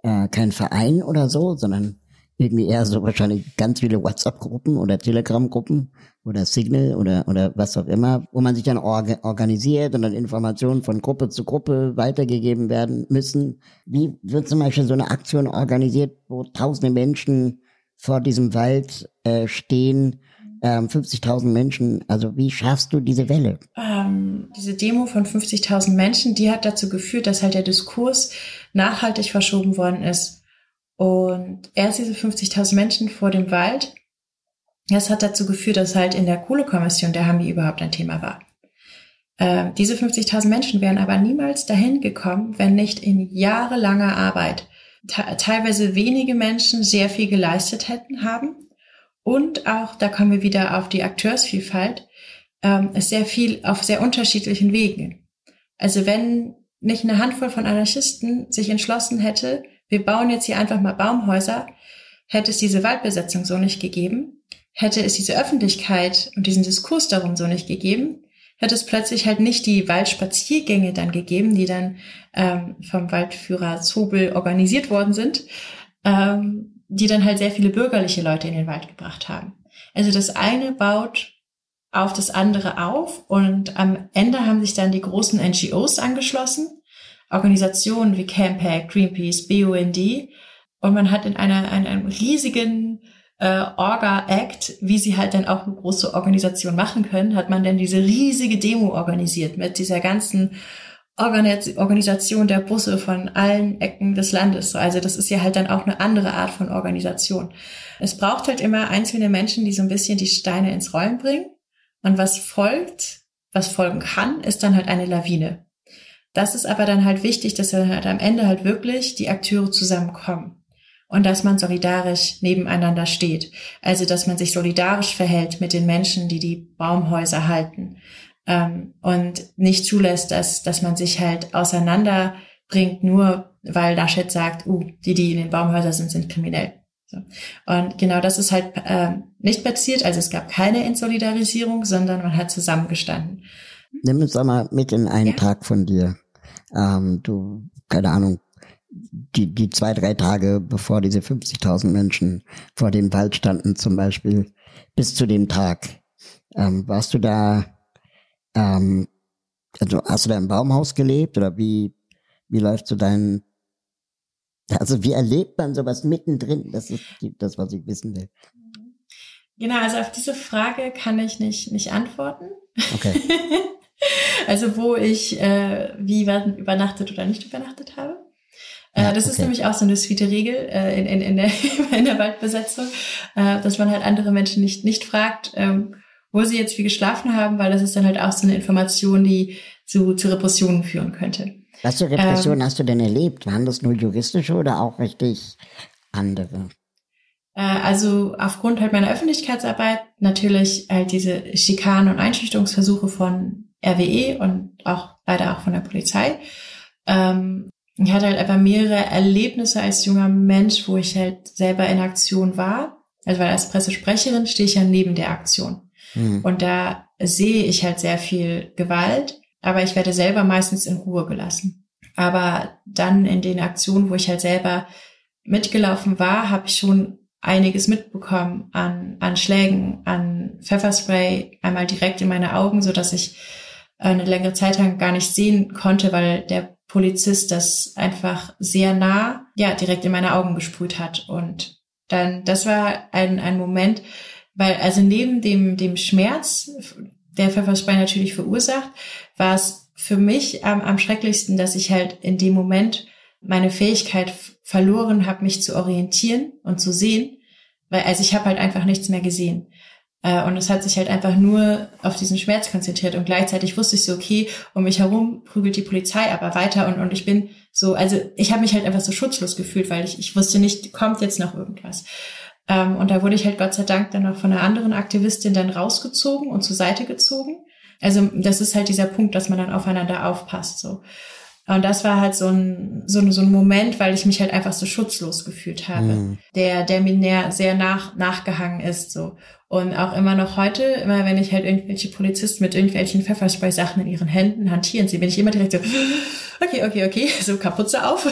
äh, 0.02 0.28
kein 0.28 0.52
Verein 0.52 1.02
oder 1.02 1.28
so, 1.28 1.56
sondern 1.56 2.00
irgendwie 2.40 2.68
eher 2.68 2.86
so 2.86 3.02
wahrscheinlich 3.02 3.56
ganz 3.56 3.80
viele 3.80 4.02
WhatsApp-Gruppen 4.02 4.78
oder 4.78 4.98
Telegram-Gruppen 4.98 5.92
oder 6.24 6.46
Signal 6.46 6.94
oder, 6.94 7.24
oder 7.28 7.52
was 7.54 7.76
auch 7.76 7.86
immer, 7.86 8.24
wo 8.32 8.40
man 8.40 8.54
sich 8.54 8.64
dann 8.64 8.78
orga 8.78 9.18
organisiert 9.22 9.94
und 9.94 10.02
dann 10.02 10.14
Informationen 10.14 10.82
von 10.82 11.00
Gruppe 11.00 11.28
zu 11.28 11.44
Gruppe 11.44 11.96
weitergegeben 11.96 12.68
werden 12.70 13.06
müssen. 13.10 13.60
Wie 13.84 14.14
wird 14.22 14.48
zum 14.48 14.58
Beispiel 14.60 14.84
so 14.84 14.94
eine 14.94 15.10
Aktion 15.10 15.46
organisiert, 15.46 16.16
wo 16.28 16.44
tausende 16.44 16.90
Menschen 16.90 17.60
vor 17.96 18.20
diesem 18.20 18.54
Wald 18.54 19.10
äh, 19.24 19.46
stehen 19.46 20.20
ähm, 20.62 20.88
50.000 20.88 21.46
Menschen, 21.46 22.04
also 22.08 22.36
wie 22.36 22.50
schaffst 22.50 22.92
du 22.92 23.00
diese 23.00 23.28
Welle? 23.28 23.58
Ähm, 23.76 24.50
diese 24.56 24.74
Demo 24.74 25.06
von 25.06 25.24
50.000 25.24 25.92
Menschen, 25.92 26.34
die 26.34 26.50
hat 26.50 26.64
dazu 26.64 26.88
geführt, 26.88 27.26
dass 27.26 27.42
halt 27.42 27.54
der 27.54 27.62
Diskurs 27.62 28.32
nachhaltig 28.72 29.30
verschoben 29.30 29.76
worden 29.76 30.02
ist. 30.02 30.39
Und 31.00 31.70
erst 31.74 31.98
diese 31.98 32.12
50.000 32.12 32.74
Menschen 32.74 33.08
vor 33.08 33.30
dem 33.30 33.50
Wald, 33.50 33.94
das 34.88 35.08
hat 35.08 35.22
dazu 35.22 35.46
geführt, 35.46 35.78
dass 35.78 35.96
halt 35.96 36.14
in 36.14 36.26
der 36.26 36.36
Kohlekommission 36.36 37.14
der 37.14 37.26
Hami 37.26 37.48
überhaupt 37.48 37.80
ein 37.80 37.90
Thema 37.90 38.20
war. 38.20 38.40
Äh, 39.38 39.72
diese 39.78 39.94
50.000 39.94 40.48
Menschen 40.48 40.82
wären 40.82 40.98
aber 40.98 41.16
niemals 41.16 41.64
dahin 41.64 42.02
gekommen, 42.02 42.58
wenn 42.58 42.74
nicht 42.74 43.02
in 43.02 43.34
jahrelanger 43.34 44.14
Arbeit 44.14 44.68
teilweise 45.38 45.94
wenige 45.94 46.34
Menschen 46.34 46.84
sehr 46.84 47.08
viel 47.08 47.28
geleistet 47.28 47.88
hätten 47.88 48.22
haben 48.22 48.68
und 49.22 49.66
auch, 49.66 49.96
da 49.96 50.08
kommen 50.10 50.32
wir 50.32 50.42
wieder 50.42 50.76
auf 50.76 50.90
die 50.90 51.02
Akteursvielfalt, 51.02 52.06
ähm, 52.62 52.90
ist 52.92 53.08
sehr 53.08 53.24
viel 53.24 53.60
auf 53.64 53.82
sehr 53.82 54.02
unterschiedlichen 54.02 54.74
Wegen. 54.74 55.26
Also 55.78 56.04
wenn 56.04 56.56
nicht 56.80 57.04
eine 57.04 57.16
Handvoll 57.16 57.48
von 57.48 57.64
Anarchisten 57.64 58.52
sich 58.52 58.68
entschlossen 58.68 59.18
hätte, 59.18 59.62
wir 59.90 60.04
bauen 60.04 60.30
jetzt 60.30 60.46
hier 60.46 60.56
einfach 60.56 60.80
mal 60.80 60.94
Baumhäuser, 60.94 61.66
hätte 62.26 62.50
es 62.50 62.58
diese 62.58 62.82
Waldbesetzung 62.82 63.44
so 63.44 63.58
nicht 63.58 63.80
gegeben, 63.80 64.42
hätte 64.72 65.04
es 65.04 65.14
diese 65.14 65.38
Öffentlichkeit 65.38 66.30
und 66.36 66.46
diesen 66.46 66.62
Diskurs 66.62 67.08
darum 67.08 67.36
so 67.36 67.46
nicht 67.46 67.66
gegeben, 67.66 68.24
hätte 68.56 68.74
es 68.74 68.86
plötzlich 68.86 69.26
halt 69.26 69.40
nicht 69.40 69.66
die 69.66 69.88
Waldspaziergänge 69.88 70.92
dann 70.92 71.12
gegeben, 71.12 71.54
die 71.54 71.66
dann 71.66 71.96
ähm, 72.34 72.76
vom 72.88 73.10
Waldführer 73.10 73.80
Zobel 73.80 74.32
organisiert 74.34 74.90
worden 74.90 75.12
sind, 75.12 75.44
ähm, 76.04 76.84
die 76.88 77.06
dann 77.06 77.24
halt 77.24 77.38
sehr 77.38 77.50
viele 77.50 77.70
bürgerliche 77.70 78.22
Leute 78.22 78.48
in 78.48 78.54
den 78.54 78.66
Wald 78.66 78.88
gebracht 78.88 79.28
haben. 79.28 79.54
Also 79.92 80.12
das 80.12 80.36
eine 80.36 80.72
baut 80.72 81.32
auf 81.90 82.12
das 82.12 82.30
andere 82.30 82.86
auf 82.86 83.24
und 83.28 83.76
am 83.76 84.08
Ende 84.12 84.46
haben 84.46 84.60
sich 84.60 84.74
dann 84.74 84.92
die 84.92 85.00
großen 85.00 85.40
NGOs 85.40 85.98
angeschlossen, 85.98 86.79
Organisationen 87.30 88.16
wie 88.16 88.26
Campact, 88.26 88.90
Greenpeace, 88.90 89.48
BUND 89.48 90.28
und 90.80 90.94
man 90.94 91.10
hat 91.10 91.24
in 91.26 91.36
einer, 91.36 91.70
einer 91.70 91.88
einem 91.88 92.06
riesigen 92.06 93.00
äh, 93.38 93.64
Orga-Act, 93.76 94.74
wie 94.80 94.98
sie 94.98 95.16
halt 95.16 95.34
dann 95.34 95.46
auch 95.46 95.66
eine 95.66 95.76
große 95.76 96.12
Organisation 96.14 96.74
machen 96.74 97.08
können, 97.08 97.36
hat 97.36 97.48
man 97.48 97.64
dann 97.64 97.78
diese 97.78 97.98
riesige 97.98 98.58
Demo 98.58 98.94
organisiert 98.94 99.56
mit 99.56 99.78
dieser 99.78 100.00
ganzen 100.00 100.56
Organisation 101.16 102.48
der 102.48 102.60
Busse 102.60 102.96
von 102.96 103.28
allen 103.30 103.80
Ecken 103.80 104.14
des 104.14 104.32
Landes. 104.32 104.74
Also 104.74 105.00
das 105.00 105.16
ist 105.16 105.28
ja 105.28 105.42
halt 105.42 105.56
dann 105.56 105.66
auch 105.66 105.86
eine 105.86 106.00
andere 106.00 106.32
Art 106.32 106.50
von 106.50 106.70
Organisation. 106.70 107.52
Es 107.98 108.16
braucht 108.16 108.48
halt 108.48 108.62
immer 108.62 108.88
einzelne 108.88 109.28
Menschen, 109.28 109.66
die 109.66 109.72
so 109.72 109.82
ein 109.82 109.88
bisschen 109.88 110.16
die 110.16 110.26
Steine 110.26 110.72
ins 110.72 110.94
Rollen 110.94 111.18
bringen. 111.18 111.46
Und 112.02 112.16
was 112.16 112.38
folgt, 112.38 113.20
was 113.52 113.68
folgen 113.68 113.98
kann, 113.98 114.40
ist 114.40 114.62
dann 114.62 114.74
halt 114.74 114.88
eine 114.88 115.04
Lawine. 115.04 115.66
Das 116.32 116.54
ist 116.54 116.66
aber 116.66 116.86
dann 116.86 117.04
halt 117.04 117.22
wichtig, 117.22 117.54
dass 117.54 117.70
dann 117.70 117.88
halt 117.88 118.06
am 118.06 118.18
Ende 118.18 118.46
halt 118.46 118.64
wirklich 118.64 119.16
die 119.16 119.28
Akteure 119.28 119.70
zusammenkommen 119.70 120.62
und 121.08 121.26
dass 121.26 121.42
man 121.42 121.58
solidarisch 121.58 122.40
nebeneinander 122.40 123.04
steht. 123.04 123.50
Also, 123.82 124.04
dass 124.04 124.26
man 124.26 124.38
sich 124.38 124.52
solidarisch 124.52 125.14
verhält 125.14 125.60
mit 125.60 125.72
den 125.72 125.86
Menschen, 125.86 126.28
die 126.28 126.38
die 126.38 126.56
Baumhäuser 126.78 127.48
halten 127.48 127.96
ähm, 128.46 128.94
und 129.02 129.42
nicht 129.56 129.84
zulässt, 129.84 130.30
dass, 130.30 130.62
dass 130.62 130.82
man 130.82 130.96
sich 130.96 131.20
halt 131.20 131.52
auseinanderbringt, 131.52 133.02
nur 133.02 133.56
weil 133.62 133.96
Laschet 133.96 134.30
sagt, 134.30 134.66
uh, 134.66 134.84
die, 135.04 135.14
die 135.14 135.32
in 135.32 135.38
den 135.38 135.50
Baumhäusern 135.50 135.92
sind, 135.92 136.10
sind 136.10 136.28
kriminell. 136.28 136.74
So. 137.06 137.18
Und 137.66 137.98
genau 137.98 138.20
das 138.20 138.38
ist 138.38 138.52
halt 138.52 138.72
äh, 138.76 139.14
nicht 139.40 139.64
passiert. 139.64 140.04
Also 140.04 140.20
es 140.20 140.30
gab 140.30 140.48
keine 140.48 140.86
Insolidarisierung, 140.86 141.84
sondern 141.84 142.22
man 142.22 142.36
hat 142.36 142.52
zusammengestanden. 142.52 143.44
Nimm 144.02 144.20
uns 144.20 144.36
einmal 144.36 144.68
mit 144.70 144.92
in 144.92 145.08
einen 145.08 145.28
ja. 145.28 145.36
Tag 145.36 145.64
von 145.64 145.86
dir. 145.86 146.16
Ähm, 146.74 147.20
du, 147.22 147.68
keine 147.88 148.10
Ahnung, 148.10 148.40
die, 148.90 149.54
die 149.54 149.70
zwei, 149.70 149.94
drei 149.94 150.14
Tage 150.14 150.60
bevor 150.60 151.00
diese 151.00 151.20
50.000 151.20 151.88
Menschen 151.88 152.44
vor 152.74 152.90
dem 152.90 153.12
Wald 153.12 153.36
standen 153.36 153.76
zum 153.76 153.96
Beispiel, 153.96 154.52
bis 154.96 155.14
zu 155.14 155.26
dem 155.26 155.48
Tag. 155.48 155.88
Ähm, 156.54 156.88
warst 156.88 157.14
du 157.14 157.18
da 157.18 157.64
ähm, 158.54 159.08
also 159.78 160.02
hast 160.04 160.24
du 160.24 160.30
da 160.30 160.38
im 160.38 160.48
Baumhaus 160.48 160.94
gelebt 160.94 161.36
oder 161.36 161.56
wie, 161.56 161.94
wie 162.48 162.58
läuft 162.58 162.86
so 162.86 162.96
dein, 162.96 163.44
also 164.68 165.02
wie 165.04 165.12
erlebt 165.12 165.58
man 165.58 165.74
sowas 165.74 166.04
mittendrin? 166.04 166.72
Das 166.72 166.90
ist 166.90 167.04
das, 167.38 167.58
was 167.58 167.72
ich 167.72 167.86
wissen 167.86 168.16
will. 168.16 168.28
Genau, 169.58 169.78
also 169.80 169.98
auf 169.98 170.10
diese 170.10 170.34
Frage 170.34 170.90
kann 170.90 171.18
ich 171.18 171.38
nicht, 171.38 171.70
nicht 171.70 171.92
antworten. 171.92 172.46
Okay. 172.94 173.20
also 174.46 174.76
wo 174.76 174.96
ich 174.96 175.40
äh, 175.40 175.90
wie 175.98 176.22
übernachtet 176.22 177.12
oder 177.12 177.26
nicht 177.26 177.44
übernachtet 177.44 177.96
habe. 177.96 178.16
Äh, 178.92 179.02
ja, 179.02 179.12
das 179.12 179.24
okay. 179.24 179.32
ist 179.32 179.38
nämlich 179.38 179.64
auch 179.64 179.74
so 179.74 179.84
eine 179.84 179.96
sweete 179.96 180.28
Regel 180.28 180.54
äh, 180.54 180.98
in, 180.98 181.06
in, 181.06 181.20
in, 181.20 181.36
der, 181.36 181.50
in 181.96 182.04
der 182.04 182.18
Waldbesetzung, 182.18 182.86
äh, 183.36 183.60
dass 183.60 183.78
man 183.78 183.90
halt 183.90 184.04
andere 184.04 184.32
Menschen 184.32 184.62
nicht, 184.62 184.84
nicht 184.84 185.04
fragt, 185.04 185.52
ähm, 185.54 185.96
wo 186.32 186.42
sie 186.44 186.58
jetzt 186.58 186.76
wie 186.78 186.82
geschlafen 186.82 187.36
haben, 187.36 187.58
weil 187.58 187.72
das 187.72 187.82
ist 187.82 187.94
dann 187.96 188.06
halt 188.06 188.20
auch 188.20 188.32
so 188.32 188.46
eine 188.46 188.56
Information, 188.56 189.24
die 189.24 189.58
zu, 189.86 190.14
zu 190.14 190.28
Repressionen 190.28 190.84
führen 190.84 191.12
könnte. 191.12 191.54
Was 191.82 191.98
für 191.98 192.10
Repressionen 192.10 192.60
ähm, 192.60 192.66
hast 192.66 192.78
du 192.78 192.84
denn 192.84 193.00
erlebt? 193.00 193.46
Waren 193.46 193.64
das 193.64 193.82
nur 193.82 193.94
juristische 193.94 194.54
oder 194.54 194.80
auch 194.80 194.98
richtig 194.98 195.56
andere? 196.12 196.68
Äh, 197.54 197.62
also 197.62 198.34
aufgrund 198.38 198.80
halt 198.80 198.92
meiner 198.92 199.10
Öffentlichkeitsarbeit 199.10 200.00
natürlich 200.18 200.86
halt 200.90 201.12
diese 201.12 201.56
Schikanen 201.56 202.12
und 202.12 202.20
Einschüchterungsversuche 202.20 203.08
von 203.08 203.69
RWE 203.84 204.38
und 204.38 204.72
auch 204.84 205.16
leider 205.26 205.56
auch 205.56 205.62
von 205.62 205.72
der 205.72 205.80
Polizei. 205.80 206.38
Ähm, 207.06 207.70
ich 207.96 208.12
hatte 208.12 208.26
halt 208.26 208.38
einfach 208.38 208.56
mehrere 208.56 209.06
Erlebnisse 209.06 209.82
als 209.82 210.04
junger 210.04 210.28
Mensch, 210.28 210.88
wo 210.88 210.96
ich 210.96 211.16
halt 211.16 211.48
selber 211.48 211.86
in 211.86 211.98
Aktion 211.98 212.56
war. 212.56 213.04
Also 213.26 213.40
weil 213.40 213.50
als 213.50 213.70
Pressesprecherin 213.70 214.46
stehe 214.46 214.66
ich 214.66 214.76
ja 214.76 214.84
neben 214.84 215.14
der 215.14 215.30
Aktion. 215.30 215.90
Mhm. 216.14 216.40
Und 216.42 216.62
da 216.62 217.06
sehe 217.22 217.64
ich 217.64 217.84
halt 217.84 218.00
sehr 218.00 218.16
viel 218.16 218.72
Gewalt, 218.76 219.40
aber 219.60 219.82
ich 219.82 219.94
werde 219.96 220.12
selber 220.12 220.44
meistens 220.44 220.86
in 220.86 220.96
Ruhe 220.96 221.26
gelassen. 221.26 221.86
Aber 222.16 222.78
dann 222.86 223.26
in 223.26 223.42
den 223.42 223.60
Aktionen, 223.60 224.10
wo 224.10 224.14
ich 224.14 224.28
halt 224.28 224.40
selber 224.40 224.86
mitgelaufen 225.44 226.18
war, 226.18 226.50
habe 226.50 226.66
ich 226.66 226.76
schon 226.76 227.18
einiges 227.42 227.88
mitbekommen 227.88 228.68
an, 228.72 229.16
an 229.20 229.36
Schlägen, 229.36 230.00
an 230.04 230.58
Pfefferspray, 230.62 231.58
einmal 231.62 231.86
direkt 231.86 232.20
in 232.20 232.28
meine 232.28 232.54
Augen, 232.54 232.82
so 232.82 232.92
dass 232.92 233.12
ich 233.12 233.38
eine 234.00 234.24
längere 234.24 234.54
Zeit 234.54 234.78
lang 234.78 234.98
gar 234.98 235.12
nicht 235.12 235.32
sehen 235.32 235.74
konnte, 235.74 236.10
weil 236.12 236.42
der 236.42 236.76
Polizist 236.88 237.52
das 237.52 237.92
einfach 237.96 238.54
sehr 238.58 238.94
nah, 238.94 239.46
ja, 239.54 239.74
direkt 239.74 240.04
in 240.04 240.12
meine 240.12 240.34
Augen 240.34 240.54
gesprüht 240.54 240.98
hat. 240.98 241.26
Und 241.28 241.80
dann, 242.08 242.44
das 242.44 242.66
war 242.66 243.08
ein, 243.12 243.38
ein 243.38 243.58
Moment, 243.58 244.02
weil 244.54 244.74
also 244.76 245.00
neben 245.02 245.40
dem, 245.40 245.76
dem 245.76 245.96
Schmerz, 245.96 246.70
der 247.32 247.50
Pfefferspray 247.50 247.96
natürlich 247.96 248.34
verursacht, 248.34 248.90
war 249.36 249.54
es 249.54 249.92
für 249.94 250.16
mich 250.16 250.64
am, 250.64 250.80
am 250.80 250.98
schrecklichsten, 250.98 251.56
dass 251.56 251.76
ich 251.76 251.90
halt 251.90 252.18
in 252.22 252.38
dem 252.38 252.54
Moment 252.54 253.06
meine 253.40 253.70
Fähigkeit 253.70 254.32
verloren 254.62 255.26
habe, 255.26 255.44
mich 255.44 255.62
zu 255.62 255.76
orientieren 255.76 256.52
und 256.62 256.80
zu 256.80 256.92
sehen, 256.92 257.38
weil 257.90 258.02
also 258.02 258.22
ich 258.22 258.34
habe 258.34 258.46
halt 258.46 258.58
einfach 258.58 258.84
nichts 258.84 259.08
mehr 259.08 259.20
gesehen. 259.20 259.69
Äh, 260.22 260.44
und 260.44 260.56
es 260.56 260.68
hat 260.68 260.82
sich 260.82 260.96
halt 260.96 261.08
einfach 261.08 261.36
nur 261.36 261.88
auf 262.02 262.16
diesen 262.16 262.38
Schmerz 262.38 262.70
konzentriert 262.70 263.14
und 263.14 263.24
gleichzeitig 263.24 263.76
wusste 263.76 263.96
ich 263.96 264.04
so, 264.04 264.14
okay, 264.14 264.48
um 264.74 264.84
mich 264.84 264.98
herum 264.98 265.44
prügelt 265.44 265.76
die 265.76 265.82
Polizei 265.82 266.30
aber 266.30 266.54
weiter 266.54 266.88
und, 266.88 267.00
und 267.00 267.12
ich 267.12 267.24
bin 267.24 267.50
so, 267.72 267.94
also 267.94 268.20
ich 268.36 268.52
habe 268.52 268.60
mich 268.60 268.74
halt 268.74 268.84
einfach 268.84 269.00
so 269.00 269.12
schutzlos 269.12 269.56
gefühlt, 269.56 269.88
weil 269.90 270.04
ich, 270.04 270.18
ich 270.18 270.36
wusste 270.36 270.58
nicht, 270.58 270.92
kommt 270.92 271.20
jetzt 271.20 271.38
noch 271.38 271.54
irgendwas. 271.54 272.04
Ähm, 272.68 272.96
und 272.96 273.10
da 273.10 273.22
wurde 273.22 273.34
ich 273.34 273.46
halt 273.46 273.58
Gott 273.58 273.74
sei 273.74 273.84
Dank 273.84 274.10
dann 274.10 274.24
noch 274.24 274.36
von 274.36 274.52
einer 274.52 274.62
anderen 274.62 274.92
Aktivistin 274.92 275.54
dann 275.54 275.70
rausgezogen 275.70 276.50
und 276.50 276.62
zur 276.62 276.76
Seite 276.76 277.04
gezogen. 277.04 277.64
Also 278.00 278.28
das 278.34 278.60
ist 278.60 278.74
halt 278.74 278.88
dieser 278.88 279.06
Punkt, 279.06 279.34
dass 279.34 279.48
man 279.48 279.58
dann 279.58 279.72
aufeinander 279.72 280.26
aufpasst. 280.26 280.80
So. 280.80 281.02
Und 281.66 281.84
das 281.84 282.04
war 282.04 282.20
halt 282.20 282.34
so 282.34 282.48
ein, 282.48 283.04
so 283.06 283.20
ein, 283.20 283.30
so 283.32 283.42
ein 283.42 283.52
Moment, 283.52 284.00
weil 284.00 284.14
ich 284.14 284.26
mich 284.26 284.40
halt 284.40 284.52
einfach 284.52 284.72
so 284.72 284.86
schutzlos 284.86 285.44
gefühlt 285.44 285.88
habe, 285.88 286.06
mhm. 286.06 286.38
der, 286.54 286.84
der 286.84 287.00
mir 287.00 287.52
sehr 287.52 287.74
nach, 287.74 288.16
nachgehangen 288.16 288.80
ist. 288.80 289.12
So. 289.12 289.36
Und 289.72 289.94
auch 289.94 290.16
immer 290.16 290.34
noch 290.34 290.56
heute, 290.56 290.82
immer 290.82 291.24
wenn 291.24 291.38
ich 291.38 291.52
halt 291.52 291.64
irgendwelche 291.64 292.08
Polizisten 292.08 292.64
mit 292.64 292.74
irgendwelchen 292.74 293.22
Pfefferspray-Sachen 293.22 294.02
in 294.02 294.08
ihren 294.08 294.26
Händen 294.26 294.68
hantieren 294.68 295.06
sehe, 295.06 295.20
bin 295.20 295.28
ich 295.28 295.38
immer 295.38 295.52
direkt 295.52 295.70
so, 295.70 295.78
okay, 296.60 296.84
okay, 296.84 297.06
okay, 297.06 297.28
so 297.40 297.56
Kapuze 297.56 298.04
auf. 298.04 298.26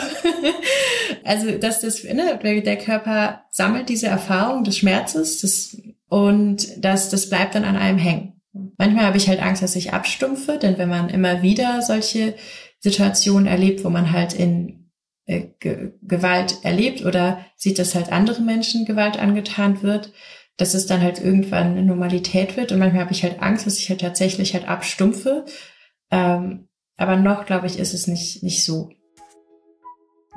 also, 1.24 1.52
dass 1.52 1.80
das, 1.80 2.02
ne, 2.02 2.40
der 2.42 2.76
Körper 2.76 3.44
sammelt 3.52 3.88
diese 3.88 4.08
Erfahrung 4.08 4.64
des 4.64 4.78
Schmerzes 4.78 5.40
das, 5.40 5.80
und 6.08 6.84
das, 6.84 7.08
das 7.08 7.30
bleibt 7.30 7.54
dann 7.54 7.64
an 7.64 7.76
einem 7.76 7.98
hängen. 7.98 8.40
Manchmal 8.76 9.04
habe 9.04 9.18
ich 9.18 9.28
halt 9.28 9.40
Angst, 9.40 9.62
dass 9.62 9.76
ich 9.76 9.92
abstumpfe, 9.92 10.58
denn 10.58 10.76
wenn 10.76 10.88
man 10.88 11.08
immer 11.08 11.42
wieder 11.42 11.82
solche 11.82 12.34
Situationen 12.80 13.46
erlebt, 13.46 13.84
wo 13.84 13.90
man 13.90 14.10
halt 14.10 14.34
in 14.34 14.90
äh, 15.26 15.50
Ge 15.60 15.92
Gewalt 16.02 16.64
erlebt 16.64 17.04
oder 17.04 17.44
sieht, 17.54 17.78
dass 17.78 17.94
halt 17.94 18.10
andere 18.10 18.42
Menschen 18.42 18.86
Gewalt 18.86 19.20
angetan 19.20 19.82
wird, 19.82 20.12
dass 20.58 20.74
es 20.74 20.86
dann 20.86 21.00
halt 21.00 21.20
irgendwann 21.20 21.68
eine 21.68 21.82
Normalität 21.82 22.56
wird. 22.56 22.72
Und 22.72 22.80
manchmal 22.80 23.02
habe 23.02 23.12
ich 23.12 23.22
halt 23.22 23.40
Angst, 23.40 23.66
dass 23.66 23.78
ich 23.78 23.88
halt 23.88 24.02
tatsächlich 24.02 24.52
halt 24.52 24.68
abstumpfe. 24.68 25.46
Ähm, 26.10 26.68
aber 26.96 27.16
noch, 27.16 27.46
glaube 27.46 27.68
ich, 27.68 27.78
ist 27.78 27.94
es 27.94 28.08
nicht, 28.08 28.42
nicht 28.42 28.64
so. 28.64 28.90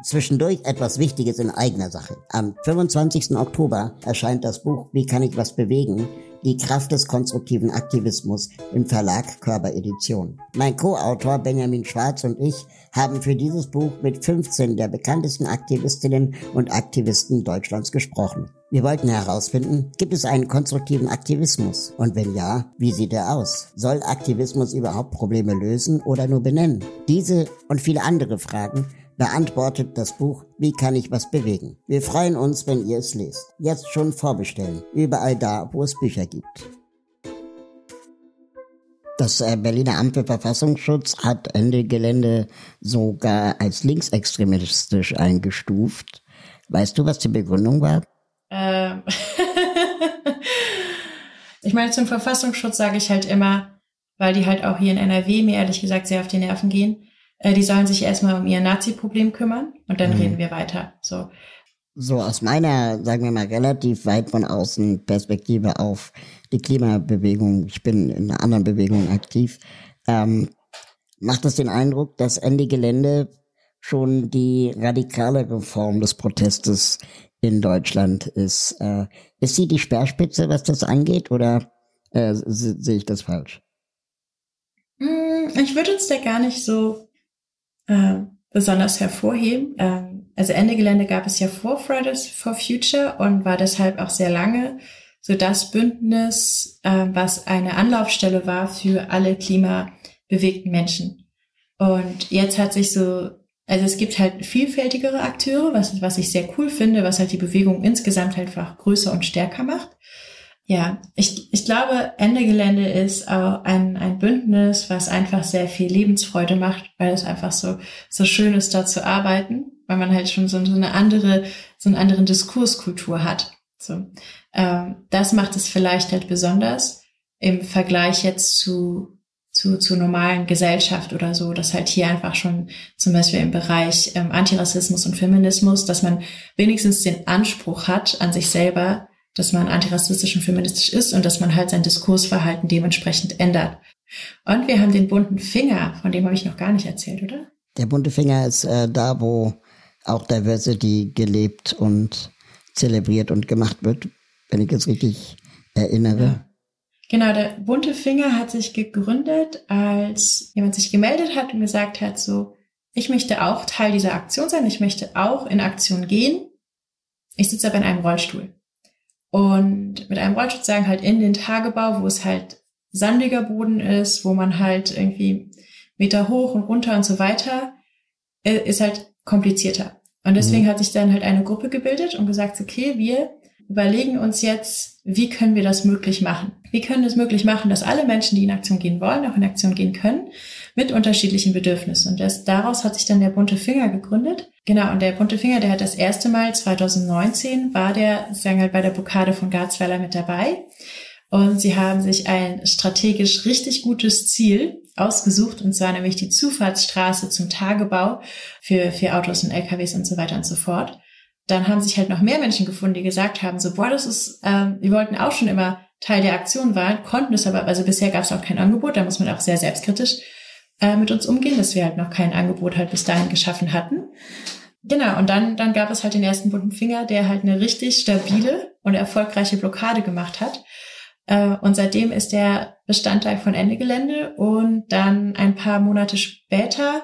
Zwischendurch 0.04 0.62
etwas 0.64 1.00
Wichtiges 1.00 1.40
in 1.40 1.50
eigener 1.50 1.92
Sache. 1.92 2.18
Am 2.30 2.56
25. 2.64 3.36
Oktober 3.36 3.98
erscheint 4.06 4.44
das 4.44 4.64
Buch 4.64 4.90
Wie 4.94 5.06
kann 5.06 5.24
ich 5.24 5.38
was 5.38 5.56
bewegen? 5.56 6.08
Die 6.44 6.58
Kraft 6.58 6.92
des 6.92 7.08
konstruktiven 7.08 7.70
Aktivismus 7.70 8.50
im 8.74 8.88
Verlag 8.88 9.42
Körper 9.42 9.74
Edition. 9.74 10.40
Mein 10.56 10.76
Co-Autor 10.76 11.40
Benjamin 11.40 11.86
Schwarz 11.86 12.24
und 12.24 12.40
ich 12.40 12.66
haben 12.94 13.22
für 13.22 13.36
dieses 13.36 13.68
Buch 13.68 13.92
mit 14.02 14.26
15 14.26 14.76
der 14.76 14.88
bekanntesten 14.88 15.46
Aktivistinnen 15.46 16.36
und 16.54 16.72
Aktivisten 16.72 17.44
Deutschlands 17.44 17.92
gesprochen. 17.92 18.50
Wir 18.74 18.84
wollten 18.84 19.10
herausfinden, 19.10 19.92
gibt 19.98 20.14
es 20.14 20.24
einen 20.24 20.48
konstruktiven 20.48 21.10
Aktivismus? 21.10 21.94
Und 21.98 22.16
wenn 22.16 22.34
ja, 22.34 22.72
wie 22.78 22.94
sieht 22.94 23.12
er 23.12 23.36
aus? 23.36 23.68
Soll 23.76 24.02
Aktivismus 24.02 24.74
überhaupt 24.74 25.12
Probleme 25.12 25.54
lösen 25.54 26.02
oder 26.02 26.26
nur 26.26 26.42
benennen? 26.42 26.82
Diese 27.10 27.50
und 27.68 27.82
viele 27.82 28.02
andere 28.02 28.40
Fragen 28.40 28.88
beantwortet 29.18 29.98
das 29.98 30.18
Buch 30.18 30.46
Wie 30.58 30.72
kann 30.72 30.96
ich 30.96 31.12
was 31.12 31.30
bewegen? 31.30 31.80
Wir 31.86 32.02
freuen 32.02 32.38
uns, 32.38 32.66
wenn 32.66 32.88
ihr 32.88 33.00
es 33.00 33.14
lest. 33.14 33.46
Jetzt 33.60 33.90
schon 33.90 34.14
vorbestellen. 34.14 34.84
Überall 34.94 35.36
da, 35.36 35.70
wo 35.74 35.84
es 35.84 36.00
Bücher 36.00 36.26
gibt. 36.26 36.70
Das 39.18 39.42
äh, 39.42 39.58
Berliner 39.58 39.98
Amt 39.98 40.14
für 40.14 40.24
Verfassungsschutz 40.24 41.18
hat 41.18 41.54
Ende 41.56 41.84
Gelände 41.84 42.48
sogar 42.80 43.60
als 43.60 43.84
linksextremistisch 43.84 45.18
eingestuft. 45.18 46.24
Weißt 46.70 46.98
du, 46.98 47.04
was 47.04 47.20
die 47.20 47.28
Begründung 47.28 47.82
war? 47.82 48.02
Ähm 48.52 49.04
ich 51.64 51.74
meine, 51.74 51.92
zum 51.92 52.06
Verfassungsschutz 52.06 52.78
sage 52.78 52.98
ich 52.98 53.10
halt 53.10 53.26
immer, 53.26 53.82
weil 54.18 54.34
die 54.34 54.46
halt 54.46 54.64
auch 54.64 54.78
hier 54.78 54.92
in 54.92 54.98
NRW 54.98 55.42
mir 55.42 55.56
ehrlich 55.56 55.82
gesagt 55.82 56.08
sehr 56.08 56.22
auf 56.22 56.28
die 56.28 56.38
Nerven 56.38 56.70
gehen 56.70 57.08
äh, 57.42 57.54
die 57.54 57.64
sollen 57.64 57.88
sich 57.88 58.04
erstmal 58.04 58.40
um 58.40 58.48
ihr 58.48 58.62
Nazi-Problem 58.62 59.34
kümmern 59.34 59.74
und 59.88 60.00
dann 60.00 60.14
mhm. 60.14 60.22
reden 60.22 60.38
wir 60.38 60.52
weiter. 60.52 60.94
So. 61.02 61.30
So 61.94 62.22
aus 62.22 62.42
meiner, 62.42 63.04
sagen 63.04 63.26
wir 63.26 63.32
mal, 63.32 63.48
relativ 63.48 64.06
weit 64.06 64.30
von 64.30 64.46
außen 64.46 65.06
Perspektive 65.06 65.80
auf 65.80 66.14
die 66.54 66.60
Klimabewegung, 66.60 67.66
ich 67.66 67.84
bin 67.84 68.10
in 68.10 68.32
einer 68.32 68.42
anderen 68.42 68.64
Bewegung 68.64 69.10
aktiv, 69.10 69.60
ähm, 70.08 70.50
macht 71.20 71.44
es 71.44 71.56
den 71.56 71.68
Eindruck, 71.68 72.18
dass 72.18 72.38
Ende 72.38 72.68
Gelände 72.68 73.30
schon 73.82 74.30
die 74.30 74.74
radikalere 74.78 75.60
Form 75.60 76.00
des 76.00 76.14
Protestes 76.14 76.98
in 77.42 77.62
Deutschland 77.62 78.28
ist. 78.28 78.78
Äh, 78.80 79.08
ist 79.40 79.56
sie 79.56 79.68
die 79.68 79.80
Speerspitze, 79.80 80.50
was 80.50 80.64
das 80.64 80.84
angeht, 80.84 81.32
oder 81.32 81.72
äh, 82.12 82.34
sehe 82.34 82.98
ich 82.98 83.06
das 83.06 83.24
falsch? 83.24 83.62
Hm, 85.00 85.52
ich 85.56 85.76
würde 85.76 85.94
uns 85.94 86.08
da 86.08 86.18
gar 86.18 86.40
nicht 86.40 86.64
so 86.64 87.10
äh, 87.88 88.20
besonders 88.52 89.00
hervorheben. 89.00 89.76
Ähm, 89.80 90.32
also 90.36 90.54
Ende 90.54 90.76
Gelände 90.76 91.06
gab 91.06 91.26
es 91.26 91.40
ja 91.40 91.48
vor 91.48 91.80
Fridays 91.80 92.28
for 92.28 92.54
Future 92.54 93.16
und 93.18 93.44
war 93.44 93.58
deshalb 93.58 94.00
auch 94.00 94.10
sehr 94.10 94.30
lange 94.30 94.80
so 95.22 95.36
das 95.36 95.72
Bündnis, 95.72 96.80
äh, 96.84 97.08
was 97.12 97.48
eine 97.48 97.76
Anlaufstelle 97.76 98.48
war 98.48 98.68
für 98.68 99.12
alle 99.12 99.36
klimabewegten 99.36 100.72
Menschen. 100.72 101.28
Und 101.78 102.32
jetzt 102.32 102.58
hat 102.58 102.74
sich 102.74 102.92
so, 102.92 103.30
also 103.72 103.86
es 103.86 103.96
gibt 103.96 104.20
halt 104.20 104.46
vielfältigere 104.46 105.22
Akteure, 105.22 105.74
was, 105.74 106.02
was 106.02 106.18
ich 106.18 106.30
sehr 106.30 106.50
cool 106.58 106.70
finde, 106.70 107.06
was 107.06 107.20
halt 107.20 107.32
die 107.32 107.38
Bewegung 107.38 107.86
insgesamt 107.86 108.36
halt 108.36 108.50
einfach 108.50 108.78
größer 108.78 109.14
und 109.14 109.26
stärker 109.26 109.64
macht. 109.64 109.92
Ja, 110.66 111.02
ich, 111.16 111.54
ich 111.54 111.64
glaube, 111.64 112.12
Ende 112.18 112.46
Gelände 112.46 112.86
ist 112.90 113.30
auch 113.30 113.64
ein, 113.64 113.96
ein 113.96 114.20
Bündnis, 114.20 114.90
was 114.90 115.08
einfach 115.08 115.46
sehr 115.46 115.70
viel 115.70 115.90
Lebensfreude 115.90 116.58
macht, 116.58 116.92
weil 116.98 117.14
es 117.14 117.24
einfach 117.24 117.54
so, 117.54 117.78
so 118.10 118.26
schön 118.26 118.56
ist, 118.56 118.74
da 118.74 118.86
zu 118.86 119.06
arbeiten, 119.06 119.72
weil 119.88 119.96
man 119.96 120.14
halt 120.14 120.30
schon 120.30 120.50
so, 120.50 120.66
so 120.66 120.76
eine 120.76 120.92
andere, 120.94 121.46
so 121.78 121.88
einen 121.88 121.98
anderen 121.98 122.26
Diskurskultur 122.26 123.24
hat. 123.24 123.54
So, 123.78 124.06
ähm, 124.54 125.08
das 125.12 125.32
macht 125.32 125.56
es 125.56 125.70
vielleicht 125.70 126.12
halt 126.12 126.28
besonders 126.28 127.06
im 127.40 127.62
Vergleich 127.62 128.26
jetzt 128.26 128.60
zu, 128.60 129.18
zu, 129.52 129.78
zu 129.78 129.98
normalen 129.98 130.48
Gesellschaft 130.48 131.14
oder 131.14 131.36
so, 131.36 131.54
dass 131.54 131.74
halt 131.74 131.90
hier 131.90 132.08
einfach 132.08 132.36
schon 132.36 132.70
zum 132.98 133.14
Beispiel 133.14 133.40
im 133.40 133.52
Bereich 133.52 134.14
ähm, 134.16 134.32
Antirassismus 134.32 135.06
und 135.06 135.16
Feminismus, 135.16 135.86
dass 135.86 136.04
man 136.04 136.24
wenigstens 136.56 137.04
den 137.04 137.28
Anspruch 137.28 137.88
hat 137.88 138.22
an 138.22 138.32
sich 138.32 138.50
selber, 138.50 139.08
dass 139.36 139.54
man 139.54 139.68
antirassistisch 139.68 140.36
und 140.36 140.42
feministisch 140.42 140.94
ist 140.94 141.14
und 141.14 141.26
dass 141.26 141.40
man 141.40 141.56
halt 141.56 141.70
sein 141.70 141.84
Diskursverhalten 141.84 142.70
dementsprechend 142.70 143.40
ändert. 143.40 143.78
Und 144.46 144.68
wir 144.68 144.82
haben 144.82 144.92
den 144.92 145.08
bunten 145.08 145.40
Finger, 145.40 145.96
von 146.02 146.12
dem 146.12 146.26
habe 146.26 146.36
ich 146.36 146.46
noch 146.46 146.58
gar 146.58 146.72
nicht 146.72 146.86
erzählt, 146.86 147.24
oder? 147.24 147.48
Der 147.78 147.86
bunte 147.86 148.12
Finger 148.12 148.46
ist 148.46 148.66
äh, 148.66 148.90
da, 148.90 149.20
wo 149.22 149.54
auch 150.04 150.28
Diversity 150.28 151.12
gelebt 151.14 151.74
und 151.74 152.32
zelebriert 152.74 153.32
und 153.32 153.48
gemacht 153.48 153.78
wird, 153.82 154.10
wenn 154.50 154.62
ich 154.62 154.72
es 154.72 154.88
richtig 154.88 155.38
erinnere. 155.76 156.24
Ja. 156.24 156.51
Genau, 157.12 157.34
der 157.34 157.58
bunte 157.60 157.94
Finger 157.94 158.40
hat 158.40 158.52
sich 158.52 158.74
gegründet, 158.74 159.66
als 159.68 160.54
jemand 160.56 160.76
sich 160.76 160.94
gemeldet 160.94 161.36
hat 161.36 161.54
und 161.54 161.60
gesagt 161.60 162.00
hat, 162.00 162.18
so, 162.18 162.56
ich 162.94 163.10
möchte 163.10 163.44
auch 163.44 163.66
Teil 163.66 163.92
dieser 163.92 164.14
Aktion 164.14 164.48
sein, 164.48 164.66
ich 164.66 164.80
möchte 164.80 165.10
auch 165.14 165.46
in 165.46 165.60
Aktion 165.60 166.08
gehen. 166.08 166.50
Ich 167.36 167.50
sitze 167.50 167.68
aber 167.68 167.80
in 167.80 167.84
einem 167.84 168.00
Rollstuhl. 168.00 168.56
Und 169.30 170.10
mit 170.10 170.20
einem 170.20 170.36
Rollstuhlzagen 170.36 170.88
halt 170.88 171.04
in 171.04 171.20
den 171.20 171.34
Tagebau, 171.34 172.02
wo 172.02 172.08
es 172.08 172.24
halt 172.24 172.64
sandiger 172.92 173.44
Boden 173.44 173.82
ist, 173.82 174.24
wo 174.24 174.34
man 174.34 174.58
halt 174.58 174.96
irgendwie 174.96 175.52
Meter 175.98 176.30
hoch 176.30 176.56
und 176.56 176.64
runter 176.64 176.96
und 176.96 177.04
so 177.04 177.20
weiter, 177.20 177.74
äh, 178.46 178.56
ist 178.56 178.80
halt 178.80 179.12
komplizierter. 179.26 180.02
Und 180.24 180.36
deswegen 180.36 180.64
mhm. 180.64 180.68
hat 180.68 180.78
sich 180.78 180.94
dann 180.94 181.12
halt 181.12 181.24
eine 181.24 181.44
Gruppe 181.44 181.68
gebildet 181.68 182.16
und 182.16 182.26
gesagt, 182.26 182.62
okay, 182.62 182.94
wir 182.96 183.32
überlegen 183.68 184.18
uns 184.18 184.42
jetzt, 184.42 185.02
wie 185.04 185.30
können 185.30 185.56
wir 185.56 185.64
das 185.64 185.84
möglich 185.84 186.22
machen? 186.22 186.54
Wie 186.72 186.82
können 186.82 187.02
wir 187.02 187.08
es 187.08 187.16
möglich 187.16 187.46
machen, 187.46 187.70
dass 187.70 187.84
alle 187.84 188.06
Menschen, 188.06 188.38
die 188.38 188.46
in 188.46 188.52
Aktion 188.52 188.80
gehen 188.80 189.02
wollen, 189.02 189.26
auch 189.26 189.36
in 189.36 189.44
Aktion 189.44 189.76
gehen 189.76 189.94
können, 189.94 190.30
mit 190.76 190.92
unterschiedlichen 190.92 191.54
Bedürfnissen. 191.54 192.14
Und 192.14 192.20
das, 192.20 192.46
daraus 192.46 192.84
hat 192.84 192.96
sich 192.96 193.06
dann 193.06 193.20
der 193.20 193.30
bunte 193.30 193.58
Finger 193.58 193.90
gegründet. 193.90 194.50
Genau, 194.66 194.92
und 194.92 195.02
der 195.02 195.12
bunte 195.12 195.38
Finger, 195.38 195.60
der 195.60 195.72
hat 195.72 195.82
das 195.82 195.96
erste 195.96 196.30
Mal 196.30 196.56
2019 196.56 197.74
war 197.74 197.94
der, 197.94 198.28
sagen 198.32 198.60
wir 198.60 198.70
bei 198.70 198.82
der 198.82 198.92
Blockade 198.92 199.34
von 199.34 199.50
Garzweiler 199.50 200.00
mit 200.00 200.16
dabei. 200.16 200.66
Und 201.30 201.62
sie 201.62 201.76
haben 201.76 202.02
sich 202.02 202.28
ein 202.28 202.66
strategisch 202.66 203.46
richtig 203.46 203.84
gutes 203.84 204.28
Ziel 204.28 204.82
ausgesucht, 204.98 205.62
und 205.62 205.74
zwar 205.74 205.94
nämlich 205.94 206.18
die 206.18 206.30
Zufahrtsstraße 206.30 207.30
zum 207.30 207.50
Tagebau 207.50 208.22
für, 208.62 208.92
für 208.92 209.16
Autos 209.16 209.44
und 209.44 209.52
LKWs 209.52 209.96
und 209.96 210.06
so 210.06 210.18
weiter 210.18 210.36
und 210.36 210.46
so 210.46 210.56
fort. 210.56 211.00
Dann 211.48 211.68
haben 211.68 211.82
sich 211.82 211.98
halt 211.98 212.10
noch 212.10 212.22
mehr 212.22 212.40
Menschen 212.40 212.66
gefunden, 212.66 212.96
die 212.96 213.04
gesagt 213.04 213.42
haben, 213.42 213.60
so, 213.60 213.74
boah, 213.74 213.90
das 213.90 214.06
ist, 214.06 214.42
ähm, 214.44 214.78
wir 214.82 214.92
wollten 214.92 215.16
auch 215.16 215.32
schon 215.32 215.48
immer 215.48 215.80
Teil 216.02 216.22
der 216.22 216.34
Aktion 216.34 216.76
waren, 216.76 217.04
konnten 217.04 217.34
es 217.34 217.48
aber, 217.48 217.66
also 217.66 217.84
bisher 217.84 218.10
gab 218.10 218.24
es 218.24 218.32
auch 218.32 218.42
kein 218.42 218.58
Angebot, 218.58 218.98
da 218.98 219.04
muss 219.04 219.20
man 219.20 219.30
auch 219.30 219.40
sehr 219.40 219.58
selbstkritisch 219.58 220.18
äh, 220.82 220.98
mit 220.98 221.12
uns 221.12 221.28
umgehen, 221.28 221.58
dass 221.58 221.76
wir 221.76 221.86
halt 221.86 221.98
noch 221.98 222.10
kein 222.10 222.34
Angebot 222.34 222.76
halt 222.76 222.90
bis 222.90 223.04
dahin 223.04 223.30
geschaffen 223.30 223.72
hatten. 223.72 224.10
Genau, 224.84 225.20
und 225.20 225.30
dann, 225.30 225.56
dann 225.58 225.74
gab 225.74 225.92
es 225.92 226.04
halt 226.04 226.16
den 226.16 226.24
ersten 226.24 226.50
bunten 226.50 226.72
Finger, 226.72 227.06
der 227.06 227.30
halt 227.30 227.44
eine 227.44 227.60
richtig 227.60 227.98
stabile 227.98 228.76
und 228.82 228.96
erfolgreiche 228.96 229.58
Blockade 229.58 230.02
gemacht 230.02 230.42
hat. 230.42 230.64
Äh, 231.28 231.56
und 231.62 231.76
seitdem 231.76 232.12
ist 232.12 232.32
der 232.32 232.78
Bestandteil 232.88 233.38
von 233.38 233.54
Ende 233.54 233.78
Gelände 233.78 234.34
und 234.38 234.86
dann 234.90 235.36
ein 235.36 235.54
paar 235.54 235.80
Monate 235.80 236.18
später, 236.18 237.04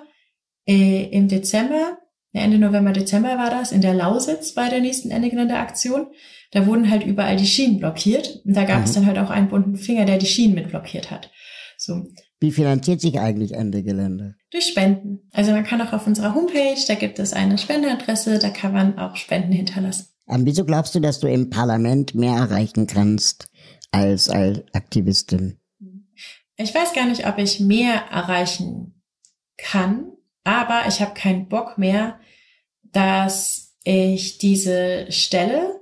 äh, 0.67 1.03
im 1.11 1.27
Dezember, 1.27 1.99
Ende 2.33 2.57
November, 2.57 2.93
Dezember 2.93 3.37
war 3.37 3.51
das, 3.51 3.71
in 3.71 3.81
der 3.81 3.93
Lausitz 3.93 4.53
bei 4.53 4.69
der 4.69 4.81
nächsten 4.81 5.11
Ende 5.11 5.29
Gelände 5.29 5.55
Aktion, 5.55 6.07
da 6.51 6.65
wurden 6.65 6.89
halt 6.89 7.05
überall 7.05 7.37
die 7.37 7.45
Schienen 7.45 7.79
blockiert. 7.79 8.41
Und 8.45 8.55
da 8.55 8.63
gab 8.63 8.79
mhm. 8.79 8.83
es 8.85 8.93
dann 8.93 9.05
halt 9.05 9.17
auch 9.17 9.29
einen 9.29 9.49
bunten 9.49 9.75
Finger, 9.75 10.05
der 10.05 10.17
die 10.17 10.25
Schienen 10.25 10.55
mit 10.55 10.69
blockiert 10.69 11.11
hat. 11.11 11.31
So. 11.77 12.07
Wie 12.39 12.51
finanziert 12.51 13.01
sich 13.01 13.19
eigentlich 13.19 13.53
Ende 13.53 13.83
Gelände? 13.83 14.35
Durch 14.51 14.65
Spenden. 14.65 15.27
Also 15.31 15.51
man 15.51 15.63
kann 15.63 15.81
auch 15.81 15.93
auf 15.93 16.07
unserer 16.07 16.35
Homepage, 16.35 16.77
da 16.87 16.95
gibt 16.95 17.19
es 17.19 17.33
eine 17.33 17.57
Spendeadresse, 17.57 18.39
da 18.39 18.49
kann 18.49 18.73
man 18.73 18.97
auch 18.97 19.15
Spenden 19.15 19.51
hinterlassen. 19.51 20.07
Aber 20.27 20.45
wieso 20.45 20.65
glaubst 20.65 20.93
du, 20.93 20.99
dass 20.99 21.19
du 21.19 21.27
im 21.27 21.49
Parlament 21.49 22.13
mehr 22.13 22.35
erreichen 22.35 22.85
kannst 22.85 23.49
als, 23.91 24.29
als 24.29 24.61
Aktivistin? 24.73 25.57
Ich 26.57 26.73
weiß 26.73 26.93
gar 26.93 27.07
nicht, 27.07 27.27
ob 27.27 27.37
ich 27.37 27.59
mehr 27.59 27.93
erreichen 28.11 29.01
kann, 29.57 30.11
aber 30.43 30.83
ich 30.87 31.01
habe 31.01 31.13
keinen 31.13 31.47
Bock 31.47 31.77
mehr, 31.77 32.19
dass 32.83 33.75
ich 33.83 34.37
diese 34.37 35.11
Stelle 35.11 35.79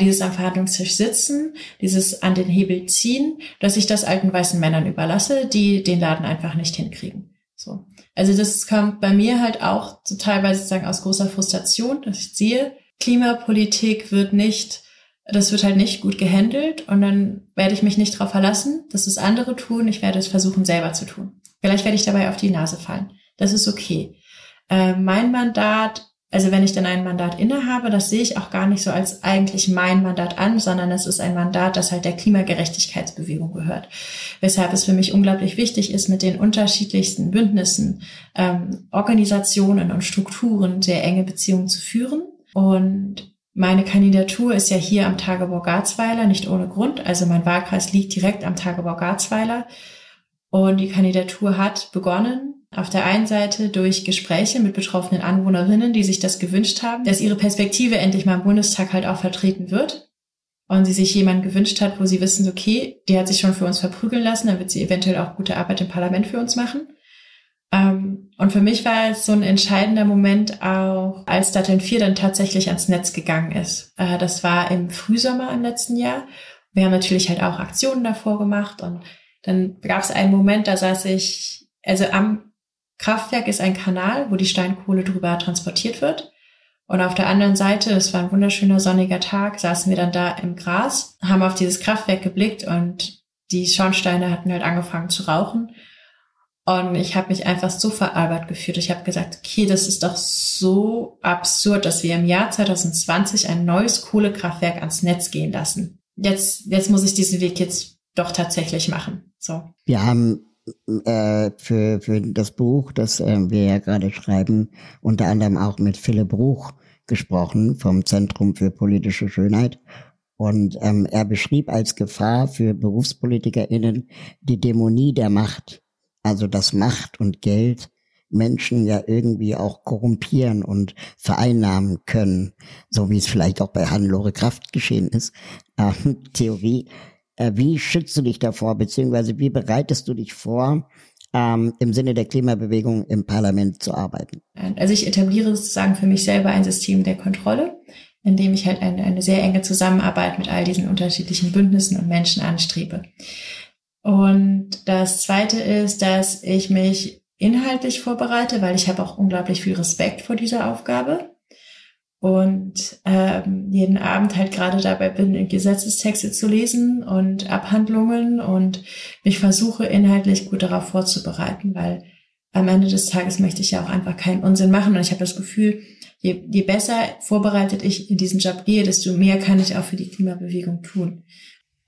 dieses 0.00 0.22
am 0.22 0.32
Verhandlungstisch 0.32 0.94
sitzen, 0.94 1.54
dieses 1.80 2.22
an 2.22 2.34
den 2.34 2.48
Hebel 2.48 2.86
ziehen, 2.86 3.38
dass 3.60 3.76
ich 3.76 3.86
das 3.86 4.04
alten 4.04 4.32
weißen 4.32 4.58
Männern 4.58 4.86
überlasse, 4.86 5.46
die 5.46 5.82
den 5.82 6.00
Laden 6.00 6.24
einfach 6.24 6.54
nicht 6.54 6.76
hinkriegen. 6.76 7.34
So. 7.54 7.84
Also 8.14 8.36
das 8.36 8.66
kommt 8.66 9.00
bei 9.00 9.12
mir 9.12 9.40
halt 9.40 9.62
auch 9.62 10.02
teilweise 10.18 10.60
sozusagen 10.60 10.86
aus 10.86 11.02
großer 11.02 11.28
Frustration, 11.28 12.02
dass 12.02 12.18
ich 12.18 12.34
sehe, 12.34 12.72
Klimapolitik 13.00 14.12
wird 14.12 14.32
nicht 14.32 14.84
das 15.26 15.52
wird 15.52 15.64
halt 15.64 15.76
nicht 15.76 16.02
gut 16.02 16.18
gehandelt 16.18 16.86
und 16.88 17.00
dann 17.00 17.48
werde 17.54 17.72
ich 17.72 17.82
mich 17.82 17.96
nicht 17.96 18.14
darauf 18.14 18.30
verlassen, 18.30 18.84
dass 18.90 19.06
es 19.06 19.16
andere 19.16 19.56
tun. 19.56 19.88
Ich 19.88 20.02
werde 20.02 20.18
es 20.18 20.26
versuchen, 20.26 20.64
selber 20.64 20.92
zu 20.92 21.06
tun. 21.06 21.40
Vielleicht 21.60 21.84
werde 21.84 21.96
ich 21.96 22.04
dabei 22.04 22.28
auf 22.28 22.36
die 22.36 22.50
Nase 22.50 22.76
fallen. 22.76 23.12
Das 23.38 23.52
ist 23.52 23.66
okay. 23.66 24.16
Äh, 24.68 24.94
mein 24.94 25.32
Mandat 25.32 26.10
also 26.34 26.50
wenn 26.50 26.64
ich 26.64 26.72
dann 26.72 26.84
ein 26.84 27.04
Mandat 27.04 27.38
innehabe, 27.38 27.90
das 27.90 28.10
sehe 28.10 28.20
ich 28.20 28.36
auch 28.36 28.50
gar 28.50 28.66
nicht 28.66 28.82
so 28.82 28.90
als 28.90 29.22
eigentlich 29.22 29.68
mein 29.68 30.02
Mandat 30.02 30.36
an, 30.36 30.58
sondern 30.58 30.90
es 30.90 31.06
ist 31.06 31.20
ein 31.20 31.32
Mandat, 31.32 31.76
das 31.76 31.92
halt 31.92 32.04
der 32.04 32.16
Klimagerechtigkeitsbewegung 32.16 33.52
gehört. 33.52 33.88
Weshalb 34.40 34.72
es 34.72 34.84
für 34.84 34.94
mich 34.94 35.14
unglaublich 35.14 35.56
wichtig 35.56 35.94
ist, 35.94 36.08
mit 36.08 36.22
den 36.22 36.40
unterschiedlichsten 36.40 37.30
Bündnissen, 37.30 38.02
ähm, 38.34 38.88
Organisationen 38.90 39.92
und 39.92 40.02
Strukturen 40.02 40.82
sehr 40.82 41.04
enge 41.04 41.22
Beziehungen 41.22 41.68
zu 41.68 41.80
führen. 41.80 42.24
Und 42.52 43.32
meine 43.52 43.84
Kandidatur 43.84 44.56
ist 44.56 44.70
ja 44.70 44.76
hier 44.76 45.06
am 45.06 45.16
Tagebau 45.16 45.62
Garzweiler, 45.62 46.26
nicht 46.26 46.50
ohne 46.50 46.66
Grund. 46.66 47.06
Also 47.06 47.26
mein 47.26 47.46
Wahlkreis 47.46 47.92
liegt 47.92 48.12
direkt 48.16 48.42
am 48.42 48.56
Tagebau 48.56 48.96
Garzweiler. 48.96 49.68
Und 50.50 50.80
die 50.80 50.88
Kandidatur 50.88 51.58
hat 51.58 51.92
begonnen 51.92 52.53
auf 52.76 52.90
der 52.90 53.04
einen 53.04 53.26
Seite 53.26 53.68
durch 53.68 54.04
Gespräche 54.04 54.60
mit 54.60 54.74
betroffenen 54.74 55.22
Anwohnerinnen, 55.22 55.92
die 55.92 56.04
sich 56.04 56.18
das 56.18 56.38
gewünscht 56.38 56.82
haben, 56.82 57.04
dass 57.04 57.20
ihre 57.20 57.36
Perspektive 57.36 57.98
endlich 57.98 58.26
mal 58.26 58.34
im 58.34 58.44
Bundestag 58.44 58.92
halt 58.92 59.06
auch 59.06 59.18
vertreten 59.18 59.70
wird. 59.70 60.10
Und 60.66 60.86
sie 60.86 60.94
sich 60.94 61.14
jemanden 61.14 61.42
gewünscht 61.42 61.82
hat, 61.82 62.00
wo 62.00 62.06
sie 62.06 62.22
wissen, 62.22 62.48
okay, 62.48 63.02
die 63.08 63.18
hat 63.18 63.28
sich 63.28 63.38
schon 63.38 63.52
für 63.52 63.66
uns 63.66 63.80
verprügeln 63.80 64.22
lassen, 64.22 64.46
dann 64.46 64.58
wird 64.58 64.70
sie 64.70 64.82
eventuell 64.82 65.18
auch 65.18 65.36
gute 65.36 65.58
Arbeit 65.58 65.82
im 65.82 65.88
Parlament 65.88 66.26
für 66.26 66.40
uns 66.40 66.56
machen. 66.56 66.88
Ähm, 67.70 68.30
und 68.38 68.52
für 68.52 68.60
mich 68.60 68.84
war 68.84 69.10
es 69.10 69.26
so 69.26 69.32
ein 69.32 69.42
entscheidender 69.42 70.04
Moment 70.04 70.62
auch, 70.62 71.24
als 71.26 71.52
Datteln 71.52 71.80
4 71.80 72.00
dann 72.00 72.14
tatsächlich 72.14 72.68
ans 72.68 72.88
Netz 72.88 73.12
gegangen 73.12 73.52
ist. 73.52 73.92
Äh, 73.98 74.16
das 74.16 74.42
war 74.42 74.70
im 74.70 74.90
Frühsommer 74.90 75.52
im 75.52 75.62
letzten 75.62 75.96
Jahr. 75.96 76.26
Wir 76.72 76.84
haben 76.84 76.92
natürlich 76.92 77.28
halt 77.28 77.42
auch 77.42 77.58
Aktionen 77.58 78.04
davor 78.04 78.38
gemacht 78.38 78.80
und 78.82 79.02
dann 79.42 79.80
gab 79.80 80.02
es 80.02 80.10
einen 80.10 80.32
Moment, 80.32 80.66
da 80.66 80.76
saß 80.76 81.04
ich, 81.06 81.68
also 81.82 82.06
am 82.06 82.53
Kraftwerk 82.98 83.48
ist 83.48 83.60
ein 83.60 83.74
Kanal, 83.74 84.30
wo 84.30 84.36
die 84.36 84.46
Steinkohle 84.46 85.04
drüber 85.04 85.38
transportiert 85.38 86.00
wird. 86.00 86.32
Und 86.86 87.00
auf 87.00 87.14
der 87.14 87.28
anderen 87.28 87.56
Seite, 87.56 87.92
es 87.92 88.12
war 88.12 88.20
ein 88.22 88.32
wunderschöner 88.32 88.78
sonniger 88.78 89.20
Tag, 89.20 89.58
saßen 89.58 89.88
wir 89.88 89.96
dann 89.96 90.12
da 90.12 90.32
im 90.32 90.54
Gras, 90.54 91.16
haben 91.22 91.42
auf 91.42 91.54
dieses 91.54 91.80
Kraftwerk 91.80 92.22
geblickt 92.22 92.64
und 92.64 93.22
die 93.50 93.66
Schornsteine 93.66 94.30
hatten 94.30 94.52
halt 94.52 94.62
angefangen 94.62 95.08
zu 95.08 95.24
rauchen. 95.24 95.74
Und 96.66 96.94
ich 96.94 97.14
habe 97.14 97.28
mich 97.28 97.46
einfach 97.46 97.70
so 97.70 97.90
veralbert 97.90 98.48
gefühlt. 98.48 98.78
Ich 98.78 98.90
habe 98.90 99.04
gesagt, 99.04 99.38
okay, 99.38 99.66
das 99.66 99.86
ist 99.86 100.02
doch 100.02 100.16
so 100.16 101.18
absurd, 101.20 101.84
dass 101.84 102.02
wir 102.02 102.14
im 102.14 102.24
Jahr 102.24 102.50
2020 102.50 103.50
ein 103.50 103.66
neues 103.66 104.02
Kohlekraftwerk 104.02 104.76
ans 104.76 105.02
Netz 105.02 105.30
gehen 105.30 105.52
lassen. 105.52 106.00
Jetzt, 106.16 106.66
jetzt 106.66 106.90
muss 106.90 107.04
ich 107.04 107.12
diesen 107.12 107.40
Weg 107.40 107.60
jetzt 107.60 107.98
doch 108.14 108.32
tatsächlich 108.32 108.88
machen. 108.88 109.34
So. 109.38 109.62
Wir 109.84 110.02
haben 110.02 110.53
äh, 111.04 111.50
für, 111.56 112.00
für 112.00 112.20
das 112.20 112.52
Buch, 112.52 112.92
das 112.92 113.20
äh, 113.20 113.50
wir 113.50 113.64
ja 113.64 113.78
gerade 113.78 114.10
schreiben, 114.10 114.70
unter 115.00 115.26
anderem 115.26 115.56
auch 115.56 115.78
mit 115.78 115.96
Philipp 115.96 116.28
Bruch 116.28 116.72
gesprochen 117.06 117.76
vom 117.76 118.06
Zentrum 118.06 118.56
für 118.56 118.70
politische 118.70 119.28
Schönheit. 119.28 119.80
Und 120.36 120.76
ähm, 120.80 121.06
er 121.06 121.24
beschrieb 121.24 121.70
als 121.70 121.94
Gefahr 121.94 122.48
für 122.48 122.74
BerufspolitikerInnen 122.74 124.08
die 124.40 124.60
Dämonie 124.60 125.12
der 125.14 125.30
Macht. 125.30 125.82
Also 126.22 126.46
dass 126.46 126.72
Macht 126.72 127.20
und 127.20 127.42
Geld 127.42 127.90
Menschen 128.30 128.86
ja 128.86 129.02
irgendwie 129.06 129.54
auch 129.54 129.84
korrumpieren 129.84 130.64
und 130.64 130.94
vereinnahmen 131.16 132.00
können, 132.04 132.52
so 132.90 133.10
wie 133.10 133.18
es 133.18 133.26
vielleicht 133.26 133.60
auch 133.60 133.68
bei 133.68 133.86
Hannelore 133.86 134.32
Kraft 134.32 134.72
geschehen 134.72 135.08
ist. 135.08 135.32
Ähm, 135.78 136.24
Theorie 136.32 136.88
wie 137.36 137.78
schützt 137.78 138.16
du 138.16 138.22
dich 138.22 138.38
davor, 138.38 138.76
beziehungsweise 138.76 139.38
wie 139.38 139.50
bereitest 139.50 140.08
du 140.08 140.14
dich 140.14 140.32
vor, 140.32 140.88
ähm, 141.32 141.74
im 141.80 141.92
Sinne 141.92 142.14
der 142.14 142.26
Klimabewegung 142.26 143.04
im 143.06 143.26
Parlament 143.26 143.82
zu 143.82 143.92
arbeiten? 143.94 144.40
Also 144.76 144.94
ich 144.94 145.06
etabliere 145.06 145.54
sozusagen 145.56 145.96
für 145.96 146.06
mich 146.06 146.24
selber 146.24 146.50
ein 146.50 146.64
System 146.64 147.02
der 147.02 147.16
Kontrolle, 147.16 147.80
in 148.22 148.36
dem 148.36 148.54
ich 148.54 148.66
halt 148.66 148.80
eine, 148.80 149.04
eine 149.04 149.20
sehr 149.20 149.42
enge 149.42 149.62
Zusammenarbeit 149.62 150.38
mit 150.38 150.50
all 150.50 150.64
diesen 150.64 150.88
unterschiedlichen 150.88 151.52
Bündnissen 151.52 151.98
und 151.98 152.08
Menschen 152.08 152.42
anstrebe. 152.42 153.02
Und 154.02 154.86
das 154.86 155.22
Zweite 155.22 155.58
ist, 155.60 156.02
dass 156.02 156.42
ich 156.42 156.70
mich 156.70 157.22
inhaltlich 157.38 158.00
vorbereite, 158.00 158.62
weil 158.62 158.76
ich 158.76 158.88
habe 158.88 159.02
auch 159.02 159.18
unglaublich 159.18 159.62
viel 159.62 159.74
Respekt 159.74 160.22
vor 160.22 160.36
dieser 160.36 160.70
Aufgabe 160.70 161.33
und 162.24 163.00
ähm, 163.04 163.66
jeden 163.70 163.98
Abend 163.98 164.34
halt 164.34 164.50
gerade 164.50 164.80
dabei 164.80 165.10
bin, 165.10 165.46
Gesetzestexte 165.46 166.32
zu 166.32 166.48
lesen 166.48 167.02
und 167.02 167.50
Abhandlungen 167.50 168.40
und 168.40 168.82
mich 169.24 169.38
versuche 169.38 169.84
inhaltlich 169.84 170.48
gut 170.48 170.62
darauf 170.62 170.88
vorzubereiten, 170.88 171.74
weil 171.74 172.02
am 172.52 172.66
Ende 172.66 172.88
des 172.88 173.10
Tages 173.10 173.40
möchte 173.40 173.60
ich 173.60 173.72
ja 173.72 173.84
auch 173.84 173.90
einfach 173.90 174.16
keinen 174.16 174.42
Unsinn 174.42 174.70
machen 174.70 174.94
und 174.94 175.02
ich 175.02 175.10
habe 175.10 175.18
das 175.18 175.36
Gefühl, 175.36 175.82
je, 176.18 176.46
je 176.50 176.62
besser 176.62 176.96
vorbereitet 177.20 177.84
ich 177.84 178.10
in 178.10 178.16
diesen 178.16 178.40
Job 178.40 178.64
gehe, 178.64 178.84
desto 178.84 179.12
mehr 179.12 179.38
kann 179.38 179.60
ich 179.60 179.76
auch 179.76 179.84
für 179.84 179.96
die 179.96 180.08
Klimabewegung 180.08 180.82
tun. 180.82 181.24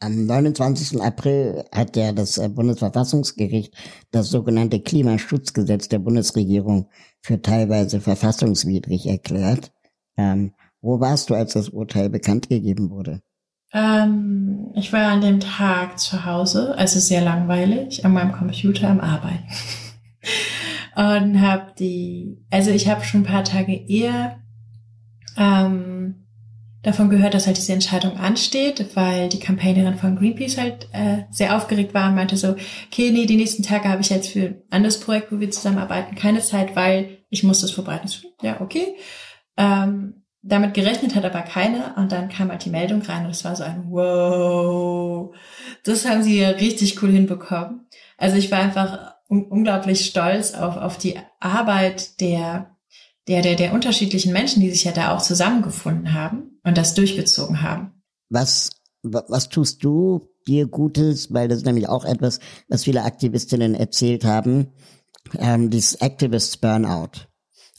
Am 0.01 0.27
29. 0.27 1.01
April 1.01 1.65
hat 1.73 1.97
ja 1.97 2.13
das 2.13 2.37
äh, 2.37 2.51
Bundesverfassungsgericht 2.51 3.73
das 4.11 4.29
sogenannte 4.29 4.81
Klimaschutzgesetz 4.81 5.89
der 5.89 6.01
Bundesregierung 6.01 6.91
für 7.23 7.41
teilweise 7.41 8.03
verfassungswidrig 8.03 9.07
erklärt. 9.07 9.73
Ähm, 10.17 10.53
wo 10.81 11.01
warst 11.01 11.31
du, 11.31 11.35
als 11.35 11.55
das 11.55 11.69
Urteil 11.69 12.09
bekannt 12.11 12.49
gegeben 12.49 12.91
wurde? 12.91 13.21
Ähm, 13.73 14.73
ich 14.75 14.93
war 14.93 15.09
an 15.09 15.21
dem 15.21 15.41
Tag 15.41 15.99
zu 15.99 16.25
Hause, 16.25 16.75
also 16.77 17.01
sehr 17.01 17.21
langweilig, 17.21 18.05
an 18.05 18.13
meinem 18.13 18.33
Computer 18.33 18.89
am 18.89 19.01
Arbeiten. 19.01 19.45
und 20.97 21.41
habe 21.41 21.73
die, 21.79 22.39
also 22.51 22.71
ich 22.71 22.89
habe 22.89 23.05
schon 23.05 23.23
ein 23.23 23.27
paar 23.27 23.45
Tage 23.45 23.75
eher 23.75 24.41
ähm, 25.37 26.27
davon 26.83 27.11
gehört, 27.11 27.35
dass 27.35 27.47
halt 27.47 27.57
diese 27.57 27.73
Entscheidung 27.73 28.17
ansteht, 28.17 28.95
weil 28.95 29.29
die 29.29 29.41
Campaignerin 29.41 29.99
von 29.99 30.17
Greenpeace 30.17 30.57
halt 30.57 30.89
äh, 30.93 31.25
sehr 31.31 31.57
aufgeregt 31.57 31.95
war 31.95 32.09
und 32.09 32.15
meinte 32.15 32.37
so, 32.37 32.55
okay, 32.87 33.11
nee, 33.11 33.27
die 33.27 33.37
nächsten 33.37 33.65
Tage 33.65 33.89
habe 33.89 34.03
ich 34.03 34.11
jetzt 34.11 34.29
für 34.29 34.41
ein 34.41 34.63
anderes 34.71 35.01
Projekt, 35.01 35.33
wo 35.33 35.41
wir 35.41 35.51
zusammenarbeiten, 35.51 36.15
keine 36.15 36.41
Zeit, 36.41 36.77
weil 36.77 37.19
ich 37.29 37.43
muss 37.43 37.61
das 37.61 37.73
vorbereiten. 37.73 38.09
Ja, 38.41 38.61
okay. 38.61 38.95
Ähm, 39.57 40.23
damit 40.43 40.75
gerechnet 40.75 41.15
hat 41.15 41.25
aber 41.25 41.43
keiner 41.43 41.97
und 41.97 42.13
dann 42.13 42.29
kam 42.29 42.51
halt 42.51 42.65
die 42.65 42.71
Meldung 42.71 43.03
rein 43.03 43.25
und 43.25 43.33
es 43.33 43.45
war 43.45 43.57
so 43.57 43.65
ein 43.65 43.91
Wow, 43.91 45.35
das 45.83 46.07
haben 46.07 46.23
sie 46.23 46.41
ja 46.41 46.51
richtig 46.51 47.03
cool 47.03 47.11
hinbekommen. 47.11 47.87
Also 48.17 48.37
ich 48.37 48.51
war 48.51 48.61
einfach 48.61 49.15
un 49.29 49.45
unglaublich 49.45 50.07
stolz 50.07 50.55
auf, 50.55 50.77
auf 50.77 50.99
die 50.99 51.19
Arbeit 51.41 52.21
der, 52.21 52.77
der, 53.27 53.43
der, 53.43 53.57
der 53.57 53.73
unterschiedlichen 53.73 54.33
Menschen, 54.33 54.61
die 54.61 54.71
sich 54.71 54.85
ja 54.85 54.93
da 54.93 55.17
auch 55.17 55.23
zusammengefunden 55.23 56.15
haben 56.15 56.61
und 56.63 56.79
das 56.79 56.95
durchgezogen 56.95 57.63
haben. 57.63 58.03
Was, 58.29 58.71
was 59.03 59.49
tust 59.49 59.83
du 59.83 60.29
dir 60.47 60.69
Gutes, 60.69 61.33
weil 61.33 61.49
das 61.49 61.59
ist 61.59 61.67
nämlich 61.67 61.89
auch 61.89 62.05
etwas, 62.05 62.39
was 62.69 62.85
viele 62.85 63.03
Aktivistinnen 63.03 63.75
erzählt 63.75 64.25
haben, 64.25 64.69
ähm, 65.39 65.71
dieses 65.71 65.97
Activist 65.97 66.61
Burnout. 66.61 67.27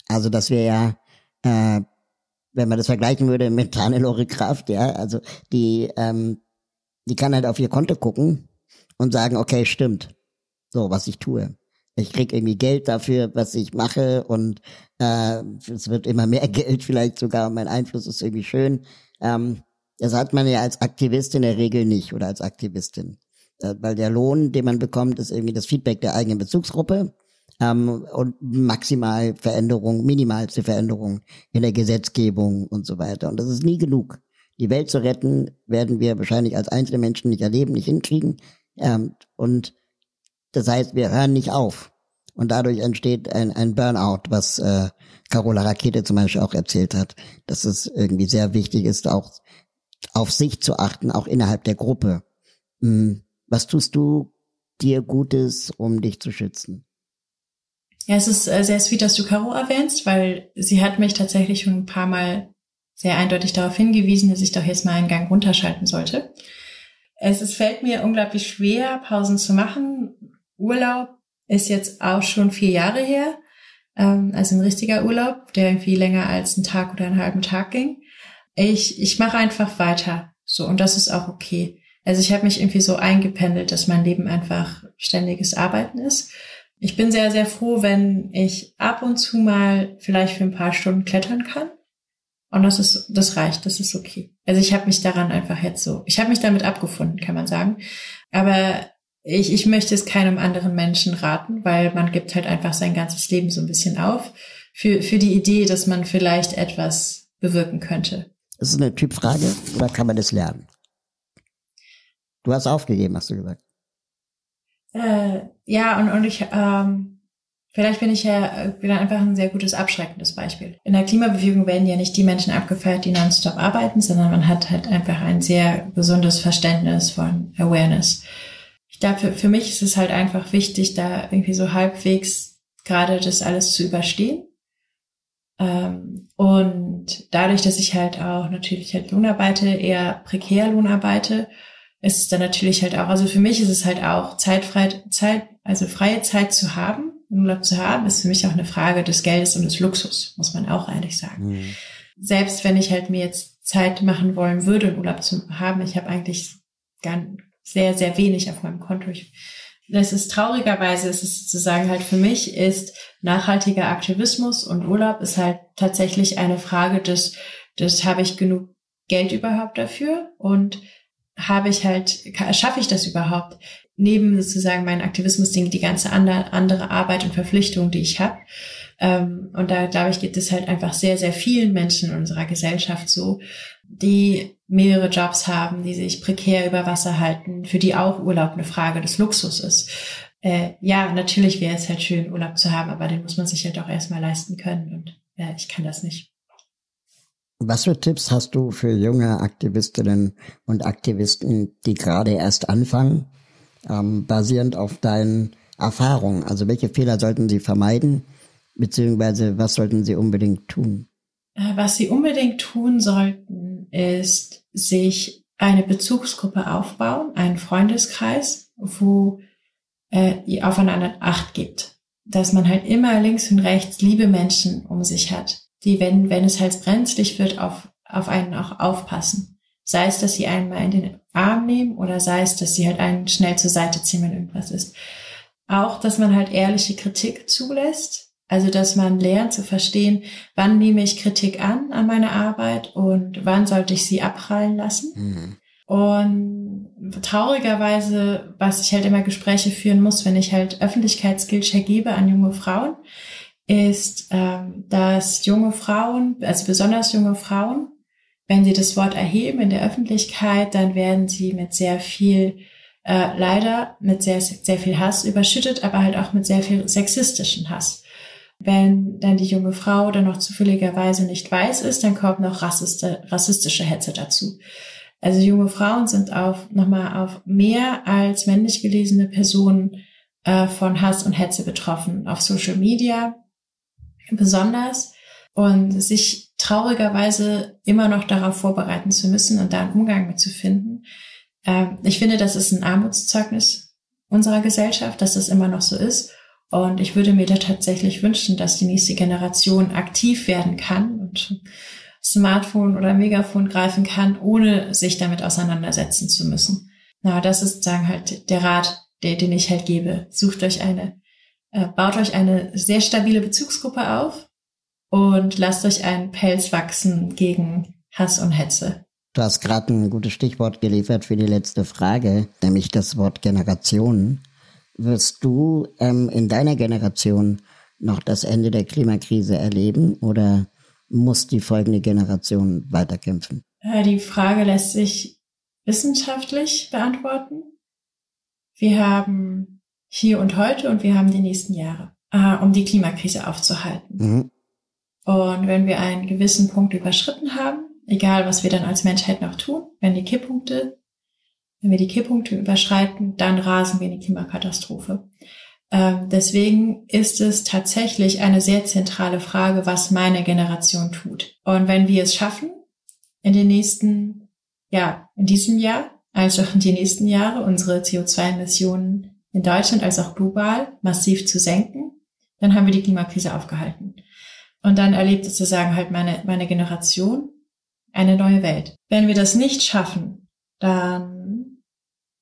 Also, 0.10 0.30
dass 0.30 0.50
wir 0.50 0.64
ja 0.64 0.98
äh, 1.44 1.82
wenn 2.54 2.70
man 2.70 2.78
das 2.78 2.88
vergleichen 2.88 3.28
würde 3.28 3.50
mit 3.50 3.78
Hannelore 3.78 4.26
Kraft, 4.26 4.70
ja, 4.70 4.92
also 4.92 5.20
die, 5.52 5.92
ähm, 5.96 6.42
die 7.06 7.16
kann 7.16 7.34
halt 7.34 7.46
auf 7.46 7.60
ihr 7.60 7.70
Konto 7.70 7.96
gucken 7.96 8.50
und 8.98 9.14
sagen, 9.14 9.38
okay, 9.38 9.66
stimmt, 9.66 10.16
so, 10.70 10.90
was 10.90 11.08
ich 11.08 11.20
tue. 11.20 11.56
Ich 11.96 12.14
krieg 12.14 12.34
irgendwie 12.34 12.58
Geld 12.58 12.88
dafür, 12.88 13.32
was 13.34 13.56
ich 13.56 13.74
mache 13.74 14.24
und 14.24 14.62
äh, 15.00 15.42
es 15.72 15.88
wird 15.90 16.06
immer 16.06 16.28
mehr 16.28 16.48
Geld 16.48 16.84
vielleicht 16.84 17.20
sogar 17.20 17.48
und 17.48 17.54
mein 17.54 17.68
Einfluss 17.68 18.08
ist 18.08 18.22
irgendwie 18.22 18.44
schön. 18.44 18.86
Ähm, 19.22 19.64
das 20.00 20.14
hat 20.14 20.34
man 20.34 20.48
ja 20.48 20.62
als 20.62 20.82
Aktivist 20.82 21.34
in 21.36 21.42
der 21.42 21.58
Regel 21.58 21.86
nicht 21.86 22.14
oder 22.14 22.28
als 22.28 22.42
Aktivistin. 22.42 23.18
Äh, 23.60 23.76
weil 23.80 23.96
der 23.96 24.10
Lohn, 24.10 24.52
den 24.52 24.66
man 24.66 24.80
bekommt, 24.80 25.20
ist 25.20 25.32
irgendwie 25.32 25.54
das 25.54 25.66
Feedback 25.66 26.02
der 26.02 26.16
eigenen 26.16 26.38
Bezugsgruppe 26.38 27.14
ähm, 27.60 28.06
und 28.12 28.36
maximal 28.42 29.36
Veränderung, 29.36 30.06
minimalste 30.06 30.64
Veränderung 30.64 31.22
in 31.52 31.62
der 31.62 31.72
Gesetzgebung 31.72 32.68
und 32.68 32.86
so 32.86 32.98
weiter. 32.98 33.30
Und 33.30 33.40
das 33.40 33.48
ist 33.48 33.64
nie 33.64 33.78
genug. 33.78 34.20
Die 34.60 34.70
Welt 34.70 34.90
zu 34.90 35.00
retten, 35.04 35.52
werden 35.68 36.00
wir 36.00 36.18
wahrscheinlich 36.18 36.58
als 36.58 36.68
einzelne 36.68 36.98
Menschen 36.98 37.30
nicht 37.30 37.42
erleben, 37.42 37.74
nicht 37.74 37.86
hinkriegen. 37.86 38.38
Ähm, 38.78 39.16
und 39.36 39.76
das 40.52 40.68
heißt, 40.68 40.96
wir 40.96 41.12
hören 41.12 41.34
nicht 41.34 41.52
auf. 41.52 41.92
Und 42.34 42.52
dadurch 42.52 42.80
entsteht 42.80 43.34
ein, 43.34 43.52
ein 43.52 43.76
Burnout, 43.76 44.24
was 44.30 44.60
äh, 44.60 44.90
Carola 45.30 45.64
Rakete 45.64 46.04
zum 46.04 46.16
Beispiel 46.16 46.42
auch 46.42 46.54
erzählt 46.54 46.94
hat, 46.94 47.16
dass 47.48 47.66
es 47.66 47.88
irgendwie 47.88 48.28
sehr 48.28 48.54
wichtig 48.54 48.86
ist, 48.86 49.08
auch 49.08 49.32
auf 50.14 50.32
sich 50.32 50.62
zu 50.62 50.78
achten, 50.78 51.12
auch 51.12 51.28
innerhalb 51.28 51.64
der 51.64 51.76
Gruppe. 51.76 52.24
Hm, 52.82 53.24
was 53.48 53.68
tust 53.68 53.96
du 53.96 54.34
dir 54.82 55.02
Gutes, 55.02 55.72
um 55.78 56.02
dich 56.02 56.20
zu 56.20 56.32
schützen? 56.32 56.87
Ja, 58.08 58.16
es 58.16 58.30
ist 58.30 58.48
äh, 58.48 58.64
sehr 58.64 58.80
sweet, 58.80 59.02
dass 59.02 59.16
du 59.16 59.26
Caro 59.26 59.52
erwähnst, 59.52 60.06
weil 60.06 60.50
sie 60.56 60.82
hat 60.82 60.98
mich 60.98 61.14
tatsächlich 61.14 61.62
schon 61.62 61.74
ein 61.74 61.86
paar 61.86 62.08
Mal 62.08 62.50
sehr 62.94 63.18
eindeutig 63.18 63.52
darauf 63.52 63.76
hingewiesen, 63.76 64.30
dass 64.30 64.42
ich 64.42 64.54
doch 64.54 64.64
jetzt 64.64 64.86
mal 64.86 64.94
einen 64.94 65.10
Gang 65.10 65.30
runterschalten 65.30 65.86
sollte. 65.86 66.34
Es, 67.18 67.42
es 67.42 67.54
fällt 67.54 67.84
mir 67.84 68.04
unglaublich 68.04 68.48
schwer, 68.48 69.00
Pausen 69.00 69.38
zu 69.38 69.54
machen. 69.54 70.16
Urlaub 70.58 71.10
ist 71.48 71.68
jetzt 71.68 72.02
auch 72.02 72.24
schon 72.24 72.50
vier 72.52 72.70
Jahre 72.70 73.02
her, 73.02 73.38
ähm, 73.98 74.32
also 74.34 74.56
ein 74.56 74.62
richtiger 74.62 75.04
Urlaub, 75.04 75.52
der 75.52 75.68
irgendwie 75.68 75.96
länger 75.96 76.28
als 76.30 76.56
einen 76.56 76.64
Tag 76.64 76.94
oder 76.94 77.08
einen 77.08 77.22
halben 77.22 77.42
Tag 77.42 77.72
ging. 77.72 77.98
Ich, 78.56 79.02
ich 79.02 79.20
mache 79.20 79.38
einfach 79.38 79.80
weiter. 79.80 80.34
So, 80.46 80.66
und 80.66 80.80
das 80.80 80.96
ist 80.96 81.10
auch 81.10 81.28
okay. 81.28 81.82
Also 82.06 82.22
ich 82.22 82.32
habe 82.32 82.46
mich 82.46 82.62
irgendwie 82.62 82.80
so 82.80 82.96
eingependelt, 82.96 83.74
dass 83.74 83.90
mein 83.90 84.06
Leben 84.06 84.30
einfach 84.30 84.86
ständiges 84.96 85.56
Arbeiten 85.56 86.00
ist. 86.00 86.32
Ich 86.80 86.96
bin 86.96 87.12
sehr, 87.12 87.32
sehr 87.32 87.46
froh, 87.46 87.82
wenn 87.82 88.30
ich 88.34 88.76
ab 88.78 89.02
und 89.02 89.18
zu 89.18 89.38
mal 89.38 89.96
vielleicht 90.00 90.38
für 90.38 90.44
ein 90.44 90.54
paar 90.54 90.74
Stunden 90.74 91.06
klettern 91.06 91.44
kann. 91.44 91.70
Und 92.50 92.64
das 92.64 92.80
ist, 92.80 93.08
das 93.10 93.36
reicht, 93.36 93.66
das 93.66 93.80
ist 93.80 93.96
okay. 93.96 94.34
Also 94.46 94.62
ich 94.62 94.74
habe 94.74 94.86
mich 94.86 95.02
daran 95.02 95.32
einfach 95.32 95.62
jetzt 95.62 95.84
so, 95.84 96.04
ich 96.06 96.20
habe 96.20 96.30
mich 96.30 96.40
damit 96.40 96.64
abgefunden, 96.64 97.20
kann 97.20 97.36
man 97.36 97.48
sagen. 97.48 97.78
Aber 98.32 98.90
ich, 99.24 99.52
ich 99.52 99.66
möchte 99.66 99.94
es 99.94 100.06
keinem 100.06 100.38
anderen 100.38 100.74
Menschen 100.74 101.14
raten, 101.14 101.66
weil 101.66 101.94
man 101.94 102.12
gibt 102.12 102.34
halt 102.36 102.46
einfach 102.46 102.74
sein 102.74 102.94
ganzes 102.94 103.30
Leben 103.30 103.50
so 103.50 103.60
ein 103.60 103.68
bisschen 103.68 103.98
auf 103.98 104.32
für, 104.74 105.02
für 105.02 105.20
die 105.20 105.34
Idee, 105.34 105.66
dass 105.66 105.88
man 105.88 106.06
vielleicht 106.06 106.58
etwas 106.58 107.30
bewirken 107.40 107.80
könnte. 107.80 108.32
Ist 108.60 108.70
es 108.70 108.78
eine 108.78 108.96
Typfrage 108.96 109.54
oder 109.76 109.90
kann 109.90 110.08
man 110.08 110.16
das 110.16 110.32
lernen? 110.32 110.68
Du 112.44 112.54
hast 112.54 112.68
aufgegeben, 112.68 113.16
hast 113.18 113.30
du 113.30 113.36
gesagt. 113.36 113.62
Äh, 114.94 115.42
ja, 115.66 116.00
und, 116.00 116.10
und 116.10 116.24
ich, 116.24 116.46
ähm, 116.52 117.20
vielleicht 117.74 118.00
bin 118.00 118.10
ich 118.10 118.24
ja 118.24 118.74
wieder 118.80 119.00
einfach 119.00 119.20
ein 119.20 119.36
sehr 119.36 119.50
gutes 119.50 119.74
abschreckendes 119.74 120.36
Beispiel. 120.36 120.80
In 120.84 120.94
der 120.94 121.06
Klimabewegung 121.06 121.68
werden 121.68 121.88
ja 121.88 121.96
nicht 121.96 122.18
die 122.18 122.24
Menschen 122.24 122.54
abgefeiert, 122.54 123.06
die 123.06 123.12
nonstop 123.12 123.58
arbeiten, 123.58 124.02
sondern 124.02 124.32
man 124.32 124.48
hat 124.48 124.70
halt 124.72 124.88
einfach 124.88 125.22
ein 125.22 125.42
sehr 125.42 125.92
gesundes 125.96 126.40
Verständnis 126.40 127.12
von 127.12 127.54
Awareness. 127.58 128.24
Ich 128.88 129.00
glaube, 129.00 129.20
für, 129.20 129.32
für 129.34 129.50
mich 129.50 129.70
ist 129.70 129.82
es 129.82 129.98
halt 129.98 130.12
einfach 130.12 130.54
wichtig, 130.54 130.94
da 130.96 131.26
irgendwie 131.26 131.54
so 131.54 131.74
halbwegs 131.74 132.62
gerade 132.84 133.20
das 133.20 133.42
alles 133.42 133.74
zu 133.74 133.84
überstehen. 133.84 134.48
Ähm, 135.60 136.30
und 136.36 137.34
dadurch, 137.34 137.62
dass 137.62 137.80
ich 137.80 137.96
halt 137.96 138.22
auch 138.22 138.50
natürlich 138.50 138.94
halt 138.94 139.12
Lohn 139.12 139.26
arbeite, 139.26 139.68
eher 139.68 140.22
prekär 140.26 140.72
Lohn 140.72 140.88
arbeite, 140.88 141.48
ist 142.02 142.20
es 142.20 142.28
dann 142.28 142.40
natürlich 142.40 142.84
halt 142.84 142.96
auch, 142.96 143.08
also 143.08 143.26
für 143.26 143.40
mich 143.40 143.62
ist 143.62 143.70
es 143.70 143.86
halt 143.86 144.04
auch 144.04 144.38
zeitfrei, 144.38 145.04
Zeit, 145.10 145.48
also 145.64 145.88
freie 145.88 146.22
Zeit 146.22 146.54
zu 146.54 146.76
haben, 146.76 147.14
Urlaub 147.30 147.66
zu 147.66 147.78
haben, 147.78 148.06
ist 148.06 148.22
für 148.22 148.28
mich 148.28 148.46
auch 148.46 148.54
eine 148.54 148.66
Frage 148.66 149.04
des 149.04 149.24
Geldes 149.24 149.56
und 149.56 149.64
des 149.64 149.80
Luxus, 149.80 150.34
muss 150.38 150.54
man 150.54 150.70
auch 150.70 150.88
ehrlich 150.88 151.18
sagen. 151.18 151.50
Mhm. 151.50 151.76
Selbst 152.20 152.64
wenn 152.64 152.78
ich 152.78 152.92
halt 152.92 153.10
mir 153.10 153.20
jetzt 153.20 153.66
Zeit 153.66 154.02
machen 154.02 154.36
wollen 154.36 154.66
würde, 154.66 154.96
Urlaub 154.96 155.22
zu 155.24 155.48
haben, 155.50 155.82
ich 155.82 155.98
habe 155.98 156.08
eigentlich 156.08 156.56
ganz 157.02 157.40
sehr, 157.64 157.96
sehr 157.96 158.18
wenig 158.18 158.50
auf 158.50 158.64
meinem 158.64 158.80
Konto. 158.80 159.10
Ich, 159.10 159.34
das 159.90 160.14
ist 160.14 160.32
traurigerweise, 160.32 161.10
ist 161.10 161.24
es 161.24 161.44
sozusagen 161.44 161.90
halt 161.90 162.02
für 162.02 162.16
mich 162.16 162.56
ist 162.56 162.96
nachhaltiger 163.22 163.90
Aktivismus 163.90 164.64
und 164.64 164.88
Urlaub 164.88 165.22
ist 165.22 165.38
halt 165.38 165.60
tatsächlich 165.76 166.38
eine 166.38 166.58
Frage 166.58 167.02
des, 167.02 167.36
des 167.78 168.06
habe 168.06 168.22
ich 168.22 168.38
genug 168.38 168.70
Geld 169.10 169.32
überhaupt 169.32 169.78
dafür 169.78 170.32
und 170.38 170.82
habe 171.38 171.70
ich 171.70 171.86
halt, 171.86 172.24
schaffe 172.52 172.80
ich 172.80 172.88
das 172.88 173.06
überhaupt? 173.06 173.58
Neben 173.96 174.42
sozusagen 174.42 174.86
meinen 174.86 175.02
Aktivismus-Ding, 175.02 175.70
die 175.70 175.80
ganze 175.80 176.12
andere, 176.12 176.92
Arbeit 176.92 177.24
und 177.24 177.34
Verpflichtung, 177.34 177.90
die 177.90 178.02
ich 178.02 178.20
habe. 178.20 178.38
Ähm, 179.00 179.50
und 179.54 179.72
da, 179.72 179.86
glaube 179.86 180.10
ich, 180.10 180.20
gibt 180.20 180.38
es 180.38 180.52
halt 180.52 180.68
einfach 180.68 180.94
sehr, 180.94 181.18
sehr 181.18 181.34
vielen 181.34 181.74
Menschen 181.74 182.12
in 182.12 182.18
unserer 182.18 182.46
Gesellschaft 182.46 183.10
so, 183.10 183.40
die 183.84 184.56
mehrere 184.68 185.10
Jobs 185.10 185.48
haben, 185.48 185.84
die 185.84 185.94
sich 185.94 186.22
prekär 186.22 186.68
über 186.68 186.86
Wasser 186.86 187.20
halten, 187.20 187.66
für 187.66 187.80
die 187.80 187.96
auch 187.96 188.20
Urlaub 188.20 188.54
eine 188.54 188.64
Frage 188.64 189.02
des 189.02 189.18
Luxus 189.18 189.60
ist. 189.60 189.90
Äh, 190.42 190.72
ja, 190.82 191.12
natürlich 191.14 191.62
wäre 191.62 191.76
es 191.76 191.90
halt 191.90 192.02
schön, 192.02 192.32
Urlaub 192.32 192.58
zu 192.58 192.72
haben, 192.72 192.90
aber 192.90 193.08
den 193.08 193.24
muss 193.24 193.38
man 193.38 193.48
sich 193.48 193.66
halt 193.66 193.80
auch 193.80 193.90
erstmal 193.90 194.22
leisten 194.22 194.58
können. 194.58 194.94
Und 194.94 195.20
ja, 195.36 195.54
ich 195.56 195.68
kann 195.68 195.86
das 195.86 196.04
nicht. 196.04 196.32
Was 197.60 197.86
für 197.86 198.00
Tipps 198.00 198.30
hast 198.30 198.54
du 198.54 198.70
für 198.70 198.92
junge 198.92 199.40
Aktivistinnen 199.40 200.34
und 200.66 200.86
Aktivisten, 200.86 201.76
die 201.88 201.96
gerade 201.96 202.32
erst 202.32 202.70
anfangen, 202.70 203.26
ähm, 203.90 204.28
basierend 204.28 204.76
auf 204.76 205.00
deinen 205.00 205.56
Erfahrungen? 205.80 206.44
Also 206.44 206.68
welche 206.68 206.90
Fehler 206.90 207.20
sollten 207.20 207.50
sie 207.50 207.60
vermeiden, 207.60 208.26
beziehungsweise 208.76 209.58
was 209.58 209.74
sollten 209.74 210.04
sie 210.04 210.16
unbedingt 210.16 210.68
tun? 210.68 211.08
Äh, 211.56 211.76
was 211.76 211.98
sie 211.98 212.10
unbedingt 212.10 212.62
tun 212.62 213.00
sollten, 213.00 213.88
ist 213.90 214.64
sich 214.74 215.44
eine 215.58 215.82
Bezugsgruppe 215.82 216.72
aufbauen, 216.72 217.36
einen 217.36 217.58
Freundeskreis, 217.58 218.72
wo 218.76 219.40
äh, 220.12 220.44
ihr 220.46 220.68
aufeinander 220.68 221.16
Acht 221.22 221.56
gibt. 221.56 221.96
Dass 222.24 222.54
man 222.54 222.68
halt 222.68 222.86
immer 222.86 223.20
links 223.20 223.50
und 223.52 223.60
rechts 223.60 224.02
liebe 224.02 224.28
Menschen 224.28 224.86
um 224.86 225.04
sich 225.04 225.32
hat 225.32 225.67
die, 225.88 226.02
wenn, 226.02 226.30
wenn 226.30 226.44
es 226.44 226.60
halt 226.60 226.84
brenzlig 226.84 227.40
wird, 227.40 227.60
auf, 227.60 227.88
auf 228.04 228.28
einen 228.28 228.54
auch 228.54 228.80
aufpassen. 228.80 229.58
Sei 229.84 230.06
es, 230.06 230.20
dass 230.20 230.36
sie 230.36 230.48
einen 230.48 230.68
mal 230.68 230.84
in 230.84 230.92
den 230.92 231.20
Arm 231.32 231.66
nehmen 231.66 231.98
oder 231.98 232.20
sei 232.20 232.42
es, 232.42 232.58
dass 232.58 232.76
sie 232.76 232.86
halt 232.86 233.00
einen 233.00 233.30
schnell 233.30 233.58
zur 233.58 233.70
Seite 233.70 234.04
ziehen, 234.04 234.22
wenn 234.22 234.34
irgendwas 234.34 234.70
ist. 234.70 234.96
Auch, 235.68 236.02
dass 236.02 236.18
man 236.18 236.36
halt 236.36 236.52
ehrliche 236.52 236.96
Kritik 236.96 237.50
zulässt. 237.50 238.34
Also, 238.50 238.70
dass 238.70 238.96
man 238.96 239.20
lernt 239.20 239.54
zu 239.54 239.62
verstehen, 239.62 240.24
wann 240.56 240.78
nehme 240.78 241.04
ich 241.04 241.18
Kritik 241.18 241.62
an, 241.62 241.92
an 241.92 242.08
meine 242.08 242.32
Arbeit 242.32 242.96
und 242.96 243.46
wann 243.46 243.68
sollte 243.68 243.94
ich 243.94 244.06
sie 244.06 244.22
abprallen 244.22 244.78
lassen. 244.78 245.14
Mhm. 245.16 245.58
Und 245.86 247.22
traurigerweise, 247.22 248.56
was 248.58 248.82
ich 248.82 248.94
halt 248.94 249.06
immer 249.06 249.22
Gespräche 249.22 249.70
führen 249.70 250.02
muss, 250.02 250.26
wenn 250.26 250.36
ich 250.36 250.54
halt 250.54 250.82
Öffentlichkeitsskillshare 250.82 251.84
gebe 251.84 252.14
an 252.14 252.30
junge 252.30 252.54
Frauen, 252.54 252.96
ist, 253.68 254.28
ähm, 254.32 254.86
dass 254.88 255.46
junge 255.46 255.74
Frauen, 255.74 256.38
also 256.42 256.66
besonders 256.66 257.12
junge 257.12 257.36
Frauen, 257.36 257.90
wenn 258.48 258.64
sie 258.64 258.74
das 258.74 258.96
Wort 258.96 259.14
erheben 259.14 259.60
in 259.60 259.70
der 259.70 259.84
Öffentlichkeit, 259.84 260.74
dann 260.74 260.96
werden 260.96 261.28
sie 261.28 261.54
mit 261.54 261.74
sehr 261.74 262.00
viel, 262.00 262.60
äh, 263.04 263.38
leider 263.38 263.98
mit 264.00 264.24
sehr, 264.24 264.40
sehr 264.40 264.78
viel 264.78 264.98
Hass 264.98 265.26
überschüttet, 265.26 265.84
aber 265.84 266.02
halt 266.02 266.16
auch 266.16 266.32
mit 266.32 266.46
sehr 266.46 266.64
viel 266.64 266.88
sexistischen 266.88 267.70
Hass. 267.70 268.04
Wenn 268.58 269.20
dann 269.20 269.38
die 269.38 269.46
junge 269.46 269.74
Frau 269.74 270.12
dann 270.12 270.26
noch 270.26 270.38
zufälligerweise 270.38 271.26
nicht 271.26 271.52
weiß 271.52 271.82
ist, 271.82 272.04
dann 272.04 272.16
kommt 272.16 272.40
noch 272.40 272.62
rassiste, 272.62 273.24
rassistische 273.28 273.84
Hetze 273.84 274.14
dazu. 274.14 274.58
Also 275.20 275.42
junge 275.42 275.68
Frauen 275.68 276.08
sind 276.08 276.32
auf 276.32 276.72
nochmal 276.72 277.22
auf 277.22 277.42
mehr 277.46 278.08
als 278.08 278.48
männlich 278.48 278.82
gelesene 278.82 279.28
Personen 279.28 279.98
äh, 280.44 280.68
von 280.68 281.02
Hass 281.02 281.24
und 281.24 281.34
Hetze 281.34 281.64
betroffen. 281.64 282.28
Auf 282.28 282.42
Social 282.42 282.78
Media, 282.78 283.36
besonders 284.32 285.14
und 285.54 285.92
sich 286.02 286.54
traurigerweise 286.58 287.80
immer 287.84 288.08
noch 288.08 288.26
darauf 288.26 288.58
vorbereiten 288.58 289.12
zu 289.12 289.28
müssen 289.28 289.60
und 289.60 289.74
da 289.74 289.82
einen 289.82 289.94
Umgang 289.94 290.28
mit 290.28 290.40
zu 290.40 290.50
finden. 290.50 291.04
Ähm, 291.66 292.00
ich 292.04 292.20
finde, 292.20 292.38
das 292.38 292.56
ist 292.56 292.72
ein 292.72 292.84
Armutszeugnis 292.84 293.96
unserer 294.30 294.62
Gesellschaft, 294.62 295.22
dass 295.22 295.36
das 295.36 295.50
immer 295.50 295.68
noch 295.68 295.82
so 295.82 295.96
ist. 295.98 296.32
Und 296.70 297.00
ich 297.00 297.16
würde 297.16 297.34
mir 297.34 297.46
da 297.46 297.56
tatsächlich 297.56 298.24
wünschen, 298.24 298.58
dass 298.58 298.78
die 298.78 298.86
nächste 298.86 299.16
Generation 299.16 299.92
aktiv 299.92 300.48
werden 300.48 300.76
kann 300.76 301.20
und 301.20 301.62
Smartphone 302.22 302.98
oder 302.98 303.14
Megafon 303.14 303.70
greifen 303.70 304.04
kann, 304.04 304.38
ohne 304.40 304.94
sich 304.94 305.18
damit 305.18 305.44
auseinandersetzen 305.44 306.28
zu 306.28 306.46
müssen. 306.46 306.92
Na, 307.22 307.40
das 307.40 307.64
ist 307.64 307.84
sagen 307.84 308.08
halt 308.08 308.50
der 308.50 308.64
Rat, 308.64 309.06
den 309.24 309.52
ich 309.52 309.70
halt 309.70 309.86
gebe. 309.86 310.28
Sucht 310.30 310.62
euch 310.64 310.82
eine 310.82 311.20
äh, 311.72 311.88
baut 311.88 312.18
euch 312.18 312.34
eine 312.34 312.72
sehr 312.78 313.02
stabile 313.02 313.42
Bezugsgruppe 313.42 314.20
auf 314.20 314.48
und 315.10 315.58
lasst 315.58 315.86
euch 315.86 316.04
einen 316.04 316.32
Pelz 316.32 316.72
wachsen 316.72 317.36
gegen 317.36 317.96
Hass 318.12 318.40
und 318.40 318.52
Hetze. 318.52 319.06
Du 319.34 319.42
hast 319.42 319.62
gerade 319.62 319.94
ein 319.94 320.10
gutes 320.10 320.34
Stichwort 320.34 320.82
geliefert 320.82 321.26
für 321.26 321.36
die 321.36 321.46
letzte 321.46 321.86
Frage, 321.86 322.48
nämlich 322.64 322.90
das 322.90 323.18
Wort 323.18 323.42
Generation. 323.42 324.42
Wirst 324.98 325.44
du 325.44 325.88
ähm, 326.00 326.28
in 326.30 326.50
deiner 326.50 326.76
Generation 326.76 327.62
noch 328.00 328.20
das 328.20 328.44
Ende 328.44 328.72
der 328.72 328.86
Klimakrise 328.86 329.56
erleben 329.56 330.16
oder 330.16 330.68
muss 331.10 331.48
die 331.48 331.60
folgende 331.60 332.02
Generation 332.02 332.86
weiterkämpfen? 332.92 333.64
Äh, 333.80 334.04
die 334.04 334.20
Frage 334.20 334.64
lässt 334.64 334.94
sich 334.94 335.40
wissenschaftlich 335.86 336.90
beantworten. 336.92 337.64
Wir 338.76 339.08
haben 339.08 339.77
hier 340.08 340.40
und 340.40 340.58
heute 340.58 340.90
und 340.90 341.04
wir 341.04 341.18
haben 341.18 341.32
die 341.32 341.40
nächsten 341.40 341.74
Jahre, 341.74 342.14
äh, 342.32 342.56
um 342.56 342.74
die 342.74 342.86
Klimakrise 342.86 343.48
aufzuhalten. 343.48 344.18
Mhm. 344.18 344.52
Und 345.26 345.68
wenn 345.68 345.88
wir 345.88 346.00
einen 346.00 346.28
gewissen 346.28 346.70
Punkt 346.70 346.94
überschritten 346.94 347.56
haben, 347.56 347.86
egal 348.08 348.46
was 348.46 348.64
wir 348.64 348.70
dann 348.70 348.86
als 348.86 349.04
Menschheit 349.04 349.42
noch 349.42 349.56
tun, 349.56 349.84
wenn 350.00 350.16
die 350.16 350.24
Kipppunkte, 350.24 351.00
wenn 351.82 351.92
wir 351.92 351.98
die 351.98 352.08
Kipppunkte 352.08 352.58
überschreiten, 352.58 353.36
dann 353.38 353.60
rasen 353.60 354.00
wir 354.00 354.08
in 354.08 354.20
die 354.20 354.26
Klimakatastrophe. 354.26 355.30
Ähm, 355.92 356.30
deswegen 356.30 357.06
ist 357.08 357.40
es 357.40 357.64
tatsächlich 357.64 358.42
eine 358.42 358.62
sehr 358.62 358.86
zentrale 358.86 359.40
Frage, 359.40 359.86
was 359.86 360.12
meine 360.12 360.44
Generation 360.44 361.12
tut. 361.12 361.56
Und 361.64 361.88
wenn 361.88 362.08
wir 362.08 362.24
es 362.24 362.36
schaffen, 362.36 362.72
in 363.42 363.54
den 363.54 363.68
nächsten, 363.68 364.50
ja, 364.90 365.30
in 365.36 365.46
diesem 365.46 365.78
Jahr, 365.78 366.12
als 366.34 366.60
auch 366.60 366.74
in 366.74 366.80
die 366.80 366.92
nächsten 366.92 367.28
Jahre 367.28 367.64
unsere 367.64 368.00
CO2-Emissionen 368.00 369.37
in 369.58 369.64
Deutschland 369.64 370.04
als 370.04 370.20
auch 370.20 370.36
global 370.36 370.94
massiv 371.02 371.48
zu 371.48 371.58
senken, 371.58 372.12
dann 372.60 372.76
haben 372.76 372.86
wir 372.86 372.94
die 372.94 373.02
Klimakrise 373.02 373.56
aufgehalten. 373.56 374.16
Und 374.84 375.00
dann 375.00 375.14
erlebt 375.14 375.46
sozusagen 375.46 375.96
halt 375.96 376.12
meine, 376.12 376.44
meine 376.46 376.68
Generation 376.68 377.50
eine 378.14 378.38
neue 378.38 378.62
Welt. 378.62 378.96
Wenn 379.10 379.28
wir 379.28 379.34
das 379.34 379.56
nicht 379.56 379.82
schaffen, 379.82 380.48
dann 380.78 381.80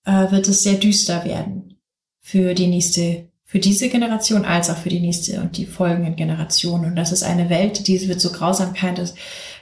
äh, 0.04 0.30
wird 0.30 0.46
es 0.50 0.64
sehr 0.64 0.76
düster 0.76 1.24
werden 1.24 1.80
für 2.20 2.54
die 2.54 2.68
nächste 2.68 3.30
für 3.48 3.60
diese 3.60 3.88
Generation 3.88 4.44
als 4.44 4.70
auch 4.70 4.76
für 4.76 4.90
die 4.90 5.00
nächste 5.00 5.40
und 5.40 5.56
die 5.56 5.66
folgenden 5.68 6.18
Generationen. 6.18 6.86
Und 6.86 6.96
das 6.96 7.14
ist 7.14 7.24
eine 7.24 7.50
Welt, 7.50 7.88
die 7.88 8.10
wird 8.10 8.20
so 8.20 8.32
Grausamkeit, 8.32 8.98
das, 8.98 9.14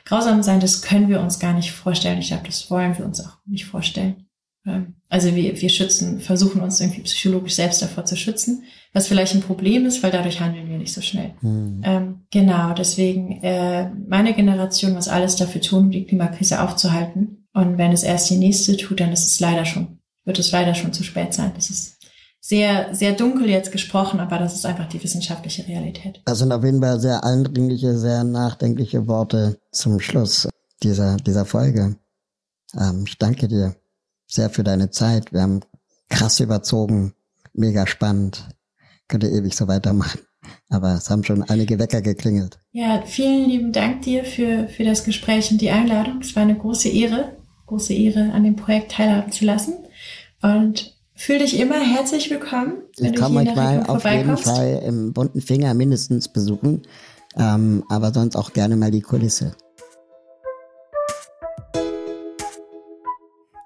grausam 0.05 0.41
sein, 0.41 0.61
das 0.61 0.81
können 0.81 1.09
wir 1.09 1.19
uns 1.19 1.38
gar 1.38 1.53
nicht 1.53 1.73
vorstellen. 1.73 2.17
Ich 2.19 2.30
glaube, 2.30 2.47
das 2.47 2.71
wollen 2.71 2.97
wir 2.97 3.05
uns 3.05 3.23
auch 3.23 3.38
nicht 3.45 3.65
vorstellen. 3.65 4.23
Ähm, 4.65 4.95
also 5.10 5.35
wir, 5.35 5.60
wir 5.61 5.69
schützen, 5.69 6.19
versuchen 6.19 6.61
uns 6.61 6.80
irgendwie 6.80 7.02
psychologisch 7.02 7.56
selbst 7.56 7.81
davor 7.81 8.06
zu 8.06 8.15
schützen, 8.15 8.64
was 8.94 9.07
vielleicht 9.07 9.35
ein 9.35 9.41
Problem 9.41 9.85
ist, 9.85 10.02
weil 10.03 10.11
dadurch 10.11 10.40
handeln 10.40 10.69
wir 10.69 10.77
nicht 10.77 10.94
so 10.94 11.02
schnell. 11.02 11.34
Mhm. 11.41 11.81
Ähm, 11.84 12.22
genau, 12.31 12.73
deswegen 12.73 13.41
äh, 13.44 13.90
meine 14.07 14.34
Generation 14.34 14.94
muss 14.94 15.07
alles 15.07 15.35
dafür 15.35 15.61
tun, 15.61 15.91
die 15.91 16.06
Klimakrise 16.06 16.61
aufzuhalten. 16.61 17.48
Und 17.53 17.77
wenn 17.77 17.91
es 17.91 18.03
erst 18.03 18.30
die 18.30 18.38
nächste 18.38 18.77
tut, 18.77 18.99
dann 18.99 19.11
ist 19.11 19.26
es 19.26 19.40
leider 19.40 19.65
schon, 19.65 19.99
wird 20.26 20.40
es 20.40 20.52
leider 20.52 20.73
schon 20.73 20.94
zu 20.94 21.03
spät 21.03 21.34
sein. 21.34 21.52
Das 21.56 21.69
ist 21.69 21.98
sehr, 22.40 22.94
sehr 22.94 23.14
dunkel 23.14 23.49
jetzt 23.49 23.72
gesprochen, 23.72 24.19
aber 24.19 24.38
das 24.38 24.56
ist 24.56 24.65
einfach 24.65 24.90
die 24.90 25.02
wissenschaftliche 25.02 25.68
Realität. 25.68 26.22
Das 26.26 26.40
sind 26.40 26.52
auf 26.52 26.64
jeden 26.64 26.81
Fall 26.81 26.99
sehr 26.99 27.23
eindringliche, 27.23 27.98
sehr 27.98 28.23
nachdenkliche 28.23 29.07
Worte 29.07 29.60
zum 29.72 29.99
Schluss 29.99 30.49
dieser, 30.81 31.18
dieser 31.18 31.45
Folge. 31.45 31.95
Ähm, 32.77 33.06
ich 33.07 33.18
danke 33.18 33.48
dir 33.48 33.76
sehr 34.34 34.49
für 34.49 34.64
deine 34.64 34.89
Zeit. 34.89 35.31
Wir 35.31 35.41
haben 35.41 35.61
krass 36.10 36.39
überzogen, 36.39 37.14
mega 37.53 37.88
spannend. 37.88 38.49
Könnte 39.07 39.27
ewig 39.27 39.55
so 39.55 39.68
weitermachen. 39.68 40.22
Aber 40.69 40.95
es 40.95 41.10
haben 41.10 41.23
schon 41.23 41.43
einige 41.43 41.80
Wecker 41.80 42.01
geklingelt. 42.01 42.60
Ja, 42.72 43.03
vielen 43.05 43.47
lieben 43.47 43.72
Dank 43.72 44.01
dir 44.01 44.26
für, 44.26 44.68
für 44.68 44.84
das 44.84 45.03
Gespräch 45.03 45.51
und 45.51 45.61
die 45.61 45.69
Einladung. 45.69 46.19
Es 46.22 46.35
war 46.35 46.43
eine 46.43 46.57
große 46.57 46.89
Ehre, 46.89 47.38
große 47.68 47.93
Ehre, 47.93 48.31
an 48.34 48.43
dem 48.43 48.55
Projekt 48.55 48.91
teilhaben 48.91 49.31
zu 49.31 49.45
lassen. 49.45 49.73
Und 50.41 50.93
Fühl 51.15 51.38
dich 51.38 51.60
immer 51.60 51.80
herzlich 51.80 52.30
willkommen. 52.31 52.73
Wenn 52.97 53.14
ich 53.14 53.19
kann 53.19 53.38
euch 53.38 53.55
mal 53.55 53.84
auf 53.85 54.03
jeden 54.03 54.35
Fall 54.35 54.81
im 54.85 55.14
bunten 55.14 55.41
Finger 55.41 55.73
mindestens 55.76 56.27
besuchen, 56.27 56.81
ähm, 57.38 57.84
aber 57.88 58.11
sonst 58.11 58.35
auch 58.35 58.51
gerne 58.51 58.76
mal 58.76 58.89
die 58.89 59.01
Kulisse. 59.01 59.55